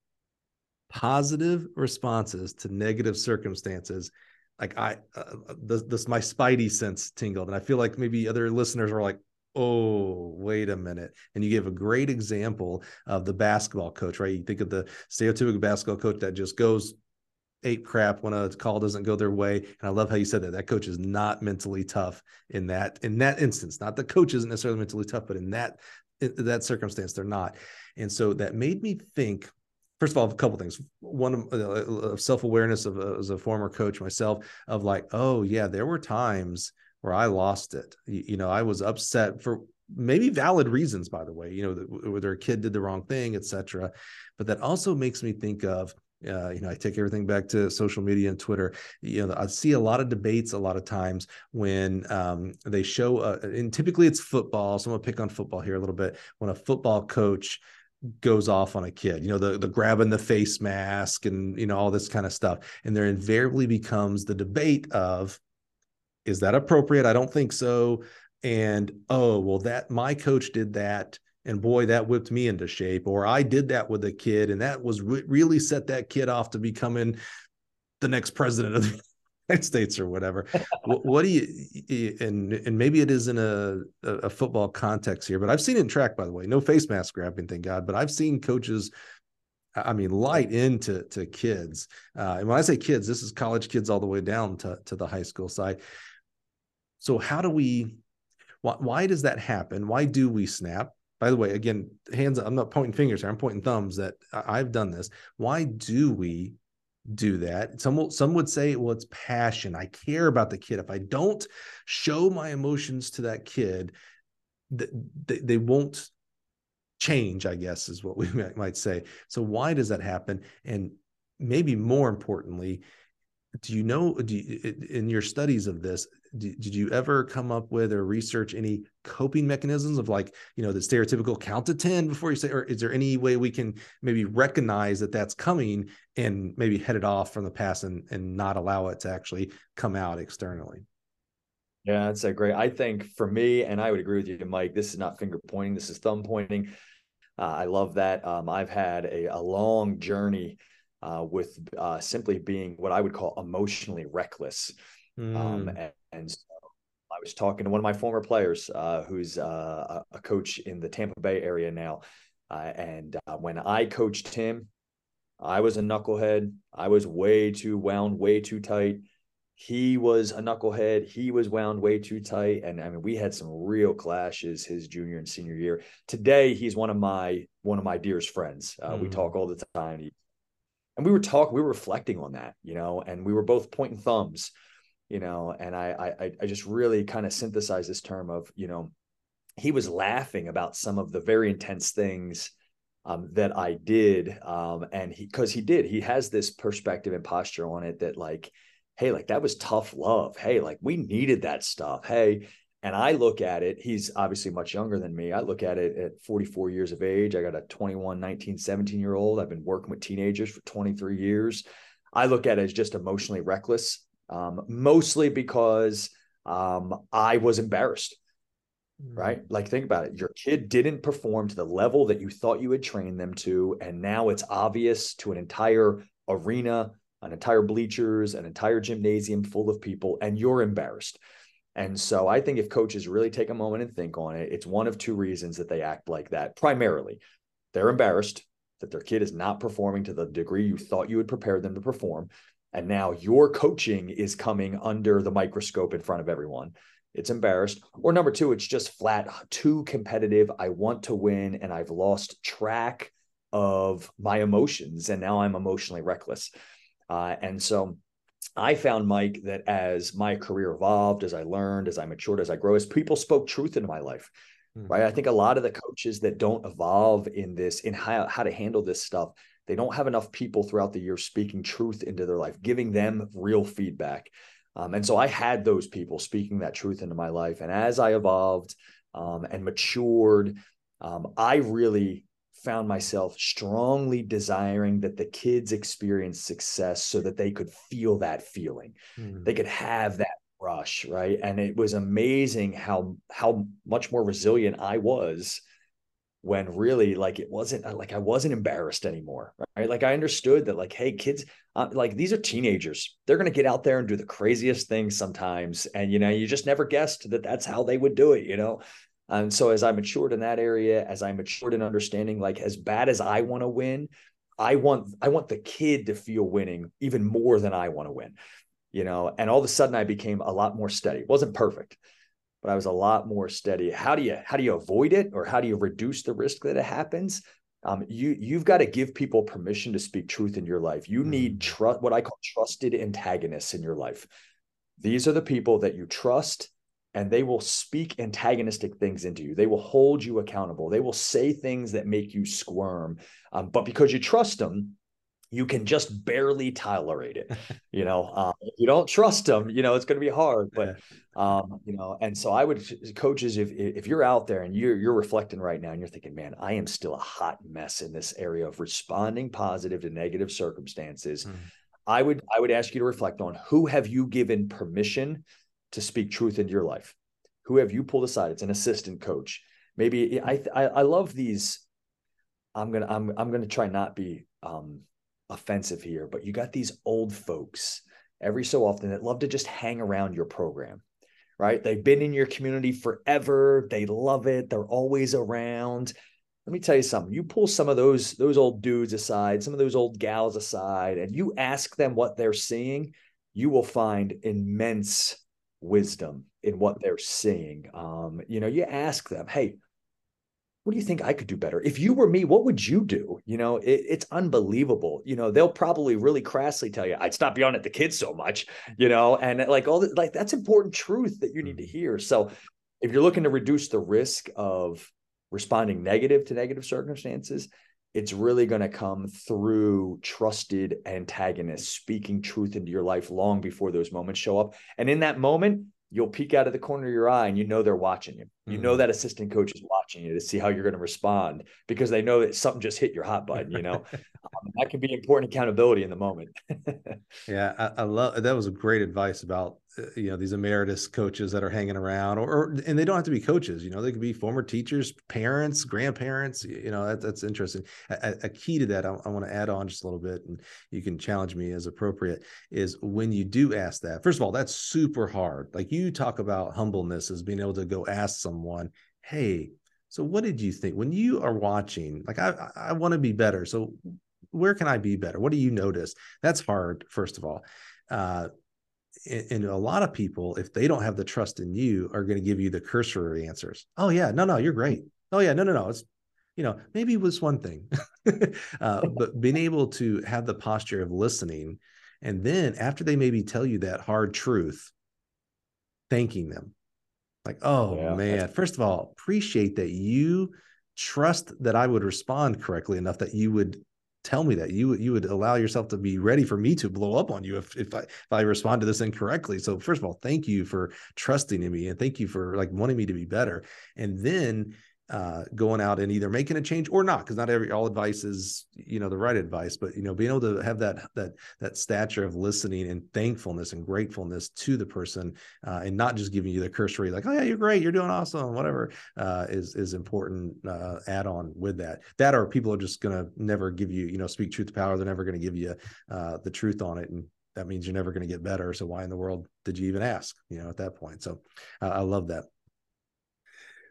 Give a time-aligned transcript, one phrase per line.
[0.90, 4.12] positive responses to negative circumstances,
[4.60, 8.50] like I, uh, this, this my spidey sense tingled, and I feel like maybe other
[8.50, 9.20] listeners are like,
[9.56, 14.34] oh wait a minute and you give a great example of the basketball coach right
[14.34, 16.94] you think of the stereotypical basketball coach that just goes
[17.66, 19.58] ape crap when a call doesn't go their way.
[19.58, 20.52] And I love how you said that.
[20.52, 23.82] That coach is not mentally tough in that in that instance.
[23.82, 25.80] Not the coach isn't necessarily mentally tough, but in that
[26.22, 27.56] in that circumstance, they're not.
[27.98, 29.50] And so that made me think.
[30.00, 30.82] First of all, a couple things.
[31.00, 35.44] One uh, of self awareness of uh, as a former coach myself, of like, oh
[35.44, 37.96] yeah, there were times where I lost it.
[38.06, 39.62] You, you know, I was upset for
[39.96, 41.54] maybe valid reasons, by the way.
[41.54, 43.92] You know, whether a kid did the wrong thing, etc.
[44.38, 45.94] But that also makes me think of
[46.28, 48.74] uh, you know, I take everything back to social media and Twitter.
[49.02, 52.84] You know, I see a lot of debates a lot of times when um, they
[52.84, 54.80] show, uh, and typically it's football.
[54.80, 56.18] So I'm gonna pick on football here a little bit.
[56.40, 57.60] When a football coach
[58.22, 61.66] goes off on a kid, you know, the the grabbing the face mask and you
[61.66, 65.40] know all this kind of stuff, and there invariably becomes the debate of,
[66.26, 67.06] is that appropriate?
[67.06, 68.04] I don't think so.
[68.44, 73.08] And oh, well, that my coach did that and boy that whipped me into shape
[73.08, 76.30] or i did that with a kid and that was re- really set that kid
[76.30, 77.16] off to becoming
[78.02, 79.02] the next president of the
[79.50, 80.46] united states or whatever
[80.86, 85.40] what, what, do you and and maybe it is in a a football context here
[85.40, 87.86] but i've seen it in track by the way no face mask grabbing thank god
[87.86, 88.92] but i've seen coaches
[89.78, 91.90] I mean, light into to kids.
[92.18, 94.80] Uh, and when I say kids, this is college kids all the way down to,
[94.86, 95.82] to the high school side.
[97.00, 97.98] So how do we
[98.66, 99.88] why, why does that happen?
[99.88, 100.90] Why do we snap?
[101.20, 104.16] By the way, again, hands, up, I'm not pointing fingers here, I'm pointing thumbs that
[104.34, 105.10] I've done this.
[105.38, 106.54] Why do we
[107.14, 107.80] do that.
[107.80, 109.76] Some some would say, well, it's passion.
[109.76, 110.80] I care about the kid.
[110.80, 111.46] If I don't
[111.86, 113.92] show my emotions to that kid,
[114.72, 114.88] they,
[115.26, 116.10] they won't
[117.00, 119.04] change, I guess is what we might say.
[119.28, 120.42] So why does that happen?
[120.64, 120.92] And
[121.40, 122.82] maybe more importantly,
[123.62, 126.08] do you know do you, in your studies of this
[126.38, 130.64] did, did you ever come up with or research any coping mechanisms of like you
[130.64, 133.52] know the stereotypical count to 10 before you say or is there any way we
[133.52, 138.04] can maybe recognize that that's coming and maybe head it off from the past and
[138.12, 140.86] and not allow it to actually come out externally
[141.86, 142.56] yeah, that's a great.
[142.56, 144.74] I think for me, and I would agree with you, Mike.
[144.74, 145.76] This is not finger pointing.
[145.76, 146.70] This is thumb pointing.
[147.38, 148.26] Uh, I love that.
[148.26, 150.58] Um, I've had a, a long journey
[151.04, 154.72] uh, with uh, simply being what I would call emotionally reckless.
[155.20, 155.36] Mm.
[155.36, 156.38] Um, and, and so
[157.12, 160.80] I was talking to one of my former players, uh, who's uh, a coach in
[160.80, 162.02] the Tampa Bay area now.
[162.50, 164.68] Uh, and when I coached him,
[165.40, 166.54] I was a knucklehead.
[166.74, 169.00] I was way too wound, way too tight
[169.56, 171.08] he was a knucklehead.
[171.08, 172.64] He was wound way too tight.
[172.64, 175.82] And I mean, we had some real clashes his junior and senior year.
[176.08, 178.76] Today, he's one of my one of my dearest friends.
[178.82, 179.00] Uh, mm.
[179.00, 180.02] We talk all the time.
[180.02, 180.14] He,
[180.98, 183.72] and we were talking, we were reflecting on that, you know, and we were both
[183.72, 184.52] pointing thumbs,
[185.10, 188.68] you know, and I I I just really kind of synthesized this term of, you
[188.68, 188.92] know,
[189.58, 192.52] he was laughing about some of the very intense things
[193.06, 194.38] um, that I did.
[194.42, 198.18] Um, and he because he did, he has this perspective and posture on it that
[198.18, 198.52] like
[198.98, 200.38] hey, like that was tough love.
[200.38, 202.06] Hey, like we needed that stuff.
[202.06, 202.48] Hey,
[202.82, 205.32] and I look at it, he's obviously much younger than me.
[205.32, 207.36] I look at it at 44 years of age.
[207.36, 209.40] I got a 21, 19, 17 year old.
[209.40, 211.64] I've been working with teenagers for 23 years.
[212.14, 216.10] I look at it as just emotionally reckless, um, mostly because
[216.46, 218.16] um, I was embarrassed.
[219.02, 219.20] Mm-hmm.
[219.20, 219.42] Right.
[219.50, 220.16] Like, think about it.
[220.16, 223.78] Your kid didn't perform to the level that you thought you had trained them to.
[223.82, 226.92] And now it's obvious to an entire arena
[227.26, 231.20] an entire bleachers, an entire gymnasium full of people, and you're embarrassed.
[231.76, 234.66] And so I think if coaches really take a moment and think on it, it's
[234.66, 236.56] one of two reasons that they act like that.
[236.56, 237.20] Primarily,
[237.74, 238.44] they're embarrassed
[238.80, 241.76] that their kid is not performing to the degree you thought you would prepare them
[241.76, 242.30] to perform.
[242.76, 246.74] And now your coaching is coming under the microscope in front of everyone.
[247.14, 247.82] It's embarrassed.
[247.94, 250.52] Or number two, it's just flat too competitive.
[250.60, 253.14] I want to win and I've lost track
[253.54, 256.52] of my emotions and now I'm emotionally reckless.
[257.10, 257.98] Uh, and so
[258.58, 262.50] I found, Mike, that as my career evolved, as I learned, as I matured, as
[262.50, 264.30] I grow, as people spoke truth into my life,
[264.78, 264.88] mm-hmm.
[264.88, 265.04] right?
[265.04, 268.44] I think a lot of the coaches that don't evolve in this, in how, how
[268.44, 269.32] to handle this stuff,
[269.68, 273.30] they don't have enough people throughout the year speaking truth into their life, giving them
[273.34, 274.30] real feedback.
[274.76, 277.62] Um, and so I had those people speaking that truth into my life.
[277.62, 278.76] And as I evolved
[279.14, 280.58] um, and matured,
[281.02, 282.26] um, I really
[282.64, 288.44] found myself strongly desiring that the kids experience success so that they could feel that
[288.44, 288.94] feeling.
[289.18, 289.44] Mm-hmm.
[289.44, 291.40] They could have that rush, right?
[291.42, 295.62] And it was amazing how how much more resilient I was
[296.46, 299.90] when really like it wasn't like I wasn't embarrassed anymore, right?
[299.90, 301.44] Like I understood that like hey kids
[301.76, 303.18] uh, like these are teenagers.
[303.26, 306.30] They're going to get out there and do the craziest things sometimes and you know
[306.30, 308.82] you just never guessed that that's how they would do it, you know.
[309.28, 312.78] And so as I matured in that area, as I matured in understanding, like as
[312.78, 314.10] bad as I want to win,
[314.60, 318.14] I want I want the kid to feel winning even more than I want to
[318.14, 318.36] win.
[318.92, 321.22] You know, and all of a sudden I became a lot more steady.
[321.22, 321.98] It wasn't perfect,
[322.66, 323.92] but I was a lot more steady.
[323.92, 326.64] How do you how do you avoid it or how do you reduce the risk
[326.64, 327.44] that it happens?
[327.84, 331.08] Um, you you've got to give people permission to speak truth in your life.
[331.08, 331.62] You need mm.
[331.62, 334.26] trust what I call trusted antagonists in your life.
[335.00, 336.70] These are the people that you trust
[337.14, 339.54] and they will speak antagonistic things into you.
[339.54, 340.90] They will hold you accountable.
[340.90, 343.20] They will say things that make you squirm.
[343.54, 344.98] Um, but because you trust them,
[345.56, 347.52] you can just barely tolerate it.
[347.92, 350.72] you know, um, if you don't trust them, you know it's going to be hard.
[350.74, 350.98] But
[351.36, 354.96] um, you know, and so I would coaches if if you're out there and you're
[354.96, 358.12] you're reflecting right now and you're thinking, man, I am still a hot mess in
[358.12, 361.46] this area of responding positive to negative circumstances.
[361.46, 361.56] Mm.
[362.08, 365.44] I would I would ask you to reflect on who have you given permission
[365.94, 367.16] to speak truth into your life?
[367.66, 368.52] Who have you pulled aside?
[368.52, 369.64] It's an assistant coach.
[369.98, 371.80] Maybe I I, I love these.
[372.76, 375.02] I'm gonna I'm I'm gonna try not be um,
[375.50, 378.02] offensive here, but you got these old folks
[378.42, 381.02] every so often that love to just hang around your program
[381.58, 381.82] right?
[381.82, 383.88] They've been in your community forever.
[383.90, 384.70] They love it.
[384.70, 386.14] They're always around.
[386.66, 387.34] Let me tell you something.
[387.34, 391.18] You pull some of those those old dudes aside, some of those old gals aside,
[391.18, 393.14] and you ask them what they're seeing,
[393.54, 395.38] you will find immense
[395.80, 397.86] wisdom in what they're seeing.
[397.94, 399.76] Um, you know, you ask them, hey,
[400.86, 401.82] what do you think I could do better?
[401.82, 403.40] If you were me, what would you do?
[403.48, 405.24] You know, it, it's unbelievable.
[405.26, 408.36] You know, they'll probably really crassly tell you, I'd stop yelling at the kids so
[408.36, 411.84] much, you know, and like all the, like that's important truth that you need to
[411.84, 411.90] mm.
[411.90, 412.20] hear.
[412.20, 412.52] So
[413.02, 415.12] if you're looking to reduce the risk of
[415.50, 417.68] responding negative to negative circumstances,
[418.14, 423.92] it's really going to come through trusted antagonists speaking truth into your life long before
[423.92, 424.76] those moments show up.
[425.00, 427.66] And in that moment, you'll peek out of the corner of your eye and you
[427.66, 428.46] know they're watching you.
[428.66, 428.84] You mm-hmm.
[428.84, 432.10] know that assistant coach is watching you to see how you're going to respond because
[432.10, 433.70] they know that something just hit your hot button.
[433.70, 436.52] You know, um, that can be important accountability in the moment.
[437.50, 438.56] yeah, I, I, love that.
[438.56, 439.76] Was a great advice about
[440.16, 443.26] you know these emeritus coaches that are hanging around, or, or, and they don't have
[443.26, 443.84] to be coaches.
[443.84, 446.64] You know, they could be former teachers, parents, grandparents.
[446.64, 447.84] You know, that, that's interesting.
[448.10, 450.42] A, a, key to that, I, I want to add on just a little bit,
[450.48, 452.44] and you can challenge me as appropriate.
[452.72, 454.24] Is when you do ask that.
[454.24, 455.70] First of all, that's super hard.
[455.74, 458.90] Like you talk about humbleness as being able to go ask someone,
[459.22, 459.72] "Hey."
[460.10, 462.24] So what did you think when you are watching?
[462.26, 463.66] Like I I want to be better.
[463.66, 463.94] So
[464.52, 465.40] where can I be better?
[465.40, 466.16] What do you notice?
[466.42, 467.64] That's hard, first of all.
[468.10, 468.50] Uh,
[469.26, 472.38] and, a lot of people, if they don't have the trust in you, are going
[472.38, 473.86] to give you the cursory answers.
[473.98, 475.04] Oh yeah, no, no, you're great.
[475.32, 475.90] Oh yeah, no, no, no.
[475.90, 476.04] It's
[476.56, 477.90] you know maybe it was one thing,
[478.82, 481.80] uh, but being able to have the posture of listening,
[482.22, 484.92] and then after they maybe tell you that hard truth,
[486.10, 486.76] thanking them
[487.46, 488.16] like, oh yeah.
[488.16, 490.52] man, first of all, appreciate that you
[490.98, 493.78] trust that I would respond correctly enough that you would
[494.26, 497.16] tell me that you you would allow yourself to be ready for me to blow
[497.16, 499.60] up on you if if I if I respond to this incorrectly.
[499.60, 502.70] So first of all, thank you for trusting in me and thank you for like
[502.72, 503.64] wanting me to be better.
[503.96, 504.76] And then
[505.10, 508.24] uh, going out and either making a change or not because not every all advice
[508.24, 511.34] is you know the right advice but you know being able to have that that
[511.60, 515.32] that stature of listening and thankfulness and gratefulness to the person
[515.68, 518.10] uh, and not just giving you the cursory like oh yeah you're great you're doing
[518.10, 522.02] awesome whatever uh, is is important uh, add on with that.
[522.18, 524.98] That or people are just gonna never give you you know speak truth to power
[524.98, 525.76] they're never gonna give you
[526.10, 527.26] uh, the truth on it and
[527.56, 530.02] that means you're never to get better so why in the world did you even
[530.02, 531.22] ask you know at that point?
[531.22, 531.42] So
[531.80, 532.46] i love that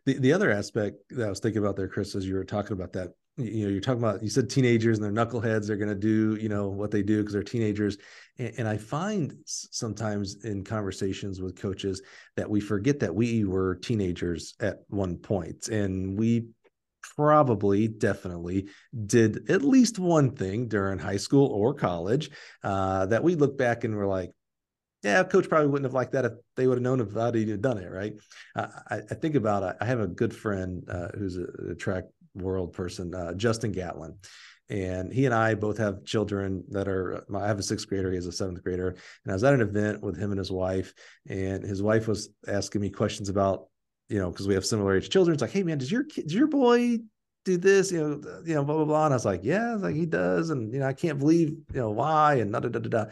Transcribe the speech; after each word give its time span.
the, 0.07 0.19
the 0.19 0.33
other 0.33 0.51
aspect 0.51 0.97
that 1.11 1.27
I 1.27 1.31
was 1.31 1.41
thinking 1.41 1.63
about 1.63 1.77
there, 1.77 1.89
Chris, 1.89 2.15
as 2.15 2.27
you 2.27 2.35
were 2.35 2.45
talking 2.45 2.73
about 2.73 2.93
that, 2.93 3.11
you 3.37 3.65
know, 3.65 3.71
you're 3.71 3.81
talking 3.81 4.03
about, 4.03 4.23
you 4.23 4.29
said 4.29 4.49
teenagers 4.49 4.99
and 4.99 5.05
they're 5.05 5.27
knuckleheads, 5.27 5.67
they're 5.67 5.77
going 5.77 5.89
to 5.89 5.95
do, 5.95 6.37
you 6.41 6.49
know, 6.49 6.69
what 6.69 6.91
they 6.91 7.03
do 7.03 7.19
because 7.19 7.33
they're 7.33 7.43
teenagers. 7.43 7.97
And, 8.39 8.53
and, 8.59 8.69
I 8.69 8.77
find 8.77 9.35
sometimes 9.45 10.45
in 10.45 10.63
conversations 10.63 11.41
with 11.41 11.61
coaches 11.61 12.01
that 12.37 12.49
we 12.49 12.61
forget 12.61 13.01
that 13.01 13.15
we 13.15 13.45
were 13.45 13.75
teenagers 13.77 14.55
at 14.61 14.83
one 14.89 15.17
point 15.17 15.69
and 15.69 16.17
we 16.17 16.47
probably 17.17 17.89
definitely 17.89 18.69
did 19.07 19.51
at 19.51 19.63
least 19.63 19.99
one 19.99 20.31
thing 20.31 20.69
during 20.69 20.99
high 20.99 21.17
school 21.17 21.49
or 21.49 21.75
college 21.75 22.31
uh, 22.63 23.07
that 23.07 23.23
we 23.23 23.35
look 23.35 23.59
back 23.59 23.85
and 23.85 23.97
we're 23.97 24.07
like, 24.07 24.31
yeah, 25.05 25.23
coach 25.23 25.49
probably 25.49 25.69
wouldn't 25.69 25.85
have 25.85 25.95
liked 25.95 26.13
that 26.13 26.25
if 26.25 26.33
they 26.57 26.67
would 26.67 26.79
have 26.79 26.83
known 26.83 27.01
about 27.01 27.35
he'd 27.35 27.61
done 27.61 27.79
it, 27.79 27.91
right? 27.91 28.15
Uh, 28.57 28.69
I, 28.91 28.97
I, 29.11 29.15
think 29.15 29.35
about 29.35 29.77
I 29.81 29.85
have 29.85 30.01
a 30.01 30.07
good 30.07 30.35
friend 30.35 30.83
uh, 30.89 31.09
who's 31.17 31.37
a, 31.37 31.47
a, 31.73 31.75
track 31.75 32.05
world 32.35 32.73
person, 32.73 33.15
uh, 33.15 33.35
Justin 33.35 33.71
Gatlin, 33.71 34.17
and 34.71 35.13
he 35.13 35.27
and 35.27 35.35
I 35.35 35.55
both 35.57 35.77
have 35.77 36.05
children 36.05 36.65
that 36.71 36.89
are. 36.89 37.23
I 37.35 37.47
have 37.47 37.59
a 37.59 37.63
sixth 37.63 37.87
grader, 37.87 38.11
he 38.11 38.17
has 38.17 38.27
a 38.27 38.33
seventh 38.33 38.65
grader, 38.65 38.89
and 38.89 39.31
I 39.31 39.35
was 39.35 39.45
at 39.45 39.53
an 39.53 39.61
event 39.61 40.03
with 40.03 40.17
him 40.17 40.31
and 40.31 40.39
his 40.39 40.51
wife, 40.51 40.95
and 41.29 41.63
his 41.63 41.83
wife 41.83 42.09
was 42.09 42.31
asking 42.49 42.81
me 42.81 42.89
questions 42.89 43.29
about, 43.29 43.69
you 44.09 44.19
know, 44.19 44.31
because 44.31 44.49
we 44.49 44.55
have 44.55 44.65
similar 44.65 44.97
age 44.97 45.11
children. 45.11 45.35
It's 45.35 45.43
like, 45.43 45.53
hey 45.53 45.65
man, 45.65 45.79
does 45.79 45.93
your 45.93 46.05
kid, 46.05 46.29
does 46.29 46.35
your 46.35 46.47
boy 46.47 46.99
do 47.45 47.59
this, 47.59 47.93
you 47.93 48.01
know, 48.01 48.43
you 48.47 48.55
know, 48.55 48.65
blah 48.65 48.77
blah 48.77 48.87
blah. 48.87 49.05
And 49.05 49.13
I 49.13 49.17
was 49.17 49.27
like, 49.27 49.41
yeah, 49.43 49.75
like 49.75 49.95
he 49.95 50.07
does, 50.07 50.49
and 50.49 50.73
you 50.73 50.81
know, 50.81 50.87
I 50.87 50.95
can't 50.95 51.19
believe, 51.19 51.51
you 51.51 51.81
know, 51.81 51.91
why, 51.91 52.37
and 52.37 52.53
da 52.53 52.61
da 52.61 52.71
da 52.71 52.79
da. 52.79 53.05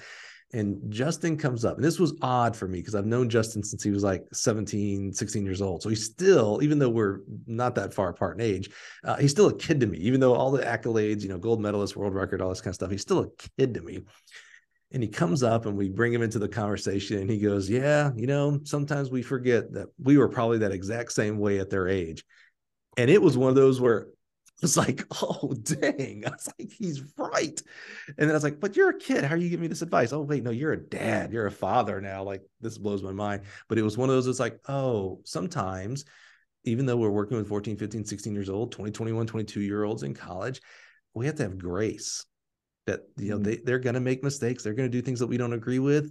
And 0.54 0.78
Justin 0.90 1.38
comes 1.38 1.64
up. 1.64 1.76
And 1.76 1.84
this 1.84 1.98
was 1.98 2.14
odd 2.20 2.54
for 2.54 2.68
me 2.68 2.78
because 2.78 2.94
I've 2.94 3.06
known 3.06 3.30
Justin 3.30 3.62
since 3.62 3.82
he 3.82 3.90
was 3.90 4.02
like 4.02 4.24
17, 4.32 5.12
16 5.12 5.44
years 5.46 5.62
old. 5.62 5.82
So 5.82 5.88
he's 5.88 6.04
still, 6.04 6.60
even 6.62 6.78
though 6.78 6.90
we're 6.90 7.20
not 7.46 7.74
that 7.76 7.94
far 7.94 8.10
apart 8.10 8.38
in 8.38 8.44
age, 8.44 8.70
uh, 9.02 9.16
he's 9.16 9.30
still 9.30 9.48
a 9.48 9.56
kid 9.56 9.80
to 9.80 9.86
me, 9.86 9.98
even 9.98 10.20
though 10.20 10.34
all 10.34 10.50
the 10.50 10.62
accolades, 10.62 11.22
you 11.22 11.30
know, 11.30 11.38
gold 11.38 11.60
medalist, 11.60 11.96
world 11.96 12.14
record, 12.14 12.42
all 12.42 12.50
this 12.50 12.60
kind 12.60 12.72
of 12.72 12.74
stuff, 12.74 12.90
he's 12.90 13.00
still 13.00 13.20
a 13.20 13.46
kid 13.58 13.72
to 13.74 13.80
me. 13.80 14.00
And 14.92 15.02
he 15.02 15.08
comes 15.08 15.42
up 15.42 15.64
and 15.64 15.74
we 15.74 15.88
bring 15.88 16.12
him 16.12 16.20
into 16.20 16.38
the 16.38 16.48
conversation 16.48 17.16
and 17.18 17.30
he 17.30 17.38
goes, 17.38 17.70
Yeah, 17.70 18.10
you 18.14 18.26
know, 18.26 18.60
sometimes 18.64 19.10
we 19.10 19.22
forget 19.22 19.72
that 19.72 19.86
we 19.98 20.18
were 20.18 20.28
probably 20.28 20.58
that 20.58 20.72
exact 20.72 21.12
same 21.12 21.38
way 21.38 21.60
at 21.60 21.70
their 21.70 21.88
age. 21.88 22.24
And 22.98 23.08
it 23.08 23.22
was 23.22 23.38
one 23.38 23.48
of 23.48 23.54
those 23.54 23.80
where 23.80 24.08
was 24.62 24.76
like, 24.76 25.04
oh, 25.22 25.54
dang. 25.62 26.24
I 26.26 26.30
was 26.30 26.48
like, 26.58 26.70
he's 26.70 27.02
right. 27.18 27.60
And 28.06 28.16
then 28.16 28.30
I 28.30 28.34
was 28.34 28.44
like, 28.44 28.60
but 28.60 28.76
you're 28.76 28.90
a 28.90 28.98
kid. 28.98 29.24
How 29.24 29.34
are 29.34 29.38
you 29.38 29.50
giving 29.50 29.62
me 29.62 29.68
this 29.68 29.82
advice? 29.82 30.12
Oh, 30.12 30.22
wait, 30.22 30.42
no, 30.42 30.50
you're 30.50 30.72
a 30.72 30.80
dad. 30.80 31.32
You're 31.32 31.46
a 31.46 31.50
father 31.50 32.00
now. 32.00 32.22
Like, 32.22 32.42
this 32.60 32.78
blows 32.78 33.02
my 33.02 33.12
mind. 33.12 33.42
But 33.68 33.78
it 33.78 33.82
was 33.82 33.98
one 33.98 34.08
of 34.08 34.14
those, 34.14 34.26
it's 34.26 34.40
like, 34.40 34.58
oh, 34.68 35.20
sometimes, 35.24 36.04
even 36.64 36.86
though 36.86 36.96
we're 36.96 37.10
working 37.10 37.36
with 37.36 37.48
14, 37.48 37.76
15, 37.76 38.04
16 38.04 38.34
years 38.34 38.48
old, 38.48 38.72
20, 38.72 38.92
21, 38.92 39.26
22 39.26 39.60
year 39.60 39.84
olds 39.84 40.04
in 40.04 40.14
college, 40.14 40.60
we 41.14 41.26
have 41.26 41.34
to 41.36 41.42
have 41.42 41.58
grace 41.58 42.24
that, 42.86 43.00
you 43.16 43.30
know, 43.30 43.36
mm-hmm. 43.36 43.44
they, 43.44 43.56
they're 43.56 43.78
going 43.78 43.94
to 43.94 44.00
make 44.00 44.22
mistakes. 44.22 44.62
They're 44.62 44.74
going 44.74 44.90
to 44.90 44.96
do 44.96 45.02
things 45.02 45.20
that 45.20 45.26
we 45.26 45.36
don't 45.36 45.52
agree 45.52 45.78
with 45.78 46.10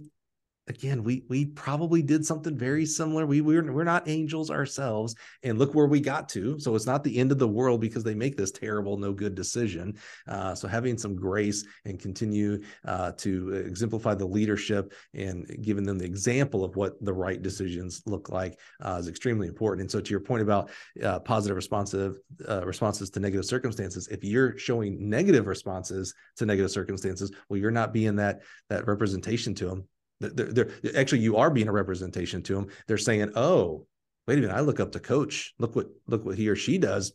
again 0.68 1.02
we 1.02 1.24
we 1.28 1.46
probably 1.46 2.02
did 2.02 2.24
something 2.24 2.56
very 2.56 2.86
similar. 2.86 3.26
We 3.26 3.40
we're, 3.40 3.72
we're 3.72 3.84
not 3.84 4.08
angels 4.08 4.50
ourselves 4.50 5.14
and 5.42 5.58
look 5.58 5.74
where 5.74 5.86
we 5.86 6.00
got 6.00 6.28
to. 6.30 6.58
So 6.58 6.74
it's 6.74 6.86
not 6.86 7.02
the 7.02 7.18
end 7.18 7.32
of 7.32 7.38
the 7.38 7.48
world 7.48 7.80
because 7.80 8.04
they 8.04 8.14
make 8.14 8.36
this 8.36 8.52
terrible 8.52 8.96
no 8.96 9.12
good 9.12 9.34
decision. 9.34 9.96
Uh, 10.28 10.54
so 10.54 10.68
having 10.68 10.96
some 10.96 11.16
grace 11.16 11.64
and 11.84 11.98
continue 11.98 12.62
uh, 12.84 13.12
to 13.12 13.50
exemplify 13.50 14.14
the 14.14 14.26
leadership 14.26 14.92
and 15.14 15.46
giving 15.62 15.84
them 15.84 15.98
the 15.98 16.04
example 16.04 16.64
of 16.64 16.76
what 16.76 17.02
the 17.04 17.12
right 17.12 17.42
decisions 17.42 18.02
look 18.06 18.28
like 18.30 18.58
uh, 18.82 18.96
is 19.00 19.08
extremely 19.08 19.48
important. 19.48 19.82
And 19.82 19.90
so 19.90 20.00
to 20.00 20.10
your 20.10 20.20
point 20.20 20.42
about 20.42 20.70
uh, 21.02 21.18
positive 21.20 21.56
responsive 21.56 22.18
uh, 22.48 22.64
responses 22.64 23.10
to 23.10 23.20
negative 23.20 23.44
circumstances 23.44 24.08
if 24.08 24.22
you're 24.24 24.56
showing 24.58 25.08
negative 25.08 25.46
responses 25.46 26.14
to 26.36 26.46
negative 26.46 26.70
circumstances 26.70 27.32
well 27.48 27.58
you're 27.58 27.70
not 27.70 27.92
being 27.92 28.16
that 28.16 28.42
that 28.68 28.86
representation 28.86 29.54
to 29.54 29.66
them 29.66 29.86
they're, 30.30 30.52
they're, 30.52 30.96
actually 30.96 31.20
you 31.20 31.36
are 31.36 31.50
being 31.50 31.68
a 31.68 31.72
representation 31.72 32.42
to 32.44 32.54
them. 32.54 32.68
They're 32.86 32.98
saying, 32.98 33.32
"Oh, 33.34 33.86
wait 34.26 34.38
a 34.38 34.40
minute, 34.40 34.54
I 34.54 34.60
look 34.60 34.80
up 34.80 34.92
to 34.92 35.00
coach. 35.00 35.54
Look 35.58 35.76
what 35.76 35.88
look 36.06 36.24
what 36.24 36.36
he 36.36 36.48
or 36.48 36.56
she 36.56 36.78
does. 36.78 37.12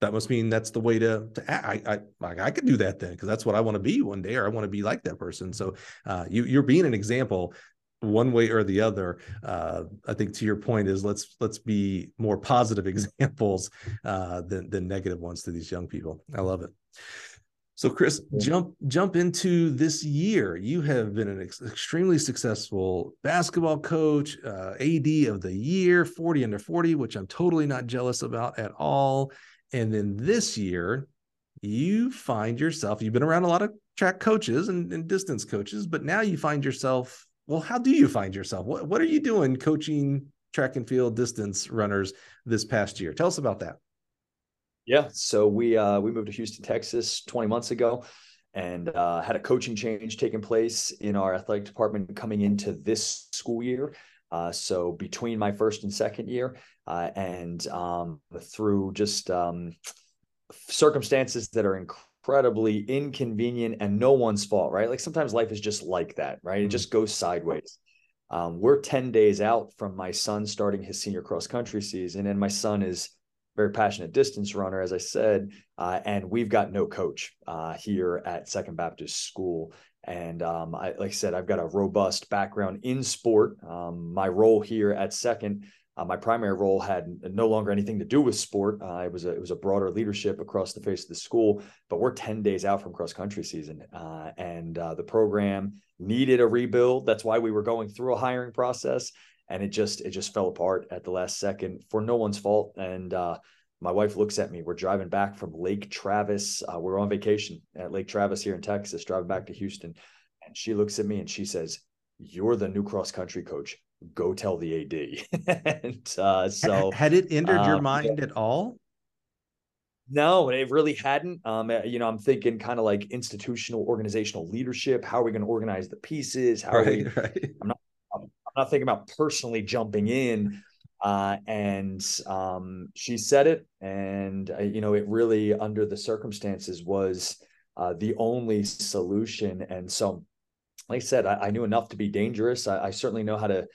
That 0.00 0.12
must 0.12 0.28
mean 0.28 0.48
that's 0.50 0.70
the 0.70 0.80
way 0.80 0.98
to 0.98 1.28
to 1.34 1.50
act. 1.50 1.86
I 1.86 2.00
I 2.20 2.42
I 2.42 2.50
could 2.50 2.66
do 2.66 2.76
that 2.78 2.98
then 2.98 3.12
because 3.12 3.28
that's 3.28 3.46
what 3.46 3.54
I 3.54 3.60
want 3.60 3.76
to 3.76 3.80
be 3.80 4.02
one 4.02 4.22
day, 4.22 4.36
or 4.36 4.46
I 4.46 4.48
want 4.48 4.64
to 4.64 4.70
be 4.70 4.82
like 4.82 5.02
that 5.04 5.18
person. 5.18 5.52
So 5.52 5.74
uh, 6.06 6.26
you 6.28 6.44
you're 6.44 6.62
being 6.62 6.86
an 6.86 6.94
example 6.94 7.54
one 8.00 8.32
way 8.32 8.50
or 8.50 8.64
the 8.64 8.80
other. 8.80 9.18
Uh, 9.42 9.84
I 10.06 10.14
think 10.14 10.34
to 10.34 10.44
your 10.44 10.56
point 10.56 10.88
is 10.88 11.04
let's 11.04 11.36
let's 11.40 11.58
be 11.58 12.10
more 12.18 12.36
positive 12.36 12.86
examples 13.20 13.70
uh, 14.04 14.42
than 14.42 14.68
than 14.70 14.88
negative 14.88 15.20
ones 15.20 15.42
to 15.42 15.52
these 15.52 15.70
young 15.70 15.86
people. 15.86 16.24
I 16.34 16.40
love 16.40 16.62
it. 16.62 16.70
So, 17.76 17.90
Chris, 17.90 18.22
jump 18.38 18.74
jump 18.86 19.16
into 19.16 19.70
this 19.70 20.04
year. 20.04 20.56
You 20.56 20.80
have 20.82 21.14
been 21.14 21.28
an 21.28 21.42
ex- 21.42 21.60
extremely 21.60 22.18
successful 22.18 23.14
basketball 23.24 23.80
coach, 23.80 24.38
uh, 24.44 24.74
AD 24.78 25.26
of 25.26 25.40
the 25.40 25.52
year, 25.52 26.04
forty 26.04 26.44
under 26.44 26.58
forty, 26.58 26.94
which 26.94 27.16
I'm 27.16 27.26
totally 27.26 27.66
not 27.66 27.86
jealous 27.86 28.22
about 28.22 28.58
at 28.60 28.70
all. 28.78 29.32
And 29.72 29.92
then 29.92 30.16
this 30.16 30.56
year, 30.56 31.08
you 31.62 32.12
find 32.12 32.60
yourself, 32.60 33.02
you've 33.02 33.12
been 33.12 33.24
around 33.24 33.42
a 33.42 33.48
lot 33.48 33.62
of 33.62 33.72
track 33.96 34.20
coaches 34.20 34.68
and, 34.68 34.92
and 34.92 35.08
distance 35.08 35.44
coaches, 35.44 35.86
but 35.86 36.04
now 36.04 36.20
you 36.20 36.36
find 36.36 36.64
yourself, 36.64 37.26
well, 37.46 37.60
how 37.60 37.78
do 37.78 37.90
you 37.90 38.06
find 38.06 38.36
yourself? 38.36 38.66
What, 38.66 38.86
what 38.86 39.00
are 39.00 39.06
you 39.06 39.20
doing 39.20 39.56
coaching 39.56 40.26
track 40.52 40.76
and 40.76 40.88
field 40.88 41.16
distance 41.16 41.70
runners 41.70 42.12
this 42.46 42.64
past 42.64 43.00
year? 43.00 43.12
Tell 43.12 43.26
us 43.26 43.38
about 43.38 43.60
that. 43.60 43.76
Yeah, 44.86 45.08
so 45.12 45.48
we 45.48 45.76
uh, 45.76 46.00
we 46.00 46.10
moved 46.10 46.26
to 46.26 46.32
Houston, 46.32 46.62
Texas, 46.62 47.22
20 47.24 47.48
months 47.48 47.70
ago, 47.70 48.04
and 48.52 48.88
uh, 48.88 49.22
had 49.22 49.34
a 49.36 49.40
coaching 49.40 49.74
change 49.74 50.18
taking 50.18 50.42
place 50.42 50.90
in 50.90 51.16
our 51.16 51.34
athletic 51.34 51.64
department 51.64 52.14
coming 52.14 52.42
into 52.42 52.72
this 52.72 53.28
school 53.32 53.62
year. 53.62 53.94
Uh, 54.30 54.52
so 54.52 54.92
between 54.92 55.38
my 55.38 55.52
first 55.52 55.84
and 55.84 55.92
second 55.92 56.28
year, 56.28 56.56
uh, 56.86 57.10
and 57.16 57.66
um, 57.68 58.20
through 58.40 58.92
just 58.92 59.30
um, 59.30 59.72
circumstances 60.68 61.48
that 61.50 61.64
are 61.64 61.76
incredibly 61.76 62.80
inconvenient 62.80 63.76
and 63.80 63.98
no 63.98 64.12
one's 64.12 64.44
fault, 64.44 64.72
right? 64.72 64.90
Like 64.90 65.00
sometimes 65.00 65.32
life 65.32 65.50
is 65.50 65.60
just 65.60 65.82
like 65.82 66.16
that, 66.16 66.40
right? 66.42 66.58
It 66.58 66.62
mm-hmm. 66.62 66.70
just 66.70 66.90
goes 66.90 67.12
sideways. 67.14 67.78
Um, 68.30 68.60
we're 68.60 68.80
10 68.80 69.12
days 69.12 69.40
out 69.40 69.72
from 69.78 69.96
my 69.96 70.10
son 70.10 70.46
starting 70.46 70.82
his 70.82 71.00
senior 71.00 71.22
cross 71.22 71.46
country 71.46 71.80
season, 71.80 72.26
and 72.26 72.38
my 72.38 72.48
son 72.48 72.82
is 72.82 73.10
very 73.56 73.70
passionate 73.70 74.12
distance 74.12 74.54
runner, 74.54 74.80
as 74.80 74.92
I 74.92 74.98
said, 74.98 75.50
uh, 75.78 76.00
and 76.04 76.30
we've 76.30 76.48
got 76.48 76.72
no 76.72 76.86
coach 76.86 77.32
uh, 77.46 77.74
here 77.74 78.22
at 78.24 78.48
Second 78.48 78.76
Baptist 78.76 79.24
School. 79.24 79.72
And 80.06 80.42
um, 80.42 80.74
I, 80.74 80.94
like 80.98 81.10
I 81.10 81.10
said, 81.10 81.34
I've 81.34 81.46
got 81.46 81.60
a 81.60 81.66
robust 81.66 82.28
background 82.28 82.80
in 82.82 83.02
sport. 83.02 83.56
Um, 83.66 84.12
my 84.12 84.28
role 84.28 84.60
here 84.60 84.92
at 84.92 85.14
Second, 85.14 85.64
uh, 85.96 86.04
my 86.04 86.16
primary 86.16 86.54
role 86.54 86.80
had 86.80 87.06
no 87.22 87.48
longer 87.48 87.70
anything 87.70 88.00
to 88.00 88.04
do 88.04 88.20
with 88.20 88.34
sport. 88.34 88.80
Uh, 88.82 89.02
it 89.04 89.12
was 89.12 89.24
a, 89.24 89.30
it 89.30 89.40
was 89.40 89.52
a 89.52 89.56
broader 89.56 89.90
leadership 89.90 90.40
across 90.40 90.72
the 90.72 90.80
face 90.80 91.04
of 91.04 91.08
the 91.08 91.14
school. 91.14 91.62
But 91.88 92.00
we're 92.00 92.12
ten 92.12 92.42
days 92.42 92.64
out 92.64 92.82
from 92.82 92.92
cross 92.92 93.12
country 93.12 93.44
season, 93.44 93.84
uh, 93.92 94.32
and 94.36 94.76
uh, 94.76 94.94
the 94.94 95.04
program 95.04 95.74
needed 95.98 96.40
a 96.40 96.46
rebuild. 96.46 97.06
That's 97.06 97.24
why 97.24 97.38
we 97.38 97.52
were 97.52 97.62
going 97.62 97.88
through 97.88 98.14
a 98.14 98.18
hiring 98.18 98.52
process 98.52 99.12
and 99.48 99.62
it 99.62 99.68
just 99.68 100.00
it 100.00 100.10
just 100.10 100.32
fell 100.32 100.48
apart 100.48 100.86
at 100.90 101.04
the 101.04 101.10
last 101.10 101.38
second 101.38 101.82
for 101.90 102.00
no 102.00 102.16
one's 102.16 102.38
fault 102.38 102.74
and 102.76 103.12
uh, 103.14 103.36
my 103.80 103.90
wife 103.90 104.16
looks 104.16 104.38
at 104.38 104.50
me 104.50 104.62
we're 104.62 104.74
driving 104.74 105.08
back 105.08 105.36
from 105.36 105.52
lake 105.54 105.90
travis 105.90 106.62
uh, 106.62 106.78
we're 106.78 106.98
on 106.98 107.08
vacation 107.08 107.60
at 107.76 107.92
lake 107.92 108.08
travis 108.08 108.42
here 108.42 108.54
in 108.54 108.62
texas 108.62 109.04
driving 109.04 109.28
back 109.28 109.46
to 109.46 109.52
houston 109.52 109.94
and 110.46 110.56
she 110.56 110.74
looks 110.74 110.98
at 110.98 111.06
me 111.06 111.20
and 111.20 111.28
she 111.28 111.44
says 111.44 111.80
you're 112.18 112.56
the 112.56 112.68
new 112.68 112.82
cross 112.82 113.10
country 113.10 113.42
coach 113.42 113.76
go 114.14 114.34
tell 114.34 114.56
the 114.56 114.82
ad 114.82 115.56
and 115.84 116.14
uh, 116.18 116.48
so 116.48 116.90
had 116.90 117.12
it 117.12 117.26
entered 117.30 117.64
your 117.64 117.76
um, 117.76 117.82
mind 117.82 118.18
yeah. 118.18 118.24
at 118.24 118.32
all 118.32 118.76
no, 120.10 120.50
it 120.50 120.70
really 120.70 120.94
hadn't. 120.94 121.40
Um, 121.46 121.70
uh, 121.70 121.82
you 121.82 121.98
know, 121.98 122.06
I'm 122.06 122.18
thinking 122.18 122.58
kind 122.58 122.78
of 122.78 122.84
like 122.84 123.10
institutional 123.10 123.84
organizational 123.88 124.48
leadership. 124.48 125.04
How 125.04 125.20
are 125.20 125.24
we 125.24 125.30
going 125.30 125.42
to 125.42 125.48
organize 125.48 125.88
the 125.88 125.96
pieces? 125.96 126.60
How 126.60 126.72
right, 126.72 126.86
are 126.86 126.90
we? 126.90 127.04
Right. 127.04 127.54
I'm 127.62 127.68
not 127.68 127.80
not 128.56 128.70
thinking 128.70 128.84
about 128.84 129.08
personally 129.16 129.62
jumping 129.62 130.08
in. 130.08 130.62
Uh, 131.00 131.36
and 131.46 132.02
um, 132.26 132.88
she 132.94 133.18
said 133.18 133.46
it, 133.46 133.66
and 133.82 134.50
uh, 134.50 134.62
you 134.62 134.80
know, 134.80 134.94
it 134.94 135.06
really 135.06 135.52
under 135.52 135.84
the 135.84 135.96
circumstances 135.96 136.82
was 136.82 137.36
uh, 137.76 137.92
the 137.98 138.14
only 138.16 138.64
solution. 138.64 139.60
And 139.68 139.90
so, 139.90 140.24
like 140.88 141.02
I 141.02 141.04
said, 141.04 141.26
I, 141.26 141.34
I 141.34 141.50
knew 141.50 141.64
enough 141.64 141.90
to 141.90 141.96
be 141.96 142.08
dangerous. 142.08 142.66
I, 142.66 142.84
I, 142.86 142.90
certainly 142.90 143.22
know 143.22 143.36
how 143.36 143.48
to 143.48 143.66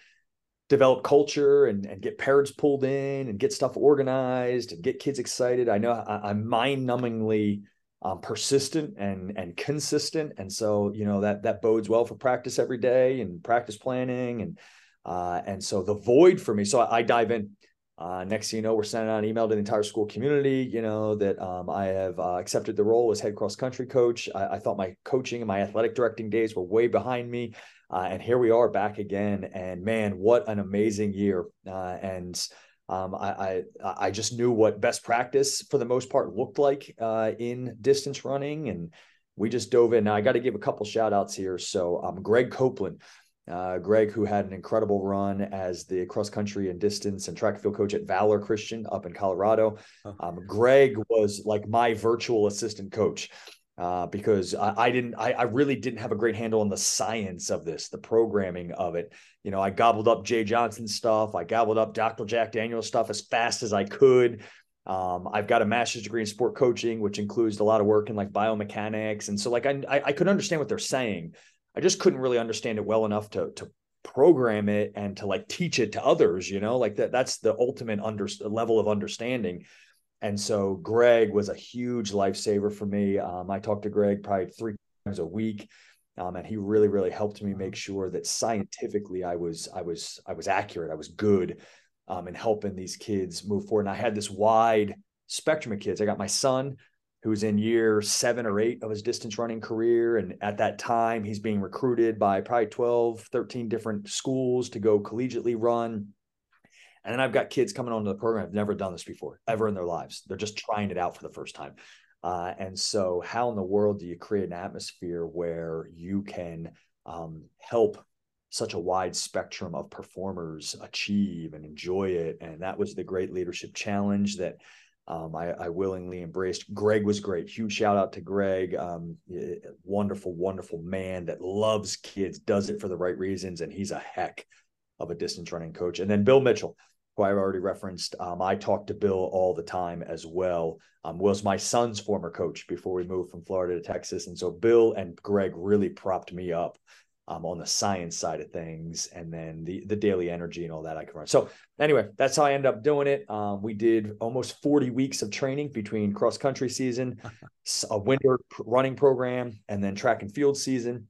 develop 0.70 1.04
culture 1.04 1.66
and, 1.66 1.86
and 1.86 2.02
get 2.02 2.18
parents 2.18 2.52
pulled 2.52 2.84
in 2.84 3.28
and 3.28 3.38
get 3.38 3.54
stuff 3.54 3.76
organized 3.76 4.72
and 4.72 4.82
get 4.82 5.00
kids 5.00 5.20
excited. 5.20 5.70
I 5.70 5.78
know 5.78 5.92
I, 5.92 6.30
I'm 6.30 6.48
mind-numbingly 6.48 7.62
um, 8.02 8.22
persistent 8.22 8.96
and 8.98 9.38
and 9.38 9.56
consistent. 9.58 10.34
And 10.38 10.52
so 10.52 10.92
you 10.94 11.06
know 11.06 11.22
that 11.22 11.44
that 11.44 11.62
bodes 11.62 11.90
well 11.90 12.06
for 12.06 12.16
practice 12.16 12.60
every 12.60 12.78
day 12.78 13.22
and 13.22 13.44
practice 13.44 13.78
planning 13.78 14.42
and 14.42 14.60
uh, 15.06 15.42
and 15.46 15.64
so 15.64 15.84
the 15.84 15.96
void 15.96 16.40
for 16.40 16.54
me 16.54 16.66
so 16.66 16.80
i, 16.80 16.98
I 16.98 17.02
dive 17.02 17.32
in. 17.32 17.52
Uh, 17.98 18.24
next 18.24 18.50
thing 18.50 18.60
you 18.60 18.62
know 18.62 18.74
we're 18.76 18.84
sending 18.84 19.10
out 19.10 19.20
an 19.20 19.26
email 19.26 19.50
to 19.50 19.56
the 19.56 19.60
entire 19.60 19.84
school 19.84 20.06
community 20.06 20.66
you 20.72 20.82
know 20.82 21.16
that 21.16 21.38
um, 21.38 21.70
i 21.70 21.88
have 21.88 22.18
uh, 22.18 22.38
accepted 22.38 22.78
the 22.78 22.84
role 22.84 23.12
as 23.12 23.20
head 23.20 23.36
cross 23.36 23.58
country 23.58 23.86
coach. 23.86 24.30
I, 24.34 24.56
I, 24.56 24.60
thought 24.60 24.78
my 24.78 24.96
coaching 25.04 25.42
and 25.42 25.48
my 25.50 25.60
athletic 25.60 25.96
directing 25.96 26.30
days 26.30 26.56
were 26.56 26.64
way 26.64 26.88
behind 26.88 27.30
me 27.30 27.56
uh, 27.92 28.08
and 28.10 28.22
here 28.22 28.38
we 28.38 28.52
are 28.52 28.70
back 28.70 29.00
again. 29.00 29.50
And 29.54 29.84
man 29.84 30.18
what 30.18 30.48
an 30.48 30.60
amazing 30.60 31.14
year. 31.14 31.46
Uh, 31.68 31.98
and 32.02 32.48
um, 32.90 33.14
I, 33.14 33.64
I, 33.84 33.94
I 33.98 34.12
just 34.12 34.38
knew 34.38 34.52
what 34.52 34.82
best 34.82 35.04
practice 35.04 35.62
for 35.70 35.78
the 35.78 35.86
most 35.86 36.10
part 36.10 36.36
looked 36.36 36.58
like 36.58 36.96
uh, 37.00 37.32
in 37.38 37.78
distance 37.80 38.26
running, 38.26 38.70
and 38.70 38.94
we 39.36 39.48
just 39.48 39.72
dove 39.72 39.94
in. 39.94 40.04
Now 40.04 40.16
I 40.16 40.22
got 40.22 40.34
to 40.34 40.40
give 40.40 40.56
a 40.56 40.60
couple 40.60 40.86
shout 40.86 41.14
outs 41.14 41.36
here. 41.36 41.60
So 41.60 42.02
um, 42.04 42.22
Greg 42.24 42.50
Copeland, 42.50 43.02
uh, 43.48 43.78
Greg, 43.78 44.12
who 44.12 44.26
had 44.26 44.46
an 44.46 44.54
incredible 44.54 45.04
run 45.04 45.42
as 45.42 45.86
the 45.86 46.06
cross 46.08 46.30
country 46.32 46.72
and 46.72 46.80
distance 46.80 47.28
and 47.28 47.38
track 47.38 47.54
and 47.54 47.64
field 47.64 47.76
coach 47.76 47.94
at 47.94 48.08
Valor 48.08 48.40
Christian 48.40 48.86
up 48.92 49.06
in 49.06 49.14
Colorado. 49.14 49.78
Um, 50.20 50.40
Greg 50.48 50.96
was 51.10 51.44
like 51.46 51.68
my 51.68 51.94
virtual 51.94 52.48
assistant 52.48 52.92
coach 52.92 53.30
uh, 53.80 54.08
because 54.08 54.54
I, 54.54 54.74
I 54.76 54.92
didn't, 54.92 55.16
I, 55.16 55.32
I, 55.32 55.44
really 55.44 55.78
didn't 55.78 56.00
have 56.00 56.12
a 56.12 56.16
great 56.16 56.36
handle 56.36 56.60
on 56.60 56.68
the 56.68 56.76
science 56.76 57.50
of 57.50 57.64
this, 57.64 57.88
the 57.88 57.98
programming 57.98 58.74
of 58.74 58.96
it. 58.96 59.14
You 59.44 59.52
know, 59.52 59.62
I 59.62 59.70
gobbled 59.70 60.10
up 60.10 60.26
Jay 60.26 60.44
Johnson 60.44 60.86
stuff, 60.86 61.34
I 61.34 61.46
gobbled 61.46 61.78
up 61.78 61.94
Dr. 61.94 62.26
Jack 62.26 62.52
Daniels 62.52 62.88
stuff 62.88 63.10
as 63.10 63.22
fast 63.22 63.64
as 63.64 63.72
I 63.72 63.86
could. 63.86 64.44
Um, 64.86 65.30
I've 65.32 65.48
got 65.48 65.62
a 65.62 65.66
master's 65.66 66.04
degree 66.04 66.22
in 66.22 66.28
sport 66.28 66.56
coaching, 66.56 67.00
which 67.00 67.20
includes 67.20 67.60
a 67.60 67.64
lot 67.64 67.80
of 67.80 67.88
work 67.88 68.10
in 68.10 68.18
like 68.18 68.32
biomechanics, 68.32 69.30
and 69.30 69.40
so 69.40 69.50
like 69.50 69.66
I, 69.66 69.82
I, 69.88 70.02
I 70.08 70.12
could 70.12 70.28
understand 70.28 70.60
what 70.60 70.68
they're 70.68 70.78
saying. 70.78 71.36
I 71.76 71.80
just 71.80 72.00
couldn't 72.00 72.20
really 72.20 72.40
understand 72.40 72.80
it 72.80 72.86
well 72.86 73.06
enough 73.06 73.30
to 73.32 73.52
to 73.58 73.72
program 74.04 74.68
it 74.68 74.94
and 74.96 75.16
to 75.18 75.28
like 75.28 75.48
teach 75.48 75.80
it 75.80 75.94
to 75.94 76.04
others. 76.04 76.50
You 76.50 76.60
know, 76.60 76.78
like 76.78 76.96
that 76.96 77.12
that's 77.12 77.38
the 77.38 77.56
ultimate 77.58 78.00
under 78.00 78.28
level 78.42 78.80
of 78.80 78.88
understanding. 78.88 79.66
And 80.22 80.40
so 80.40 80.76
Greg 80.76 81.32
was 81.32 81.50
a 81.50 81.56
huge 81.56 82.12
lifesaver 82.12 82.74
for 82.74 82.86
me. 82.86 83.18
Um, 83.18 83.50
I 83.50 83.60
talked 83.60 83.84
to 83.84 83.90
Greg 83.90 84.24
probably 84.24 84.48
three 84.48 84.76
times 85.06 85.20
a 85.20 85.26
week. 85.26 85.70
Um, 86.18 86.36
and 86.36 86.46
he 86.46 86.58
really, 86.58 86.90
really 86.90 87.12
helped 87.12 87.42
me 87.42 87.54
make 87.54 87.76
sure 87.76 88.10
that 88.10 88.28
scientifically 88.28 89.24
I 89.24 89.38
was, 89.38 89.70
I 89.74 89.82
was, 89.82 90.20
I 90.28 90.34
was 90.34 90.50
accurate. 90.50 90.92
I 90.92 90.96
was 90.96 91.08
good 91.08 91.62
um, 92.10 92.28
in 92.28 92.34
helping 92.34 92.76
these 92.76 92.98
kids 92.98 93.48
move 93.48 93.68
forward. 93.68 93.82
And 93.82 93.90
I 93.90 93.96
had 93.96 94.16
this 94.16 94.30
wide 94.30 94.96
spectrum 95.28 95.74
of 95.74 95.80
kids. 95.80 96.02
I 96.02 96.06
got 96.06 96.18
my 96.18 96.28
son 96.28 96.76
who's 97.24 97.44
in 97.44 97.58
year 97.58 98.02
seven 98.02 98.46
or 98.46 98.60
eight 98.60 98.82
of 98.82 98.90
his 98.90 99.02
distance 99.02 99.38
running 99.38 99.62
career. 99.62 100.18
And 100.18 100.36
at 100.42 100.58
that 100.58 100.80
time, 100.80 101.24
he's 101.24 101.40
being 101.40 101.60
recruited 101.60 102.18
by 102.18 102.42
probably 102.42 102.68
12, 102.68 103.22
13 103.32 103.68
different 103.68 104.10
schools 104.10 104.70
to 104.70 104.80
go 104.80 105.00
collegiately 105.00 105.56
run. 105.58 106.08
And 107.04 107.14
then 107.14 107.22
I've 107.22 107.32
got 107.32 107.50
kids 107.50 107.74
coming 107.74 107.94
onto 107.94 108.10
the 108.10 108.16
program 108.16 108.46
have 108.46 108.54
never 108.54 108.74
done 108.74 108.92
this 108.92 109.04
before, 109.04 109.40
ever 109.48 109.68
in 109.68 109.74
their 109.74 109.86
lives. 109.86 110.24
They're 110.28 110.38
just 110.38 110.58
trying 110.58 110.92
it 110.92 110.98
out 110.98 111.16
for 111.16 111.24
the 111.24 111.34
first 111.34 111.56
time. 111.56 111.74
Uh, 112.24 112.54
and 112.60 112.78
so, 112.78 113.24
how 113.26 113.50
in 113.50 113.56
the 113.56 113.64
world 113.64 114.00
do 114.00 114.06
you 114.06 114.18
create 114.18 114.46
an 114.46 114.54
atmosphere 114.54 115.26
where 115.26 115.90
you 115.94 116.22
can 116.22 116.72
um, 117.06 117.44
help 117.60 118.04
such 118.50 118.74
a 118.74 118.80
wide 118.80 119.16
spectrum 119.16 119.76
of 119.76 119.90
performers 119.90 120.76
achieve 120.82 121.54
and 121.54 121.64
enjoy 121.64 122.10
it? 122.10 122.38
And 122.42 122.62
that 122.62 122.78
was 122.78 122.94
the 122.94 123.04
great 123.04 123.32
leadership 123.32 123.74
challenge 123.74 124.38
that 124.38 124.58
um, 125.08 125.36
I, 125.36 125.54
I, 125.54 125.70
willingly 125.70 126.22
embraced. 126.22 126.72
Greg 126.72 127.04
was 127.04 127.20
great. 127.20 127.50
Huge 127.50 127.74
shout 127.74 127.98
out 127.98 128.14
to 128.14 128.22
Greg. 128.22 128.76
Um, 128.76 129.18
wonderful, 129.84 130.36
wonderful 130.36 130.84
man 130.84 131.26
that 131.26 131.42
loves 131.42 131.96
kids, 131.96 132.38
does 132.38 132.70
it 132.70 132.80
for 132.80 132.88
the 132.88 132.98
right 132.98 133.18
reasons, 133.18 133.62
and 133.62 133.74
he's 133.74 133.90
a 133.90 133.98
heck 133.98 134.46
of 135.00 135.12
a 135.12 135.16
distance 135.16 135.52
running 135.52 135.74
coach. 135.74 136.00
And 136.00 136.10
then 136.10 136.24
Bill 136.24 136.42
Mitchell, 136.42 136.76
who 137.20 137.24
I've 137.24 137.38
already 137.38 137.60
referenced. 137.60 138.16
Um, 138.20 138.42
I 138.42 138.56
talk 138.56 138.88
to 138.88 138.94
Bill 138.94 139.30
all 139.34 139.54
the 139.54 139.62
time 139.62 140.02
as 140.02 140.26
well. 140.26 140.80
Um, 141.04 141.18
was 141.18 141.44
my 141.44 141.58
son's 141.58 142.00
former 142.00 142.32
coach 142.32 142.66
before 142.68 142.94
we 142.94 143.04
moved 143.04 143.32
from 143.32 143.44
Florida 143.44 143.76
to 143.76 143.82
Texas, 143.82 144.28
and 144.28 144.38
so 144.38 144.52
Bill 144.52 144.94
and 144.94 145.16
Greg 145.18 145.52
really 145.56 145.90
propped 145.90 146.32
me 146.32 146.54
up 146.54 146.78
um, 147.28 147.46
on 147.46 147.58
the 147.58 147.66
science 147.66 148.18
side 148.18 148.40
of 148.40 148.52
things, 148.52 149.08
and 149.08 149.34
then 149.34 149.66
the 149.66 149.84
the 149.86 149.98
daily 149.98 150.30
energy 150.30 150.64
and 150.64 150.74
all 150.74 150.84
that 150.84 150.98
I 150.98 151.04
can 151.04 151.16
run. 151.16 151.28
So 151.28 151.50
anyway, 151.78 152.08
that's 152.18 152.38
how 152.38 152.44
I 152.44 152.54
ended 152.54 152.74
up 152.74 152.84
doing 152.84 153.08
it. 153.08 153.30
Um, 153.30 153.62
we 153.62 153.74
did 153.74 154.14
almost 154.20 154.62
40 154.62 154.90
weeks 154.90 155.22
of 155.22 155.30
training 155.30 155.74
between 155.74 156.14
cross 156.14 156.38
country 156.38 156.70
season, 156.70 157.22
a 157.92 157.98
winter 157.98 158.40
running 158.60 158.96
program, 158.96 159.60
and 159.68 159.84
then 159.84 159.94
track 159.94 160.22
and 160.22 160.34
field 160.34 160.58
season. 160.58 161.08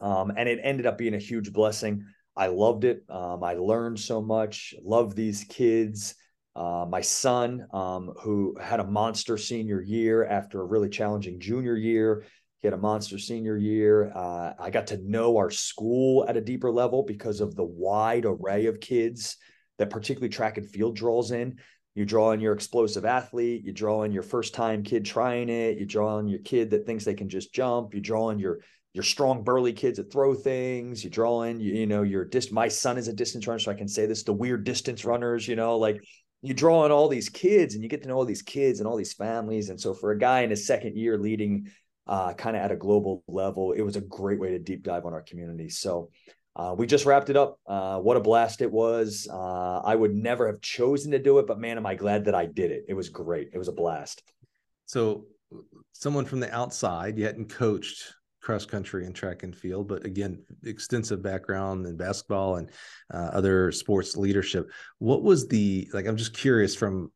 Um, 0.00 0.32
and 0.36 0.48
it 0.48 0.58
ended 0.62 0.86
up 0.86 0.98
being 0.98 1.14
a 1.14 1.18
huge 1.18 1.52
blessing. 1.52 2.04
I 2.36 2.48
loved 2.48 2.84
it. 2.84 3.02
Um, 3.08 3.42
I 3.42 3.54
learned 3.54 3.98
so 3.98 4.20
much. 4.20 4.74
Love 4.82 5.14
these 5.14 5.44
kids. 5.44 6.14
Uh, 6.54 6.86
my 6.88 7.00
son, 7.00 7.66
um, 7.72 8.12
who 8.22 8.56
had 8.60 8.80
a 8.80 8.86
monster 8.86 9.36
senior 9.36 9.80
year 9.80 10.24
after 10.24 10.60
a 10.60 10.64
really 10.64 10.88
challenging 10.88 11.40
junior 11.40 11.76
year, 11.76 12.24
he 12.60 12.66
had 12.66 12.74
a 12.74 12.78
monster 12.78 13.18
senior 13.18 13.56
year. 13.56 14.10
Uh, 14.14 14.52
I 14.58 14.70
got 14.70 14.86
to 14.88 14.96
know 14.98 15.36
our 15.36 15.50
school 15.50 16.26
at 16.28 16.36
a 16.36 16.40
deeper 16.40 16.70
level 16.70 17.02
because 17.02 17.40
of 17.40 17.54
the 17.54 17.64
wide 17.64 18.24
array 18.24 18.66
of 18.66 18.80
kids 18.80 19.36
that 19.78 19.90
particularly 19.90 20.30
track 20.30 20.56
and 20.56 20.68
field 20.68 20.96
draws 20.96 21.30
in. 21.30 21.58
you 21.94 22.04
draw 22.04 22.30
on 22.32 22.40
your 22.40 22.52
explosive 22.52 23.06
athlete, 23.06 23.64
you 23.64 23.72
draw 23.72 24.02
on 24.02 24.12
your 24.12 24.22
first 24.22 24.54
time 24.54 24.82
kid 24.82 25.04
trying 25.04 25.48
it, 25.48 25.78
you 25.78 25.86
draw 25.86 26.16
on 26.16 26.28
your 26.28 26.40
kid 26.40 26.70
that 26.70 26.84
thinks 26.84 27.04
they 27.04 27.14
can 27.14 27.28
just 27.28 27.54
jump, 27.54 27.94
you 27.94 28.00
draw 28.00 28.26
on 28.26 28.38
your 28.38 28.60
your 28.96 29.04
strong 29.04 29.44
burly 29.44 29.74
kids 29.74 29.98
that 29.98 30.10
throw 30.10 30.34
things, 30.34 31.04
you 31.04 31.10
draw 31.10 31.42
in 31.42 31.60
you, 31.60 31.74
you 31.74 31.86
know 31.86 32.02
your 32.02 32.24
dist 32.24 32.50
my 32.50 32.66
son 32.66 32.96
is 32.96 33.08
a 33.08 33.12
distance 33.12 33.46
runner 33.46 33.58
so 33.58 33.70
I 33.70 33.74
can 33.74 33.88
say 33.88 34.06
this 34.06 34.22
the 34.22 34.32
weird 34.32 34.64
distance 34.64 35.04
runners, 35.04 35.46
you 35.46 35.54
know, 35.54 35.76
like 35.76 36.02
you 36.40 36.54
draw 36.54 36.84
on 36.84 36.90
all 36.90 37.08
these 37.08 37.28
kids 37.28 37.74
and 37.74 37.82
you 37.82 37.90
get 37.90 38.02
to 38.02 38.08
know 38.08 38.16
all 38.16 38.24
these 38.24 38.42
kids 38.42 38.80
and 38.80 38.88
all 38.88 38.96
these 38.96 39.12
families 39.12 39.68
and 39.68 39.78
so 39.78 39.92
for 39.92 40.12
a 40.12 40.18
guy 40.18 40.40
in 40.40 40.50
his 40.50 40.66
second 40.66 40.96
year 40.96 41.18
leading 41.18 41.70
uh, 42.06 42.32
kind 42.32 42.56
of 42.56 42.62
at 42.62 42.72
a 42.72 42.76
global 42.76 43.22
level, 43.28 43.72
it 43.72 43.82
was 43.82 43.96
a 43.96 44.00
great 44.00 44.40
way 44.40 44.50
to 44.50 44.58
deep 44.58 44.82
dive 44.82 45.04
on 45.04 45.12
our 45.12 45.22
community. 45.22 45.68
So 45.68 46.10
uh, 46.54 46.74
we 46.76 46.86
just 46.86 47.04
wrapped 47.04 47.28
it 47.28 47.36
up. 47.36 47.58
Uh, 47.66 47.98
what 47.98 48.16
a 48.16 48.20
blast 48.20 48.62
it 48.62 48.72
was. 48.72 49.28
Uh, 49.30 49.80
I 49.84 49.94
would 49.94 50.14
never 50.14 50.46
have 50.46 50.62
chosen 50.62 51.10
to 51.10 51.18
do 51.18 51.38
it, 51.38 51.46
but 51.46 51.58
man, 51.58 51.76
am 51.76 51.84
I 51.84 51.96
glad 51.96 52.24
that 52.24 52.34
I 52.34 52.46
did 52.46 52.70
it. 52.70 52.86
It 52.88 52.94
was 52.94 53.10
great. 53.10 53.50
It 53.52 53.58
was 53.58 53.68
a 53.68 53.72
blast. 53.72 54.22
So, 54.86 55.26
someone 55.92 56.24
from 56.24 56.40
the 56.40 56.54
outside, 56.54 57.18
you 57.18 57.26
hadn't 57.26 57.50
coached 57.50 58.04
cross 58.46 58.64
country 58.64 59.04
and 59.04 59.14
track 59.14 59.42
and 59.42 59.56
field, 59.56 59.88
but 59.88 60.04
again, 60.04 60.40
extensive 60.64 61.20
background 61.20 61.84
in 61.84 61.96
basketball 61.96 62.56
and 62.56 62.70
uh, 63.12 63.30
other 63.32 63.72
sports 63.72 64.16
leadership. 64.16 64.70
What 65.00 65.24
was 65.24 65.48
the 65.48 65.90
like? 65.92 66.06
I'm 66.06 66.16
just 66.16 66.32
curious 66.32 66.76
from 66.76 67.10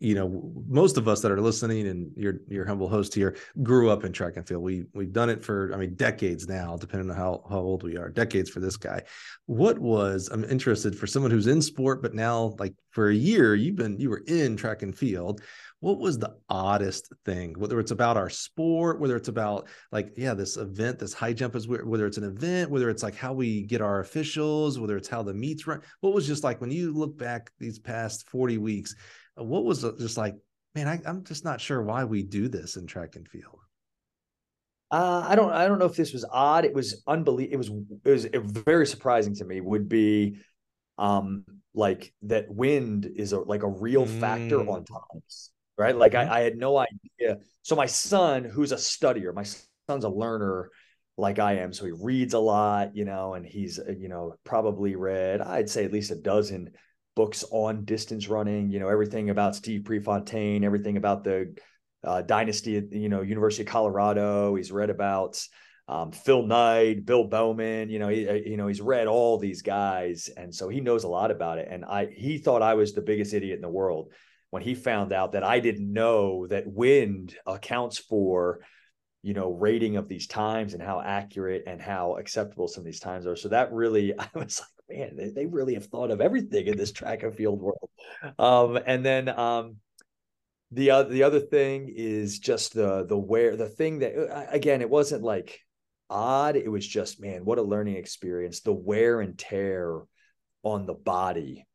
you 0.00 0.14
know 0.16 0.52
most 0.68 0.96
of 0.96 1.06
us 1.06 1.20
that 1.20 1.30
are 1.30 1.40
listening 1.40 1.86
and 1.86 2.10
your 2.16 2.34
your 2.48 2.64
humble 2.64 2.88
host 2.88 3.14
here 3.14 3.36
grew 3.62 3.88
up 3.88 4.04
in 4.04 4.12
track 4.12 4.36
and 4.36 4.46
field 4.46 4.60
we 4.60 4.82
we've 4.94 5.12
done 5.12 5.30
it 5.30 5.44
for 5.44 5.70
i 5.72 5.76
mean 5.76 5.94
decades 5.94 6.48
now 6.48 6.76
depending 6.76 7.08
on 7.08 7.16
how 7.16 7.40
how 7.48 7.58
old 7.58 7.84
we 7.84 7.96
are 7.96 8.08
decades 8.08 8.50
for 8.50 8.58
this 8.58 8.76
guy 8.76 9.00
what 9.46 9.78
was 9.78 10.28
i'm 10.32 10.42
interested 10.42 10.98
for 10.98 11.06
someone 11.06 11.30
who's 11.30 11.46
in 11.46 11.62
sport 11.62 12.02
but 12.02 12.14
now 12.14 12.56
like 12.58 12.74
for 12.90 13.10
a 13.10 13.14
year 13.14 13.54
you've 13.54 13.76
been 13.76 13.96
you 14.00 14.10
were 14.10 14.24
in 14.26 14.56
track 14.56 14.82
and 14.82 14.98
field 14.98 15.40
what 15.86 16.00
was 16.00 16.18
the 16.18 16.34
oddest 16.48 17.12
thing 17.24 17.54
whether 17.58 17.78
it's 17.78 17.92
about 17.92 18.16
our 18.16 18.28
sport 18.28 19.00
whether 19.00 19.14
it's 19.14 19.28
about 19.28 19.68
like 19.92 20.12
yeah 20.16 20.34
this 20.34 20.56
event 20.56 20.98
this 20.98 21.12
high 21.12 21.32
jump 21.32 21.54
is 21.54 21.68
whether 21.68 22.06
it's 22.06 22.18
an 22.18 22.24
event 22.24 22.68
whether 22.72 22.90
it's 22.90 23.04
like 23.04 23.14
how 23.14 23.32
we 23.32 23.62
get 23.62 23.80
our 23.80 24.00
officials 24.00 24.80
whether 24.80 24.96
it's 24.96 25.06
how 25.06 25.22
the 25.22 25.32
meets 25.32 25.64
run 25.64 25.80
what 26.00 26.12
was 26.12 26.26
just 26.26 26.42
like 26.42 26.60
when 26.60 26.72
you 26.72 26.92
look 26.92 27.16
back 27.16 27.52
these 27.60 27.78
past 27.78 28.28
40 28.30 28.58
weeks 28.58 28.96
what 29.36 29.64
was 29.64 29.82
just 29.96 30.16
like 30.16 30.34
man 30.74 30.88
I, 30.88 31.00
i'm 31.06 31.22
just 31.22 31.44
not 31.44 31.60
sure 31.60 31.80
why 31.80 32.02
we 32.02 32.24
do 32.24 32.48
this 32.48 32.74
in 32.74 32.88
track 32.88 33.14
and 33.14 33.28
field 33.28 33.60
uh, 34.88 35.26
I 35.26 35.34
don't. 35.34 35.50
I 35.50 35.66
don't 35.66 35.80
know 35.80 35.86
if 35.86 35.96
this 35.96 36.12
was 36.12 36.24
odd. 36.30 36.64
It 36.64 36.72
was 36.72 37.02
unbelievable. 37.08 37.52
It 37.52 37.56
was. 37.56 37.68
It 38.04 38.08
was 38.08 38.24
it 38.26 38.64
very 38.64 38.86
surprising 38.86 39.34
to 39.34 39.44
me. 39.44 39.60
Would 39.60 39.88
be, 39.88 40.38
um, 40.96 41.44
like 41.74 42.14
that 42.22 42.48
wind 42.48 43.04
is 43.04 43.32
a 43.32 43.40
like 43.40 43.64
a 43.64 43.68
real 43.68 44.06
mm. 44.06 44.20
factor 44.20 44.60
on 44.60 44.84
mm. 44.84 44.86
times, 44.86 45.50
right? 45.78 45.96
Like 45.96 46.14
I, 46.14 46.24
mm-hmm. 46.24 46.32
I 46.32 46.40
had 46.40 46.56
no 46.56 46.78
idea. 46.78 47.38
So 47.62 47.76
my 47.76 47.86
son, 47.86 48.44
who's 48.44 48.72
a 48.72 48.76
studier, 48.76 49.34
my 49.34 49.44
son's 49.88 50.04
a 50.04 50.08
learner, 50.08 50.70
like 51.16 51.38
I 51.38 51.54
am. 51.58 51.72
So 51.72 51.84
he 51.84 51.92
reads 51.92 52.34
a 52.34 52.38
lot, 52.38 52.94
you 52.94 53.04
know, 53.04 53.34
and 53.34 53.46
he's 53.46 53.78
uh, 53.78 53.92
you 53.98 54.08
know 54.08 54.34
probably 54.44 54.96
read 54.96 55.40
I'd 55.40 55.70
say 55.70 55.84
at 55.84 55.92
least 55.92 56.10
a 56.10 56.16
dozen 56.16 56.70
books 57.16 57.44
on 57.50 57.84
distance 57.84 58.28
running, 58.28 58.70
you 58.70 58.78
know, 58.78 58.88
everything 58.88 59.30
about 59.30 59.56
Steve 59.56 59.84
Prefontaine, 59.84 60.62
everything 60.62 60.98
about 60.98 61.24
the 61.24 61.56
uh, 62.04 62.22
dynasty 62.22 62.76
at, 62.76 62.92
you 62.92 63.08
know, 63.08 63.22
University 63.22 63.62
of 63.62 63.68
Colorado. 63.68 64.54
He's 64.54 64.70
read 64.70 64.90
about 64.90 65.42
um, 65.88 66.12
Phil 66.12 66.42
Knight, 66.42 67.06
Bill 67.06 67.24
Bowerman, 67.24 67.88
you 67.88 67.98
know, 67.98 68.08
he, 68.08 68.28
uh, 68.28 68.34
you 68.34 68.56
know, 68.58 68.66
he's 68.66 68.82
read 68.82 69.06
all 69.06 69.38
these 69.38 69.62
guys. 69.62 70.28
And 70.36 70.54
so 70.54 70.68
he 70.68 70.80
knows 70.80 71.04
a 71.04 71.08
lot 71.08 71.30
about 71.30 71.58
it. 71.58 71.68
And 71.70 71.84
I, 71.84 72.06
he 72.14 72.38
thought 72.38 72.60
I 72.60 72.74
was 72.74 72.92
the 72.92 73.00
biggest 73.00 73.32
idiot 73.32 73.56
in 73.56 73.62
the 73.62 73.68
world 73.68 74.12
when 74.50 74.62
he 74.62 74.74
found 74.74 75.12
out 75.12 75.32
that 75.32 75.44
I 75.44 75.60
didn't 75.60 75.92
know 75.92 76.46
that 76.48 76.66
wind 76.66 77.36
accounts 77.46 77.98
for, 77.98 78.60
you 79.22 79.34
know, 79.34 79.52
rating 79.52 79.96
of 79.96 80.08
these 80.08 80.26
times 80.26 80.72
and 80.72 80.82
how 80.82 81.00
accurate 81.00 81.64
and 81.66 81.80
how 81.80 82.16
acceptable 82.16 82.68
some 82.68 82.82
of 82.82 82.86
these 82.86 83.00
times 83.00 83.26
are. 83.26 83.36
So 83.36 83.48
that 83.48 83.72
really, 83.72 84.14
I 84.18 84.28
was 84.34 84.60
like, 84.60 84.98
man, 84.98 85.16
they, 85.16 85.30
they 85.30 85.46
really 85.46 85.74
have 85.74 85.86
thought 85.86 86.10
of 86.10 86.20
everything 86.20 86.66
in 86.66 86.76
this 86.76 86.92
track 86.92 87.22
and 87.22 87.34
field 87.34 87.60
world. 87.60 87.90
Um, 88.38 88.78
and 88.86 89.04
then 89.04 89.28
um, 89.28 89.76
the 90.72 90.90
other 90.90 91.08
the 91.10 91.22
other 91.22 91.40
thing 91.40 91.92
is 91.94 92.38
just 92.38 92.74
the 92.74 93.06
the 93.06 93.16
where 93.16 93.56
the 93.56 93.68
thing 93.68 94.00
that 94.00 94.16
uh, 94.16 94.46
again 94.50 94.80
it 94.80 94.90
wasn't 94.90 95.22
like 95.22 95.60
odd. 96.10 96.56
It 96.56 96.70
was 96.70 96.86
just 96.86 97.20
man, 97.20 97.44
what 97.44 97.58
a 97.58 97.62
learning 97.62 97.96
experience. 97.96 98.60
The 98.60 98.72
wear 98.72 99.20
and 99.20 99.38
tear 99.38 100.00
on 100.62 100.86
the 100.86 100.94
body 100.94 101.66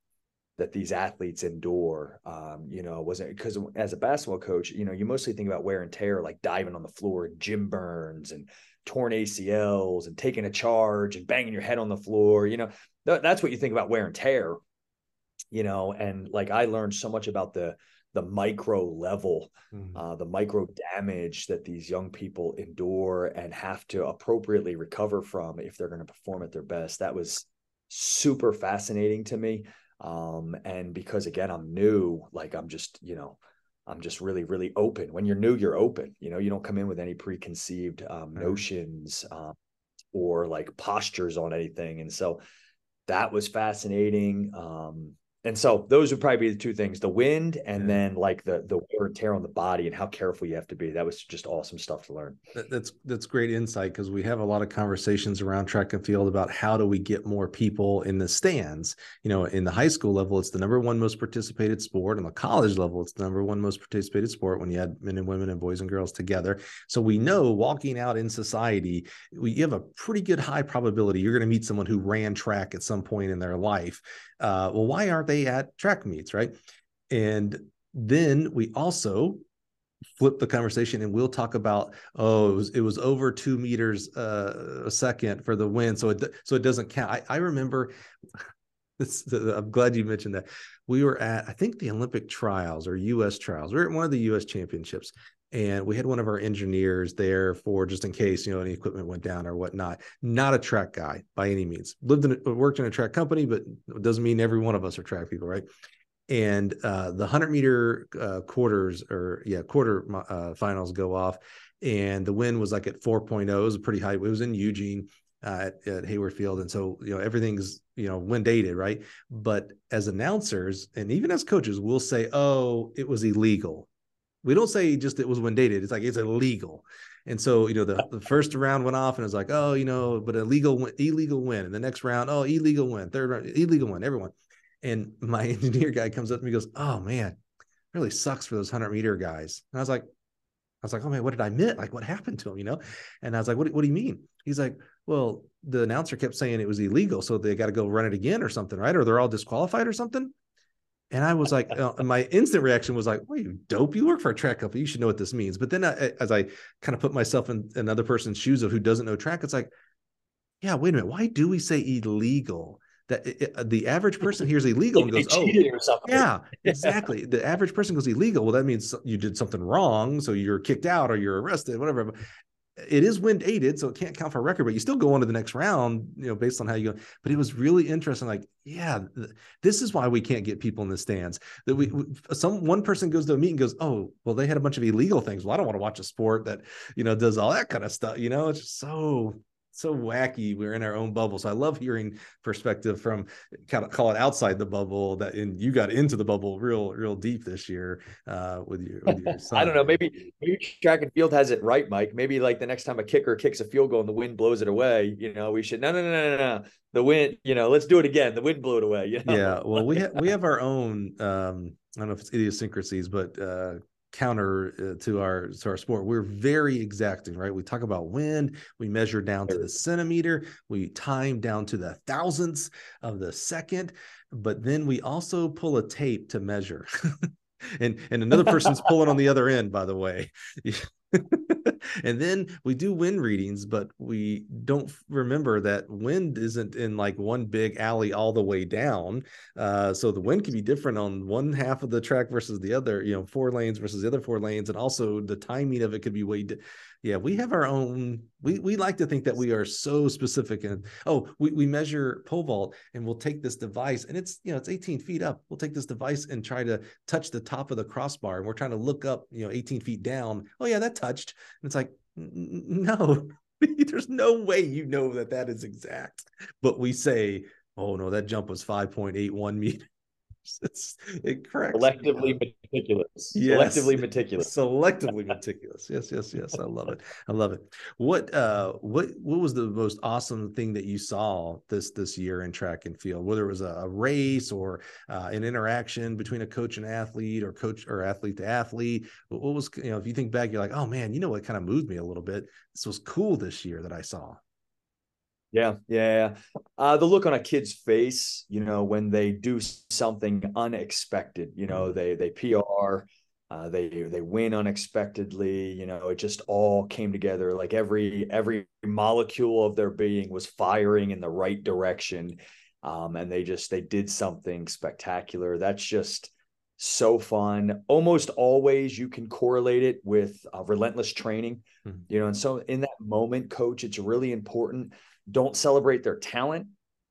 that 0.58 0.72
these 0.72 0.92
athletes 0.92 1.44
endure. 1.44 2.20
Um, 2.26 2.68
you 2.70 2.84
know, 2.84 3.02
wasn't 3.02 3.36
because 3.36 3.58
as 3.76 3.94
a 3.94 3.98
basketball 3.98 4.40
coach, 4.40 4.72
you 4.72 4.86
know, 4.86 4.92
you 4.92 5.06
mostly 5.06 5.34
think 5.34 5.48
about 5.48 5.64
wear 5.64 5.82
and 5.82 5.92
tear, 5.92 6.22
like 6.22 6.42
diving 6.42 6.76
on 6.76 6.84
the 6.84 6.90
floor, 6.90 7.30
gym 7.38 7.68
burns 7.68 8.32
and 8.32 8.50
torn 8.86 9.14
ACLs 9.14 10.08
and 10.08 10.18
taking 10.18 10.46
a 10.46 10.50
charge 10.50 11.16
and 11.16 11.28
banging 11.28 11.54
your 11.54 11.62
head 11.62 11.78
on 11.78 11.90
the 11.90 11.98
floor. 11.98 12.48
You 12.48 12.58
know, 12.58 12.70
th- 13.08 13.22
that's 13.22 13.42
what 13.42 13.52
you 13.52 13.58
think 13.58 13.72
about 13.72 13.90
wear 13.90 14.06
and 14.06 14.16
tear. 14.16 14.56
You 15.50 15.64
know, 15.64 15.92
and 15.94 16.30
like 16.30 16.52
I 16.52 16.66
learned 16.66 16.94
so 16.94 17.10
much 17.10 17.28
about 17.28 17.54
the 17.54 17.76
the 18.14 18.22
micro 18.22 18.86
level, 18.86 19.52
mm-hmm. 19.74 19.96
uh, 19.96 20.16
the 20.16 20.26
micro 20.26 20.68
damage 20.94 21.48
that 21.48 21.64
these 21.64 21.90
young 21.90 22.10
people 22.10 22.56
endure 22.58 23.28
and 23.28 23.54
have 23.54 23.88
to 23.88 24.06
appropriately 24.06 24.76
recover 24.76 25.22
from 25.22 25.60
if 25.60 25.78
they're 25.78 25.88
going 25.88 26.06
to 26.06 26.14
perform 26.14 26.44
at 26.44 26.52
their 26.52 26.62
best. 26.62 27.00
That 27.00 27.16
was 27.16 27.46
super 27.88 28.54
fascinating 28.54 29.24
to 29.26 29.38
me. 29.38 29.64
Um, 30.02 30.56
and 30.66 30.94
because 30.94 31.28
again, 31.28 31.52
I'm 31.52 31.74
new, 31.74 32.24
like 32.32 32.56
I'm 32.56 32.68
just, 32.68 33.00
you 33.02 33.16
know, 33.16 33.38
I'm 33.88 34.02
just 34.02 34.22
really, 34.22 34.44
really 34.44 34.72
open. 34.76 35.14
When 35.14 35.26
you're 35.26 35.36
new, 35.36 35.56
you're 35.56 35.78
open. 35.78 36.16
You 36.20 36.30
know, 36.32 36.38
you 36.38 36.50
don't 36.50 36.64
come 36.64 36.78
in 36.78 36.88
with 36.88 37.00
any 37.00 37.14
preconceived 37.14 38.04
um, 38.10 38.34
notions 38.34 39.26
um, 39.32 39.54
or 40.14 40.48
like 40.48 40.76
postures 40.78 41.38
on 41.38 41.54
anything. 41.54 42.02
And 42.02 42.12
so 42.12 42.42
that 43.08 43.32
was 43.32 43.48
fascinating. 43.48 44.52
Um, 44.56 45.14
and 45.44 45.58
so 45.58 45.86
those 45.90 46.12
would 46.12 46.22
probably 46.22 46.38
be 46.38 46.50
the 46.50 46.60
two 46.60 46.74
things 46.74 47.00
the 47.00 47.10
wind 47.10 47.58
and 47.66 47.84
yeah. 47.84 47.88
then 47.88 48.16
like 48.16 48.44
the 48.44 48.64
the 48.68 48.78
wear 48.78 49.08
and 49.08 49.16
tear 49.16 49.34
on 49.34 49.42
the 49.42 49.48
body 49.48 49.88
and 49.88 49.96
how 49.96 50.06
careful 50.08 50.48
you 50.48 50.56
have 50.56 50.68
to 50.68 50.76
be. 50.76 50.92
That 50.92 51.06
was 51.06 51.24
just 51.24 51.48
awesome 51.48 51.80
stuff 51.80 52.08
to 52.08 52.14
learn. 52.14 52.38
That's 52.70 52.92
that's 53.06 53.26
great 53.26 53.52
insight 53.52 53.92
because 53.94 54.12
we 54.12 54.22
have 54.24 54.40
a 54.40 54.46
lot 54.46 54.62
of 54.62 54.70
conversations 54.70 55.42
around 55.42 55.66
track 55.66 55.94
and 55.94 56.06
field 56.06 56.28
about 56.28 56.52
how 56.52 56.78
do 56.78 56.86
we 56.86 57.00
get 57.00 57.26
more 57.26 57.48
people 57.48 58.04
in 58.04 58.18
the 58.18 58.28
stands. 58.28 58.96
You 59.24 59.30
know 59.30 59.46
in 59.46 59.64
the 59.64 59.72
high 59.72 59.88
school 59.88 60.14
level 60.14 60.38
it's 60.38 60.52
the 60.52 60.60
number 60.60 60.80
one 60.80 61.00
most 61.00 61.18
participated 61.18 61.82
sport. 61.82 62.18
On 62.18 62.24
the 62.24 62.32
college 62.32 62.78
level 62.78 63.02
it's 63.02 63.14
the 63.14 63.24
number 63.24 63.44
one 63.44 63.60
most 63.60 63.80
participated 63.80 64.30
sport 64.30 64.60
when 64.60 64.70
you 64.70 64.80
add 64.80 64.96
men 65.02 65.18
and 65.18 65.28
women 65.28 65.50
and 65.50 65.60
boys 65.60 65.82
and 65.82 65.90
girls 65.90 66.12
together. 66.12 66.60
So 66.88 67.02
we 67.02 67.18
know 67.18 67.52
walking 67.52 67.98
out 67.98 68.18
in 68.18 68.30
society 68.30 69.08
we 69.36 69.56
have 69.56 69.74
a 69.74 69.80
pretty 69.80 70.22
good 70.22 70.40
high 70.40 70.62
probability 70.62 71.20
you're 71.20 71.34
going 71.34 71.42
to 71.42 71.48
meet 71.48 71.66
someone 71.66 71.86
who 71.88 72.00
ran 72.00 72.36
track 72.36 72.76
at 72.76 72.84
some 72.84 73.02
point 73.02 73.32
in 73.32 73.40
their 73.40 73.58
life. 73.58 74.02
Uh, 74.42 74.72
well, 74.74 74.88
why 74.88 75.10
aren't 75.10 75.28
they 75.32 75.48
at 75.48 75.78
track 75.78 76.06
meets, 76.06 76.34
right? 76.34 76.56
And 77.10 77.58
then 77.94 78.52
we 78.54 78.72
also 78.76 79.38
flip 80.18 80.40
the 80.40 80.48
conversation 80.48 81.02
and 81.04 81.14
we'll 81.14 81.30
talk 81.30 81.54
about 81.54 81.94
oh 82.16 82.52
it 82.52 82.56
was, 82.56 82.70
it 82.72 82.82
was 82.82 82.98
over 82.98 83.32
two 83.32 83.58
meters 83.58 84.10
uh, 84.18 84.82
a 84.86 84.90
second 84.90 85.46
for 85.46 85.56
the 85.56 85.68
win 85.68 85.96
so 85.96 86.10
it 86.10 86.24
so 86.44 86.56
it 86.56 86.64
doesn't 86.64 86.90
count. 86.90 87.12
I, 87.12 87.22
I 87.30 87.38
remember 87.38 87.94
this, 89.00 89.32
i'm 89.32 89.70
glad 89.70 89.96
you 89.96 90.04
mentioned 90.04 90.34
that. 90.36 90.48
We 90.88 91.04
were 91.04 91.22
at 91.22 91.48
i 91.48 91.54
think 91.54 91.78
the 91.78 91.92
olympic 91.92 92.30
trials 92.30 92.88
or 92.88 92.98
us 92.98 93.38
trials. 93.38 93.74
We 93.74 93.80
are 93.80 93.90
at 93.90 93.96
one 93.96 94.06
of 94.06 94.12
the 94.12 94.20
us 94.20 94.46
championships 94.46 95.12
and 95.52 95.86
we 95.86 95.96
had 95.96 96.06
one 96.06 96.20
of 96.20 96.28
our 96.28 96.40
engineers 96.40 97.14
there 97.14 97.54
for 97.54 97.86
just 97.86 98.06
in 98.06 98.12
case 98.12 98.48
you 98.48 98.54
know 98.54 98.62
any 98.62 98.72
equipment 98.72 99.08
went 99.08 99.24
down 99.24 99.46
or 99.46 99.56
whatnot. 99.56 100.02
Not 100.22 100.54
a 100.54 100.60
track 100.60 100.94
guy 100.94 101.24
by 101.36 101.50
any 101.50 101.66
means. 101.66 101.96
Lived 102.02 102.26
in 102.26 102.42
a, 102.46 102.54
worked 102.54 102.80
in 102.80 102.86
a 102.86 102.90
track 102.90 103.14
company 103.14 103.46
but 103.46 103.64
it 103.96 104.02
doesn't 104.02 104.24
mean 104.24 104.40
every 104.40 104.60
one 104.60 104.76
of 104.76 104.86
us 104.86 104.98
are 104.98 105.04
track 105.04 105.30
people 105.30 105.48
right? 105.48 105.64
And 106.30 106.74
uh, 106.84 107.12
the 107.12 107.24
100 107.24 107.52
meter 107.52 108.08
uh, 108.20 108.42
quarters 108.42 109.04
or 109.10 109.44
yeah 109.46 109.62
quarter 109.62 110.06
uh, 110.30 110.54
finals 110.54 110.92
go 110.94 111.16
off 111.16 111.38
and 111.82 112.26
the 112.26 112.34
wind 112.34 112.60
was 112.60 112.72
like 112.72 112.88
at 112.88 113.02
4.0 113.02 113.50
it 113.50 113.56
was 113.56 113.78
pretty 113.78 114.00
high 114.00 114.14
it 114.14 114.22
was 114.22 114.42
in 114.42 114.54
eugene 114.54 115.08
uh, 115.44 115.70
at, 115.86 115.88
at 115.88 116.06
hayward 116.06 116.34
field 116.34 116.60
and 116.60 116.70
so 116.70 117.00
you 117.02 117.10
know 117.10 117.20
everything's 117.20 117.82
you 117.98 118.08
know 118.08 118.20
wind 118.20 118.48
aided 118.48 118.78
right? 118.78 119.02
But 119.30 119.74
as 119.92 120.08
announcers 120.08 120.88
and 120.96 121.12
even 121.12 121.30
as 121.30 121.44
coaches 121.44 121.78
we'll 121.78 122.00
say 122.00 122.30
oh 122.32 122.94
it 122.96 123.10
was 123.10 123.26
illegal 123.26 123.90
we 124.44 124.54
don't 124.54 124.68
say 124.68 124.96
just 124.96 125.20
it 125.20 125.28
was 125.28 125.40
wind 125.40 125.60
aided. 125.60 125.84
It's 125.84 125.92
like 125.92 126.04
it's 126.04 126.18
illegal. 126.18 126.84
And 127.28 127.40
so, 127.40 127.68
you 127.68 127.76
know, 127.76 127.86
the, 127.86 128.08
the 128.12 128.22
first 128.22 128.56
round 128.56 128.84
went 128.84 128.98
off 128.98 129.18
and 129.18 129.24
it 129.24 129.26
was 129.26 129.34
like, 129.34 129.52
oh, 129.52 129.74
you 129.74 129.86
know, 129.86 130.20
but 130.20 130.36
illegal 130.36 130.86
illegal 130.98 131.42
win. 131.42 131.66
And 131.66 131.74
the 131.74 131.80
next 131.80 132.04
round, 132.04 132.30
oh, 132.30 132.44
illegal 132.44 132.90
win. 132.90 133.10
Third 133.10 133.30
round, 133.30 133.46
illegal 133.48 133.90
win, 133.90 134.04
everyone. 134.04 134.32
And 134.82 135.14
my 135.20 135.48
engineer 135.48 135.92
guy 135.92 136.10
comes 136.10 136.32
up 136.32 136.40
to 136.40 136.46
me 136.46 136.52
goes, 136.52 136.68
Oh 136.76 137.00
man, 137.00 137.38
really 137.94 138.10
sucks 138.10 138.48
for 138.48 138.56
those 138.56 138.72
100 138.72 138.92
meter 138.92 139.16
guys. 139.18 139.64
And 139.72 139.80
I 139.80 139.82
was 139.82 139.90
like, 139.90 140.04
I 140.04 140.86
was 140.86 140.94
like, 140.94 141.06
oh 141.06 141.10
man, 141.10 141.24
what 141.24 141.32
did 141.32 141.42
I 141.42 141.50
miss? 141.50 141.78
Like, 141.78 141.94
what 141.94 142.04
happened 142.04 142.40
to 142.40 142.52
him? 142.52 142.58
You 142.58 142.64
know? 142.64 142.80
And 143.22 143.36
I 143.36 143.40
was 143.40 143.48
like, 143.48 143.58
what, 143.58 143.72
what 143.72 143.82
do 143.82 143.88
you 143.88 143.94
mean? 143.94 144.24
He's 144.46 144.58
like, 144.58 144.76
well, 145.06 145.44
the 145.64 145.84
announcer 145.84 146.16
kept 146.16 146.34
saying 146.34 146.60
it 146.60 146.68
was 146.68 146.80
illegal. 146.80 147.22
So 147.22 147.38
they 147.38 147.54
got 147.54 147.68
to 147.68 147.72
go 147.72 147.88
run 147.88 148.06
it 148.06 148.14
again 148.14 148.42
or 148.42 148.50
something, 148.50 148.80
right? 148.80 148.96
Or 148.96 149.06
they're 149.06 149.20
all 149.20 149.28
disqualified 149.28 149.88
or 149.88 149.94
something. 149.94 150.34
And 151.12 151.26
I 151.26 151.34
was 151.34 151.52
like, 151.52 151.70
uh, 151.78 151.94
my 152.04 152.24
instant 152.32 152.64
reaction 152.64 152.96
was 152.96 153.06
like, 153.06 153.22
"Well, 153.28 153.40
you 153.40 153.60
dope! 153.68 153.96
You 153.96 154.08
work 154.08 154.22
for 154.22 154.32
a 154.32 154.36
track 154.36 154.60
company. 154.60 154.80
You 154.80 154.88
should 154.88 155.02
know 155.02 155.08
what 155.08 155.18
this 155.18 155.34
means." 155.34 155.58
But 155.58 155.70
then, 155.70 155.84
I, 155.84 156.14
as 156.20 156.32
I 156.32 156.44
kind 156.82 156.96
of 156.96 157.00
put 157.00 157.14
myself 157.14 157.50
in 157.50 157.70
another 157.76 158.04
person's 158.04 158.38
shoes 158.38 158.64
of 158.64 158.72
who 158.72 158.80
doesn't 158.80 159.06
know 159.06 159.18
track, 159.18 159.44
it's 159.44 159.54
like, 159.54 159.70
yeah, 160.62 160.76
wait 160.76 160.90
a 160.90 160.94
minute. 160.94 161.08
Why 161.08 161.28
do 161.28 161.50
we 161.50 161.60
say 161.60 161.80
illegal? 161.80 162.80
That 163.10 163.28
it, 163.28 163.54
uh, 163.58 163.64
the 163.64 163.88
average 163.88 164.20
person 164.20 164.48
hears 164.48 164.64
illegal 164.64 165.04
and 165.04 165.12
goes, 165.12 165.28
"Oh, 165.32 165.46
yeah, 166.08 166.40
exactly." 166.64 167.26
the 167.26 167.46
average 167.46 167.74
person 167.74 167.94
goes 167.94 168.08
illegal. 168.08 168.46
Well, 168.46 168.54
that 168.54 168.64
means 168.64 168.96
you 169.04 169.18
did 169.18 169.36
something 169.36 169.62
wrong, 169.62 170.22
so 170.22 170.32
you're 170.32 170.60
kicked 170.60 170.86
out 170.86 171.12
or 171.12 171.18
you're 171.18 171.42
arrested, 171.42 171.78
whatever 171.78 172.14
it 172.78 173.04
is 173.04 173.20
wind 173.20 173.44
aided, 173.44 173.78
so 173.78 173.90
it 173.90 173.96
can't 173.96 174.18
count 174.18 174.32
for 174.32 174.40
a 174.40 174.42
record, 174.42 174.64
but 174.64 174.74
you 174.74 174.80
still 174.80 174.96
go 174.96 175.14
on 175.14 175.20
to 175.20 175.26
the 175.26 175.34
next 175.34 175.54
round, 175.54 176.08
you 176.16 176.28
know, 176.28 176.36
based 176.36 176.62
on 176.62 176.68
how 176.68 176.76
you 176.76 176.94
go. 176.94 177.00
But 177.22 177.32
it 177.32 177.38
was 177.38 177.54
really 177.54 177.88
interesting. 177.88 178.28
Like, 178.28 178.46
yeah, 178.64 179.00
th- 179.16 179.30
this 179.62 179.82
is 179.82 179.94
why 179.94 180.08
we 180.08 180.22
can't 180.22 180.46
get 180.46 180.60
people 180.60 180.84
in 180.84 180.90
the 180.90 180.98
stands. 180.98 181.40
That 181.66 181.76
we, 181.76 181.88
we, 181.88 182.06
some 182.32 182.64
one 182.64 182.82
person 182.82 183.10
goes 183.10 183.26
to 183.26 183.34
a 183.34 183.38
meet 183.38 183.50
and 183.50 183.60
goes, 183.60 183.76
oh, 183.80 184.14
well, 184.24 184.36
they 184.36 184.48
had 184.48 184.58
a 184.58 184.62
bunch 184.62 184.78
of 184.78 184.84
illegal 184.84 185.20
things. 185.20 185.44
Well, 185.44 185.54
I 185.54 185.58
don't 185.58 185.66
want 185.66 185.76
to 185.76 185.82
watch 185.82 186.00
a 186.00 186.04
sport 186.04 186.46
that 186.46 186.62
you 186.96 187.04
know 187.04 187.16
does 187.16 187.38
all 187.38 187.52
that 187.52 187.70
kind 187.70 187.84
of 187.84 187.92
stuff. 187.92 188.18
You 188.18 188.30
know, 188.30 188.50
it's 188.50 188.60
just 188.60 188.80
so 188.80 189.36
so 189.72 189.94
wacky. 189.96 190.56
We're 190.56 190.74
in 190.74 190.84
our 190.84 190.96
own 190.96 191.14
bubble. 191.14 191.40
So 191.40 191.50
I 191.50 191.54
love 191.54 191.78
hearing 191.78 192.18
perspective 192.44 193.02
from 193.02 193.26
kind 193.68 193.84
of 193.84 193.92
call 193.92 194.12
it 194.12 194.18
outside 194.18 194.60
the 194.60 194.66
bubble 194.66 195.16
that 195.18 195.34
and 195.34 195.60
you 195.60 195.72
got 195.72 195.92
into 195.92 196.16
the 196.16 196.26
bubble 196.26 196.60
real, 196.60 196.92
real 196.92 197.16
deep 197.16 197.44
this 197.44 197.70
year 197.70 198.02
uh, 198.28 198.62
with 198.66 198.82
your, 198.82 199.02
with 199.06 199.20
your 199.20 199.38
I 199.54 199.66
don't 199.66 199.74
know. 199.74 199.84
Maybe, 199.84 200.34
maybe 200.42 200.58
track 200.82 201.02
and 201.02 201.12
field 201.14 201.34
has 201.34 201.52
it 201.52 201.64
right, 201.64 201.90
Mike. 201.90 202.12
Maybe 202.14 202.40
like 202.40 202.60
the 202.60 202.68
next 202.68 202.84
time 202.84 203.00
a 203.00 203.04
kicker 203.04 203.36
kicks 203.36 203.60
a 203.60 203.66
field 203.66 203.90
goal 203.90 204.02
and 204.02 204.10
the 204.10 204.14
wind 204.14 204.38
blows 204.38 204.62
it 204.62 204.68
away, 204.68 205.16
you 205.18 205.34
know, 205.34 205.52
we 205.52 205.64
should, 205.64 205.82
no, 205.82 205.92
no, 205.92 206.02
no, 206.02 206.12
no, 206.12 206.38
no. 206.38 206.64
The 206.94 207.04
wind, 207.04 207.38
you 207.44 207.56
know, 207.56 207.70
let's 207.70 207.86
do 207.86 208.00
it 208.00 208.06
again. 208.06 208.36
The 208.36 208.42
wind 208.42 208.62
blew 208.62 208.78
it 208.78 208.84
away. 208.84 209.08
You 209.08 209.24
know? 209.24 209.36
Yeah. 209.36 209.62
Well, 209.64 209.86
we 209.86 209.98
have, 209.98 210.12
we 210.16 210.28
have 210.30 210.44
our 210.44 210.60
own, 210.60 211.16
um, 211.20 211.74
I 211.96 212.00
don't 212.00 212.08
know 212.08 212.14
if 212.14 212.22
it's 212.22 212.34
idiosyncrasies, 212.34 213.10
but 213.10 213.38
uh, 213.40 213.76
counter 214.12 214.74
uh, 214.78 215.04
to 215.04 215.22
our 215.22 215.50
to 215.50 215.70
our 215.70 215.78
sport. 215.78 216.06
We're 216.06 216.22
very 216.22 216.80
exacting, 216.80 217.36
right? 217.38 217.54
We 217.54 217.64
talk 217.64 217.84
about 217.84 218.10
wind, 218.10 218.58
we 218.80 218.90
measure 218.90 219.22
down 219.22 219.48
to 219.48 219.58
the 219.58 219.70
centimeter, 219.70 220.46
we 220.70 220.90
time 220.90 221.40
down 221.40 221.66
to 221.68 221.78
the 221.78 221.96
thousandths 222.08 222.70
of 223.02 223.20
the 223.20 223.32
second, 223.32 223.94
but 224.32 224.64
then 224.64 224.86
we 224.86 225.02
also 225.02 225.50
pull 225.50 225.78
a 225.78 225.88
tape 225.88 226.30
to 226.30 226.40
measure. 226.40 226.88
and 227.80 228.00
and 228.12 228.24
another 228.24 228.44
person's 228.44 228.82
pulling 228.82 229.10
on 229.10 229.18
the 229.18 229.28
other 229.28 229.48
end, 229.48 229.72
by 229.72 229.86
the 229.86 229.96
way. 229.96 230.32
and 232.04 232.20
then 232.20 232.48
we 232.64 232.74
do 232.74 232.94
wind 232.94 233.22
readings, 233.22 233.66
but 233.66 233.90
we 233.98 234.46
don't 234.64 234.92
remember 235.10 235.60
that 235.60 235.90
wind 235.90 236.38
isn't 236.38 236.76
in 236.76 236.96
like 236.96 237.18
one 237.18 237.46
big 237.46 237.78
alley 237.78 238.14
all 238.14 238.32
the 238.32 238.42
way 238.42 238.64
down. 238.66 239.24
Uh, 239.58 239.94
so 239.94 240.12
the 240.12 240.22
wind 240.22 240.44
can 240.44 240.54
be 240.54 240.62
different 240.62 240.98
on 240.98 241.28
one 241.28 241.52
half 241.52 241.84
of 241.84 241.90
the 241.90 242.02
track 242.02 242.30
versus 242.30 242.60
the 242.60 242.74
other, 242.74 243.04
you 243.04 243.14
know, 243.14 243.26
four 243.26 243.52
lanes 243.52 243.78
versus 243.78 244.02
the 244.02 244.08
other 244.08 244.22
four 244.22 244.40
lanes. 244.40 244.70
And 244.70 244.78
also 244.78 245.20
the 245.20 245.36
timing 245.36 245.82
of 245.82 245.94
it 245.94 246.00
could 246.00 246.14
be 246.14 246.24
way, 246.24 246.48
yeah, 247.04 247.18
we 247.18 247.36
have 247.38 247.52
our 247.52 247.66
own. 247.66 248.22
We 248.44 248.60
we 248.60 248.76
like 248.76 248.98
to 248.98 249.08
think 249.08 249.24
that 249.24 249.36
we 249.36 249.52
are 249.52 249.66
so 249.66 250.08
specific 250.08 250.64
and 250.64 250.86
oh, 251.08 251.28
we, 251.40 251.52
we 251.52 251.66
measure 251.66 252.24
pole 252.28 252.44
vault 252.44 252.76
and 252.94 253.04
we'll 253.04 253.16
take 253.16 253.42
this 253.42 253.56
device 253.56 254.06
and 254.06 254.16
it's 254.16 254.40
you 254.44 254.52
know 254.52 254.58
it's 254.58 254.70
18 254.70 255.00
feet 255.00 255.24
up. 255.24 255.42
We'll 255.50 255.58
take 255.58 255.74
this 255.74 255.88
device 255.88 256.28
and 256.28 256.46
try 256.46 256.64
to 256.64 256.80
touch 257.08 257.32
the 257.32 257.40
top 257.40 257.72
of 257.72 257.78
the 257.78 257.84
crossbar 257.84 258.38
and 258.38 258.46
we're 258.46 258.54
trying 258.54 258.72
to 258.72 258.78
look 258.78 259.04
up 259.04 259.26
you 259.32 259.46
know 259.46 259.52
18 259.52 259.82
feet 259.82 260.04
down. 260.04 260.46
Oh 260.60 260.66
yeah, 260.66 260.80
that 260.80 260.96
touched. 260.96 261.34
And 261.62 261.68
it's 261.68 261.76
like 261.76 261.92
no, 262.16 263.28
there's 263.62 264.10
no 264.10 264.42
way 264.42 264.60
you 264.60 264.86
know 264.86 265.12
that 265.14 265.32
that 265.32 265.50
is 265.50 265.64
exact. 265.64 266.24
But 266.62 266.80
we 266.80 266.94
say, 266.94 267.46
oh 267.78 267.96
no, 267.96 268.12
that 268.12 268.28
jump 268.28 268.50
was 268.50 268.64
5.81 268.64 269.58
meters. 269.58 269.88
It's 270.64 270.98
it 271.24 271.50
correct. 271.50 271.76
Selectively 271.78 272.40
meticulous. 272.40 273.34
Yes. 273.36 273.78
Selectively 273.78 274.00
meticulous. 274.00 274.56
Selectively 274.56 275.26
meticulous. 275.36 275.88
Yes, 275.90 276.12
yes, 276.12 276.34
yes. 276.34 276.58
I 276.60 276.64
love 276.64 276.90
it. 276.90 277.02
I 277.28 277.32
love 277.32 277.52
it. 277.54 277.62
What 277.98 278.34
uh 278.34 278.74
what 278.82 279.10
what 279.22 279.40
was 279.40 279.54
the 279.54 279.68
most 279.68 280.00
awesome 280.04 280.54
thing 280.54 280.74
that 280.74 280.86
you 280.86 280.98
saw 280.98 281.58
this 281.70 281.92
this 281.92 282.18
year 282.18 282.44
in 282.44 282.52
track 282.52 282.86
and 282.86 283.00
field? 283.00 283.26
Whether 283.26 283.46
it 283.46 283.50
was 283.50 283.62
a, 283.62 283.74
a 283.82 283.90
race 283.90 284.52
or 284.52 284.82
uh, 285.10 285.30
an 285.32 285.44
interaction 285.44 286.16
between 286.16 286.42
a 286.42 286.48
coach 286.48 286.78
and 286.78 286.86
athlete 286.86 287.44
or 287.44 287.54
coach 287.54 287.86
or 287.88 288.04
athlete 288.04 288.38
to 288.38 288.48
athlete. 288.48 289.08
What 289.30 289.54
was 289.54 289.70
you 289.78 289.92
know, 289.92 289.98
if 289.98 290.08
you 290.08 290.14
think 290.14 290.32
back, 290.32 290.52
you're 290.52 290.62
like, 290.62 290.74
oh 290.74 290.86
man, 290.86 291.14
you 291.14 291.20
know 291.20 291.30
what 291.30 291.44
kind 291.44 291.58
of 291.58 291.64
moved 291.64 291.90
me 291.90 291.98
a 291.98 292.04
little 292.04 292.24
bit. 292.24 292.46
This 292.74 292.86
was 292.86 293.00
cool 293.00 293.38
this 293.38 293.66
year 293.66 293.82
that 293.82 293.94
I 293.94 294.02
saw. 294.02 294.36
Yeah, 295.52 295.76
yeah. 295.88 296.36
Uh, 296.78 296.98
the 296.98 297.06
look 297.06 297.26
on 297.26 297.34
a 297.34 297.40
kid's 297.40 297.74
face, 297.74 298.46
you 298.48 298.62
know, 298.62 298.84
when 298.84 299.10
they 299.10 299.32
do 299.32 299.60
something 299.90 300.52
unexpected, 300.56 301.52
you 301.56 301.68
know, 301.68 301.88
mm-hmm. 301.88 301.94
they 301.94 302.16
they 302.16 302.30
PR, 302.30 303.06
uh, 303.50 303.68
they 303.68 304.04
they 304.04 304.22
win 304.22 304.54
unexpectedly, 304.54 305.74
you 305.74 305.86
know, 305.86 306.08
it 306.08 306.18
just 306.18 306.42
all 306.48 306.86
came 306.88 307.12
together. 307.12 307.54
Like 307.54 307.74
every 307.74 308.30
every 308.32 308.68
molecule 308.86 309.66
of 309.66 309.76
their 309.76 309.90
being 309.90 310.30
was 310.30 310.46
firing 310.46 311.12
in 311.12 311.20
the 311.20 311.30
right 311.30 311.62
direction, 311.62 312.38
um, 312.82 313.18
and 313.18 313.30
they 313.30 313.44
just 313.44 313.70
they 313.70 313.82
did 313.82 314.10
something 314.10 314.68
spectacular. 314.68 315.58
That's 315.58 315.84
just 315.84 316.32
so 316.84 317.20
fun. 317.20 317.84
Almost 317.88 318.32
always 318.32 318.98
you 318.98 319.08
can 319.08 319.30
correlate 319.30 319.84
it 319.84 320.02
with 320.04 320.46
uh, 320.54 320.64
relentless 320.64 321.14
training, 321.14 321.62
mm-hmm. 321.88 322.00
you 322.10 322.20
know, 322.20 322.28
and 322.28 322.36
so 322.36 322.58
in 322.58 322.82
that 322.82 323.00
moment, 323.00 323.52
coach, 323.52 323.84
it's 323.84 324.00
really 324.00 324.32
important 324.32 324.94
don't 325.30 325.56
celebrate 325.56 326.04
their 326.04 326.18
talent 326.18 326.68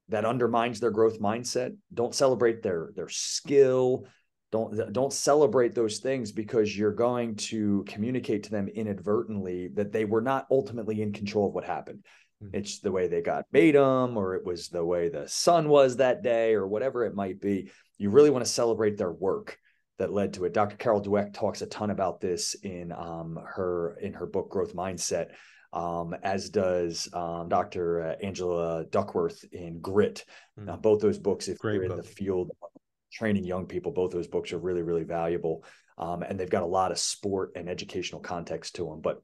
that 0.09 0.25
undermines 0.25 0.81
their 0.81 0.91
growth 0.91 1.21
mindset 1.21 1.77
don't 1.95 2.15
celebrate 2.15 2.63
their 2.63 2.91
their 2.97 3.09
skill 3.09 4.07
don't 4.51 4.93
don't 4.93 5.13
celebrate 5.13 5.75
those 5.75 5.99
things 5.99 6.33
because 6.33 6.77
you're 6.77 6.93
going 6.93 7.37
to 7.37 7.85
communicate 7.87 8.45
to 8.45 8.51
them 8.51 8.69
inadvertently 8.69 9.69
that 9.69 9.93
they 9.93 10.05
were 10.05 10.21
not 10.21 10.47
ultimately 10.51 11.01
in 11.01 11.13
control 11.13 11.49
of 11.49 11.55
what 11.55 11.65
happened 11.65 12.05
mm-hmm. 12.43 12.57
it's 12.57 12.81
the 12.81 12.91
way 12.91 13.07
they 13.07 13.23
got 13.23 13.45
made 13.53 13.75
them 13.75 14.17
or 14.17 14.35
it 14.35 14.45
was 14.45 14.69
the 14.69 14.85
way 14.85 15.09
the 15.09 15.29
sun 15.29 15.69
was 15.69 15.97
that 15.97 16.23
day 16.23 16.55
or 16.55 16.67
whatever 16.67 17.05
it 17.05 17.15
might 17.15 17.41
be 17.41 17.71
you 18.01 18.11
really 18.11 18.31
want 18.31 18.45
to 18.45 18.51
celebrate 18.51 18.97
their 18.97 19.13
work 19.13 19.59
that 19.99 20.13
led 20.13 20.35
to 20.35 20.45
it 20.45 20.55
dr 20.55 20.77
carol 20.77 21.03
dweck 21.03 21.33
talks 21.33 21.63
a 21.63 21.67
ton 21.67 21.91
about 21.91 22.21
this 22.21 22.55
in 22.63 22.93
um, 22.93 23.39
her 23.47 23.97
in 24.01 24.13
her 24.13 24.27
book 24.27 24.51
growth 24.51 24.75
mindset 24.75 25.29
um, 25.73 26.17
as 26.23 26.51
does 26.51 27.09
um, 27.13 27.49
Dr. 27.49 28.03
Uh, 28.03 28.15
Angela 28.25 28.85
Duckworth 28.87 29.45
in 29.53 29.81
Grit. 29.81 30.25
Mm. 30.59 30.67
Now, 30.67 30.77
both 30.77 31.01
those 31.01 31.19
books, 31.19 31.49
if 31.49 31.59
Great 31.59 31.75
you're 31.75 31.89
book. 31.89 31.93
in 31.93 31.97
the 31.99 32.09
field 32.09 32.51
training 33.13 33.45
young 33.45 33.67
people, 33.67 33.93
both 33.93 34.11
those 34.11 34.29
books 34.29 34.53
are 34.53 34.59
really, 34.59 34.83
really 34.83 35.05
valuable. 35.05 35.65
Um, 35.99 36.23
and 36.23 36.39
they've 36.39 36.51
got 36.51 36.63
a 36.63 36.67
lot 36.67 36.93
of 36.93 36.99
sport 36.99 37.53
and 37.55 37.69
educational 37.69 38.21
context 38.21 38.77
to 38.77 38.87
them. 38.87 39.01
But 39.01 39.23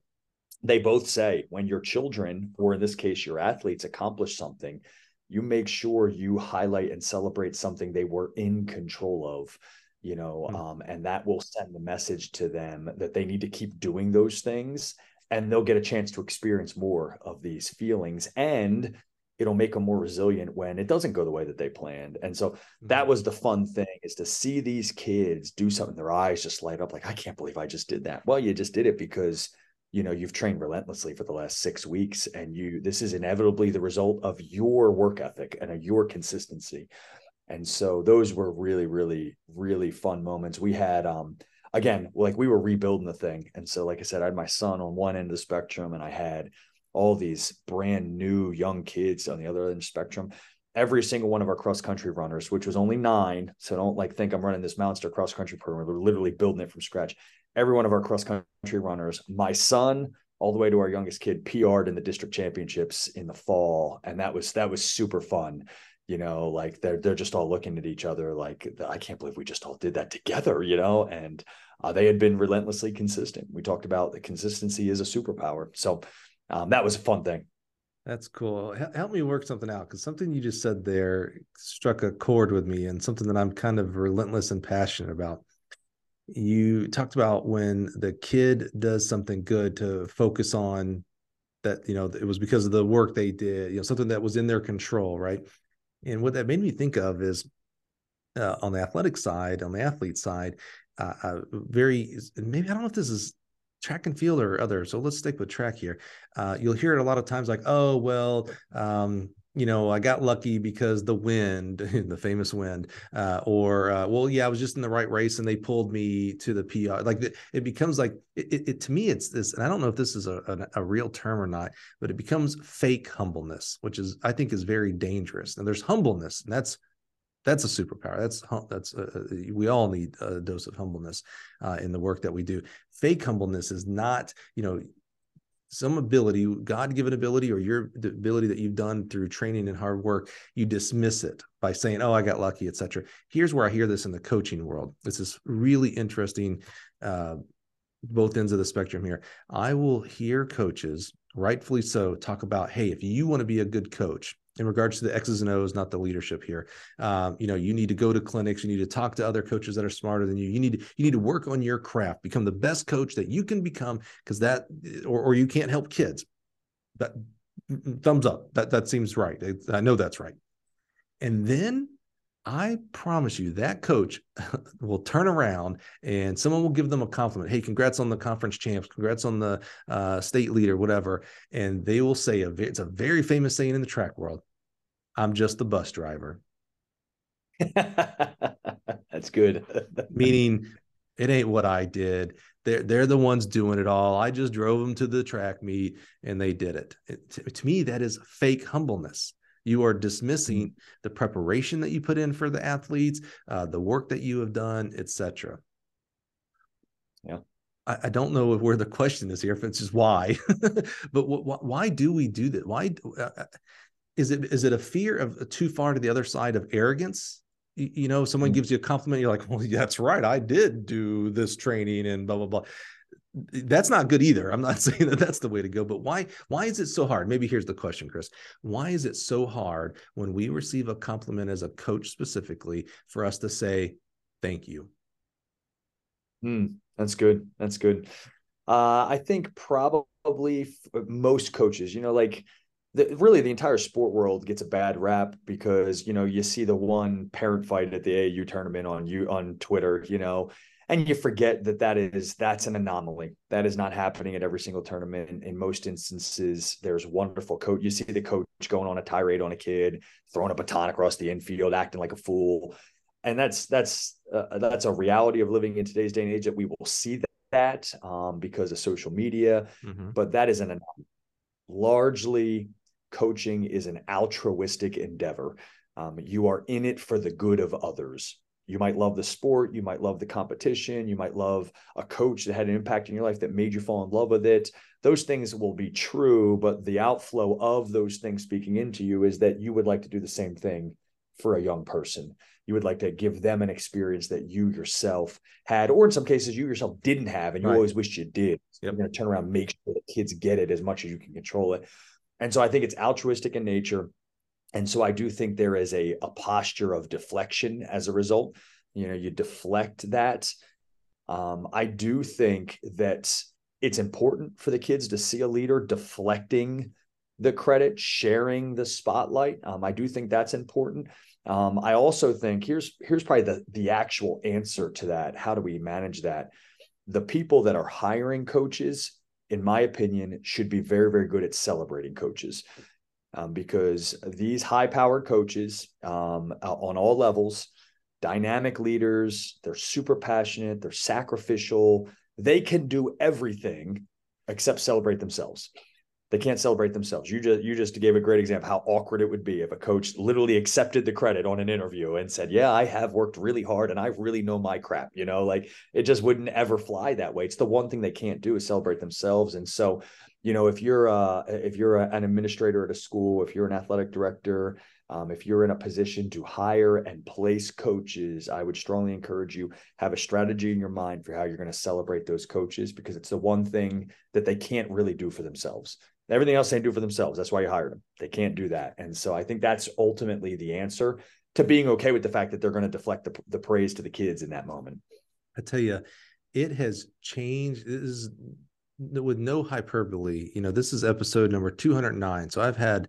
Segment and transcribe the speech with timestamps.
[0.62, 4.81] they both say when your children, or in this case, your athletes, accomplish something,
[5.28, 9.59] you make sure you highlight and celebrate something they were in control of
[10.03, 10.55] you know mm.
[10.55, 14.12] um, and that will send the message to them that they need to keep doing
[14.12, 14.94] those things
[15.31, 18.94] and they'll get a chance to experience more of these feelings and
[19.39, 22.36] it'll make them more resilient when it doesn't go the way that they planned and
[22.36, 23.11] so that mm-hmm.
[23.11, 26.81] was the fun thing is to see these kids do something their eyes just light
[26.81, 29.51] up like i can't believe i just did that well you just did it because
[29.97, 33.70] you know you've trained relentlessly for the last six weeks and you this is inevitably
[33.70, 36.89] the result of your work ethic and your consistency
[37.48, 41.36] and so those were really really really fun moments we had um
[41.77, 43.51] again, like we were rebuilding the thing.
[43.55, 45.93] And so, like I said, I had my son on one end of the spectrum
[45.93, 46.51] and I had
[46.93, 50.31] all these brand new young kids on the other end of the spectrum.
[50.74, 53.52] Every single one of our cross country runners, which was only nine.
[53.59, 55.86] So don't like think I'm running this monster cross country program.
[55.86, 57.14] We're literally building it from scratch.
[57.57, 58.45] Every one of our cross country
[58.78, 63.09] runners, my son, all the way to our youngest kid, PR'd in the district championships
[63.09, 64.01] in the fall.
[64.05, 65.65] And that was that was super fun
[66.09, 69.37] you know like they're they're just all looking at each other like i can't believe
[69.37, 71.43] we just all did that together you know and
[71.83, 76.01] uh, they had been relentlessly consistent we talked about the consistency is a superpower so
[76.49, 77.45] um, that was a fun thing
[78.07, 78.73] That's cool.
[78.95, 82.65] Help me work something out because something you just said there struck a chord with
[82.65, 85.43] me and something that I'm kind of relentless and passionate about.
[86.28, 91.05] You talked about when the kid does something good to focus on
[91.62, 94.23] that, you know, it was because of the work they did, you know, something that
[94.23, 95.40] was in their control, right?
[96.05, 97.48] And what that made me think of is
[98.36, 100.57] uh, on the athletic side, on the athlete side,
[100.98, 103.35] uh, uh, very maybe I don't know if this is
[103.82, 104.85] track and field or other.
[104.85, 106.01] So let's stick with track here.
[106.36, 110.01] Uh, you'll hear it a lot of times like, oh, well, um, you know, I
[110.01, 114.61] got lucky because the wind, the famous wind, uh, or uh, well, yeah, I was
[114.61, 117.03] just in the right race and they pulled me to the PR.
[117.03, 119.89] Like the, it becomes like it, it, to me, it's this, and I don't know
[119.89, 123.78] if this is a, a, a, real term or not, but it becomes fake humbleness,
[123.81, 125.57] which is I think is very dangerous.
[125.57, 126.77] And there's humbleness, and that's
[127.47, 128.19] that's a superpower.
[128.19, 131.23] That's that's uh, uh, we all need a dose of humbleness
[131.62, 132.61] uh, in the work that we do.
[132.93, 134.81] Fake humbleness is not, you know,
[135.78, 140.31] some ability, God-given ability, or your ability that you've done through training and hard work.
[140.55, 143.05] You dismiss it by saying, "Oh, I got lucky," etc.
[143.28, 144.94] Here's where I hear this in the coaching world.
[145.05, 146.62] This is really interesting.
[147.03, 147.36] Uh,
[148.03, 149.23] both ends of the spectrum here.
[149.51, 153.65] I will hear coaches, rightfully so, talk about, "Hey, if you want to be a
[153.65, 156.69] good coach." In regards to the X's and O's, not the leadership here.
[156.99, 158.65] Um, you know, you need to go to clinics.
[158.65, 160.49] You need to talk to other coaches that are smarter than you.
[160.49, 163.45] You need you need to work on your craft, become the best coach that you
[163.45, 164.66] can become, because that,
[165.07, 166.24] or, or you can't help kids.
[166.99, 167.12] That
[168.03, 168.53] thumbs up.
[168.55, 169.43] That that seems right.
[169.70, 170.35] I know that's right.
[171.20, 171.89] And then
[172.47, 174.20] I promise you that coach
[174.81, 177.51] will turn around and someone will give them a compliment.
[177.51, 178.86] Hey, congrats on the conference champs.
[178.86, 181.24] Congrats on the uh, state leader, whatever.
[181.51, 184.43] And they will say, a, it's a very famous saying in the track world
[185.16, 186.40] I'm just the bus driver.
[187.74, 189.66] That's good.
[190.10, 190.66] Meaning,
[191.18, 192.35] it ain't what I did.
[192.64, 194.16] They're, they're the ones doing it all.
[194.16, 196.97] I just drove them to the track meet and they did it.
[197.09, 199.32] it to, to me, that is fake humbleness.
[199.66, 200.78] You are dismissing mm-hmm.
[201.02, 204.52] the preparation that you put in for the athletes, uh, the work that you have
[204.52, 205.59] done, etc.
[207.24, 207.38] Yeah.
[207.84, 210.36] I, I, don't know where the question is here, if it's just why,
[211.12, 212.64] but wh- why do we do that?
[212.64, 213.44] Why uh, uh,
[214.16, 216.68] is it is it a fear of uh, too far to the other side of
[216.72, 217.43] arrogance?
[217.74, 218.55] You, you know, someone mm-hmm.
[218.55, 222.24] gives you a compliment, you're like, well, that's right, I did do this training and
[222.24, 222.62] blah blah blah
[223.37, 224.51] that's not good either.
[224.51, 227.07] I'm not saying that that's the way to go, but why why is it so
[227.07, 227.29] hard?
[227.29, 228.31] Maybe here's the question, Chris.
[228.63, 233.25] Why is it so hard when we receive a compliment as a coach specifically for
[233.25, 233.97] us to say
[234.43, 234.89] thank you?
[236.43, 237.49] Hmm, that's good.
[237.59, 238.09] That's good.
[238.69, 240.75] Uh, I think probably
[241.07, 242.45] most coaches, you know, like
[242.95, 246.65] the, really the entire sport world gets a bad rap because you know you see
[246.65, 250.51] the one parent fight at the AAU tournament on you on Twitter, you know,
[250.89, 253.33] and you forget that that is that's an anomaly.
[253.51, 255.31] That is not happening at every single tournament.
[255.31, 259.41] In, in, most instances there's wonderful coach you see the coach going on a tirade
[259.41, 262.75] on a kid throwing a baton across the infield acting like a fool.
[263.25, 266.57] And that's that's uh, that's a reality of living in today's day and age that
[266.57, 269.67] we will see that um, because of social media.
[269.85, 270.11] Mm-hmm.
[270.11, 271.07] but that is an anomaly.
[271.69, 272.69] largely
[273.11, 275.57] coaching is an altruistic endeavor.
[275.97, 279.74] Um, you are in it for the good of others you might love the sport,
[279.74, 283.14] you might love the competition, you might love a coach that had an impact in
[283.14, 284.70] your life that made you fall in love with it.
[285.02, 289.38] Those things will be true, but the outflow of those things speaking into you is
[289.38, 290.97] that you would like to do the same thing
[291.38, 292.34] for a young person.
[292.66, 296.24] You would like to give them an experience that you yourself had, or in some
[296.24, 297.76] cases, you yourself didn't have, and you right.
[297.76, 298.59] always wished you did.
[298.72, 298.93] So yep.
[298.93, 301.18] You're going to turn around, make sure the kids get it as much as you
[301.18, 301.86] can control it.
[302.40, 304.10] And so I think it's altruistic in nature.
[304.72, 308.56] And so I do think there is a, a posture of deflection as a result.
[308.94, 310.52] You know, you deflect that.
[311.28, 313.32] Um, I do think that
[313.80, 316.93] it's important for the kids to see a leader deflecting
[317.38, 319.59] the credit, sharing the spotlight.
[319.64, 321.09] Um, I do think that's important.
[321.44, 325.36] Um, I also think here's here's probably the the actual answer to that.
[325.36, 326.51] How do we manage that?
[327.06, 329.12] The people that are hiring coaches,
[329.51, 332.64] in my opinion, should be very very good at celebrating coaches
[333.37, 337.69] um, because these high powered coaches um, on all levels,
[338.23, 342.09] dynamic leaders, they're super passionate, they're sacrificial,
[342.39, 344.07] they can do everything
[344.49, 345.71] except celebrate themselves.
[346.31, 347.31] They can't celebrate themselves.
[347.31, 349.77] You just you just gave a great example how awkward it would be if a
[349.77, 353.63] coach literally accepted the credit on an interview and said, "Yeah, I have worked really
[353.63, 357.15] hard and I really know my crap." You know, like it just wouldn't ever fly
[357.15, 357.45] that way.
[357.45, 359.55] It's the one thing they can't do is celebrate themselves.
[359.55, 360.03] And so
[360.47, 363.66] you know if you're uh, if you're a, an administrator at a school if you're
[363.66, 364.78] an athletic director
[365.10, 369.56] um, if you're in a position to hire and place coaches i would strongly encourage
[369.56, 372.93] you have a strategy in your mind for how you're going to celebrate those coaches
[372.93, 375.98] because it's the one thing that they can't really do for themselves
[376.28, 377.36] Everything else they do for themselves.
[377.39, 378.02] That's why you hired them.
[378.18, 378.94] They can't do that.
[378.98, 381.20] And so I think that's ultimately the answer
[381.55, 384.02] to being okay with the fact that they're going to deflect the, the praise to
[384.02, 384.98] the kids in that moment.
[385.56, 386.01] I tell you,
[386.52, 387.86] it has changed.
[387.86, 388.31] This is
[388.98, 390.51] with no hyperbole.
[390.55, 392.51] You know, this is episode number 209.
[392.51, 393.09] So I've had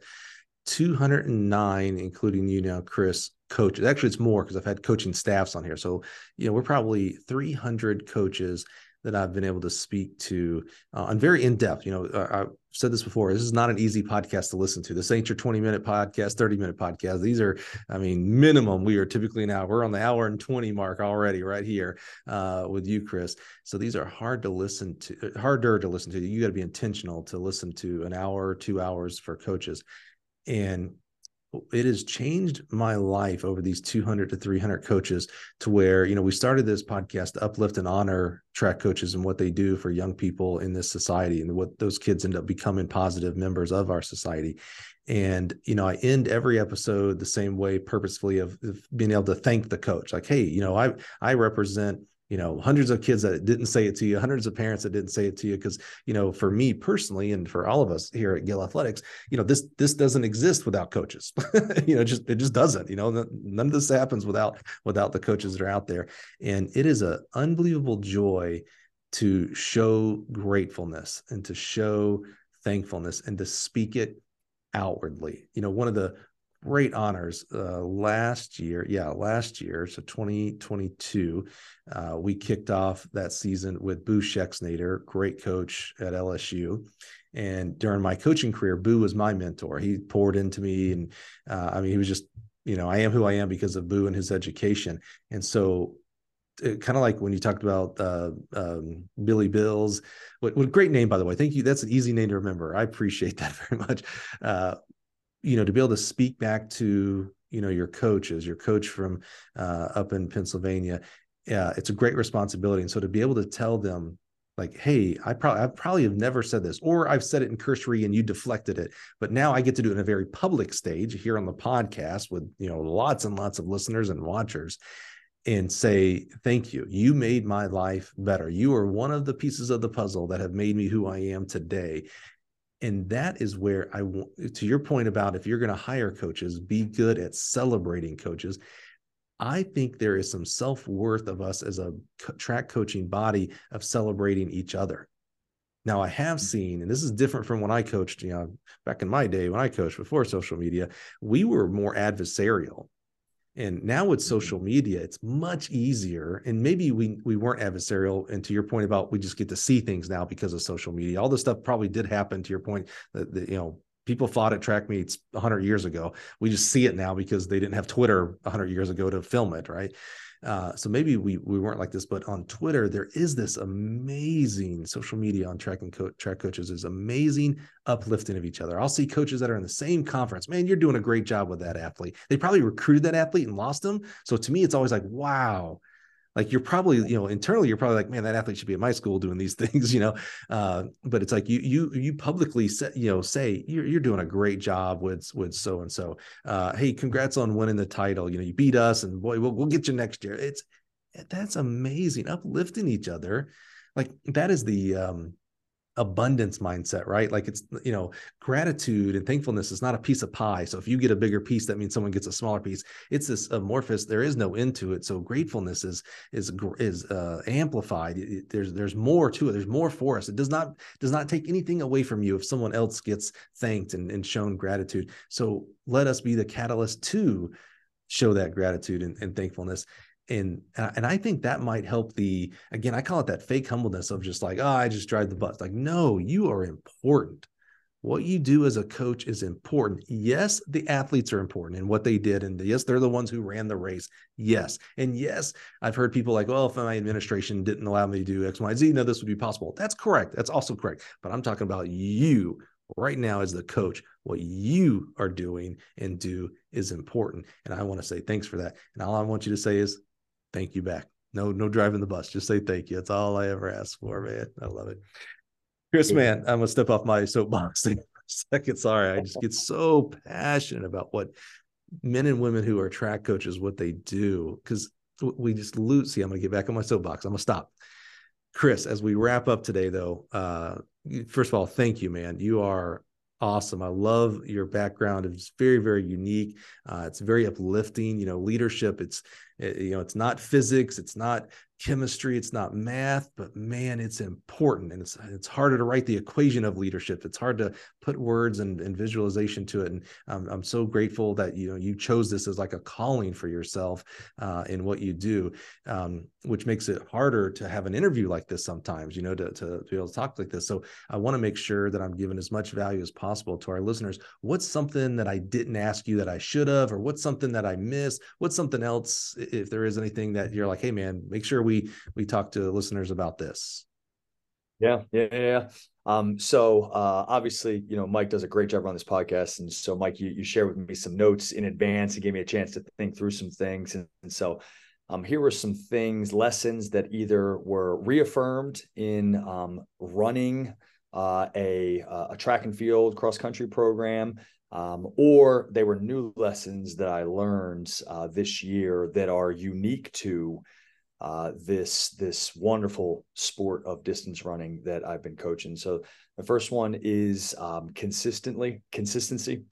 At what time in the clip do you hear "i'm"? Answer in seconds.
251.31-251.41, 266.39-266.57, 276.21-276.29, 277.25-277.31, 300.49-300.63, 312.01-312.15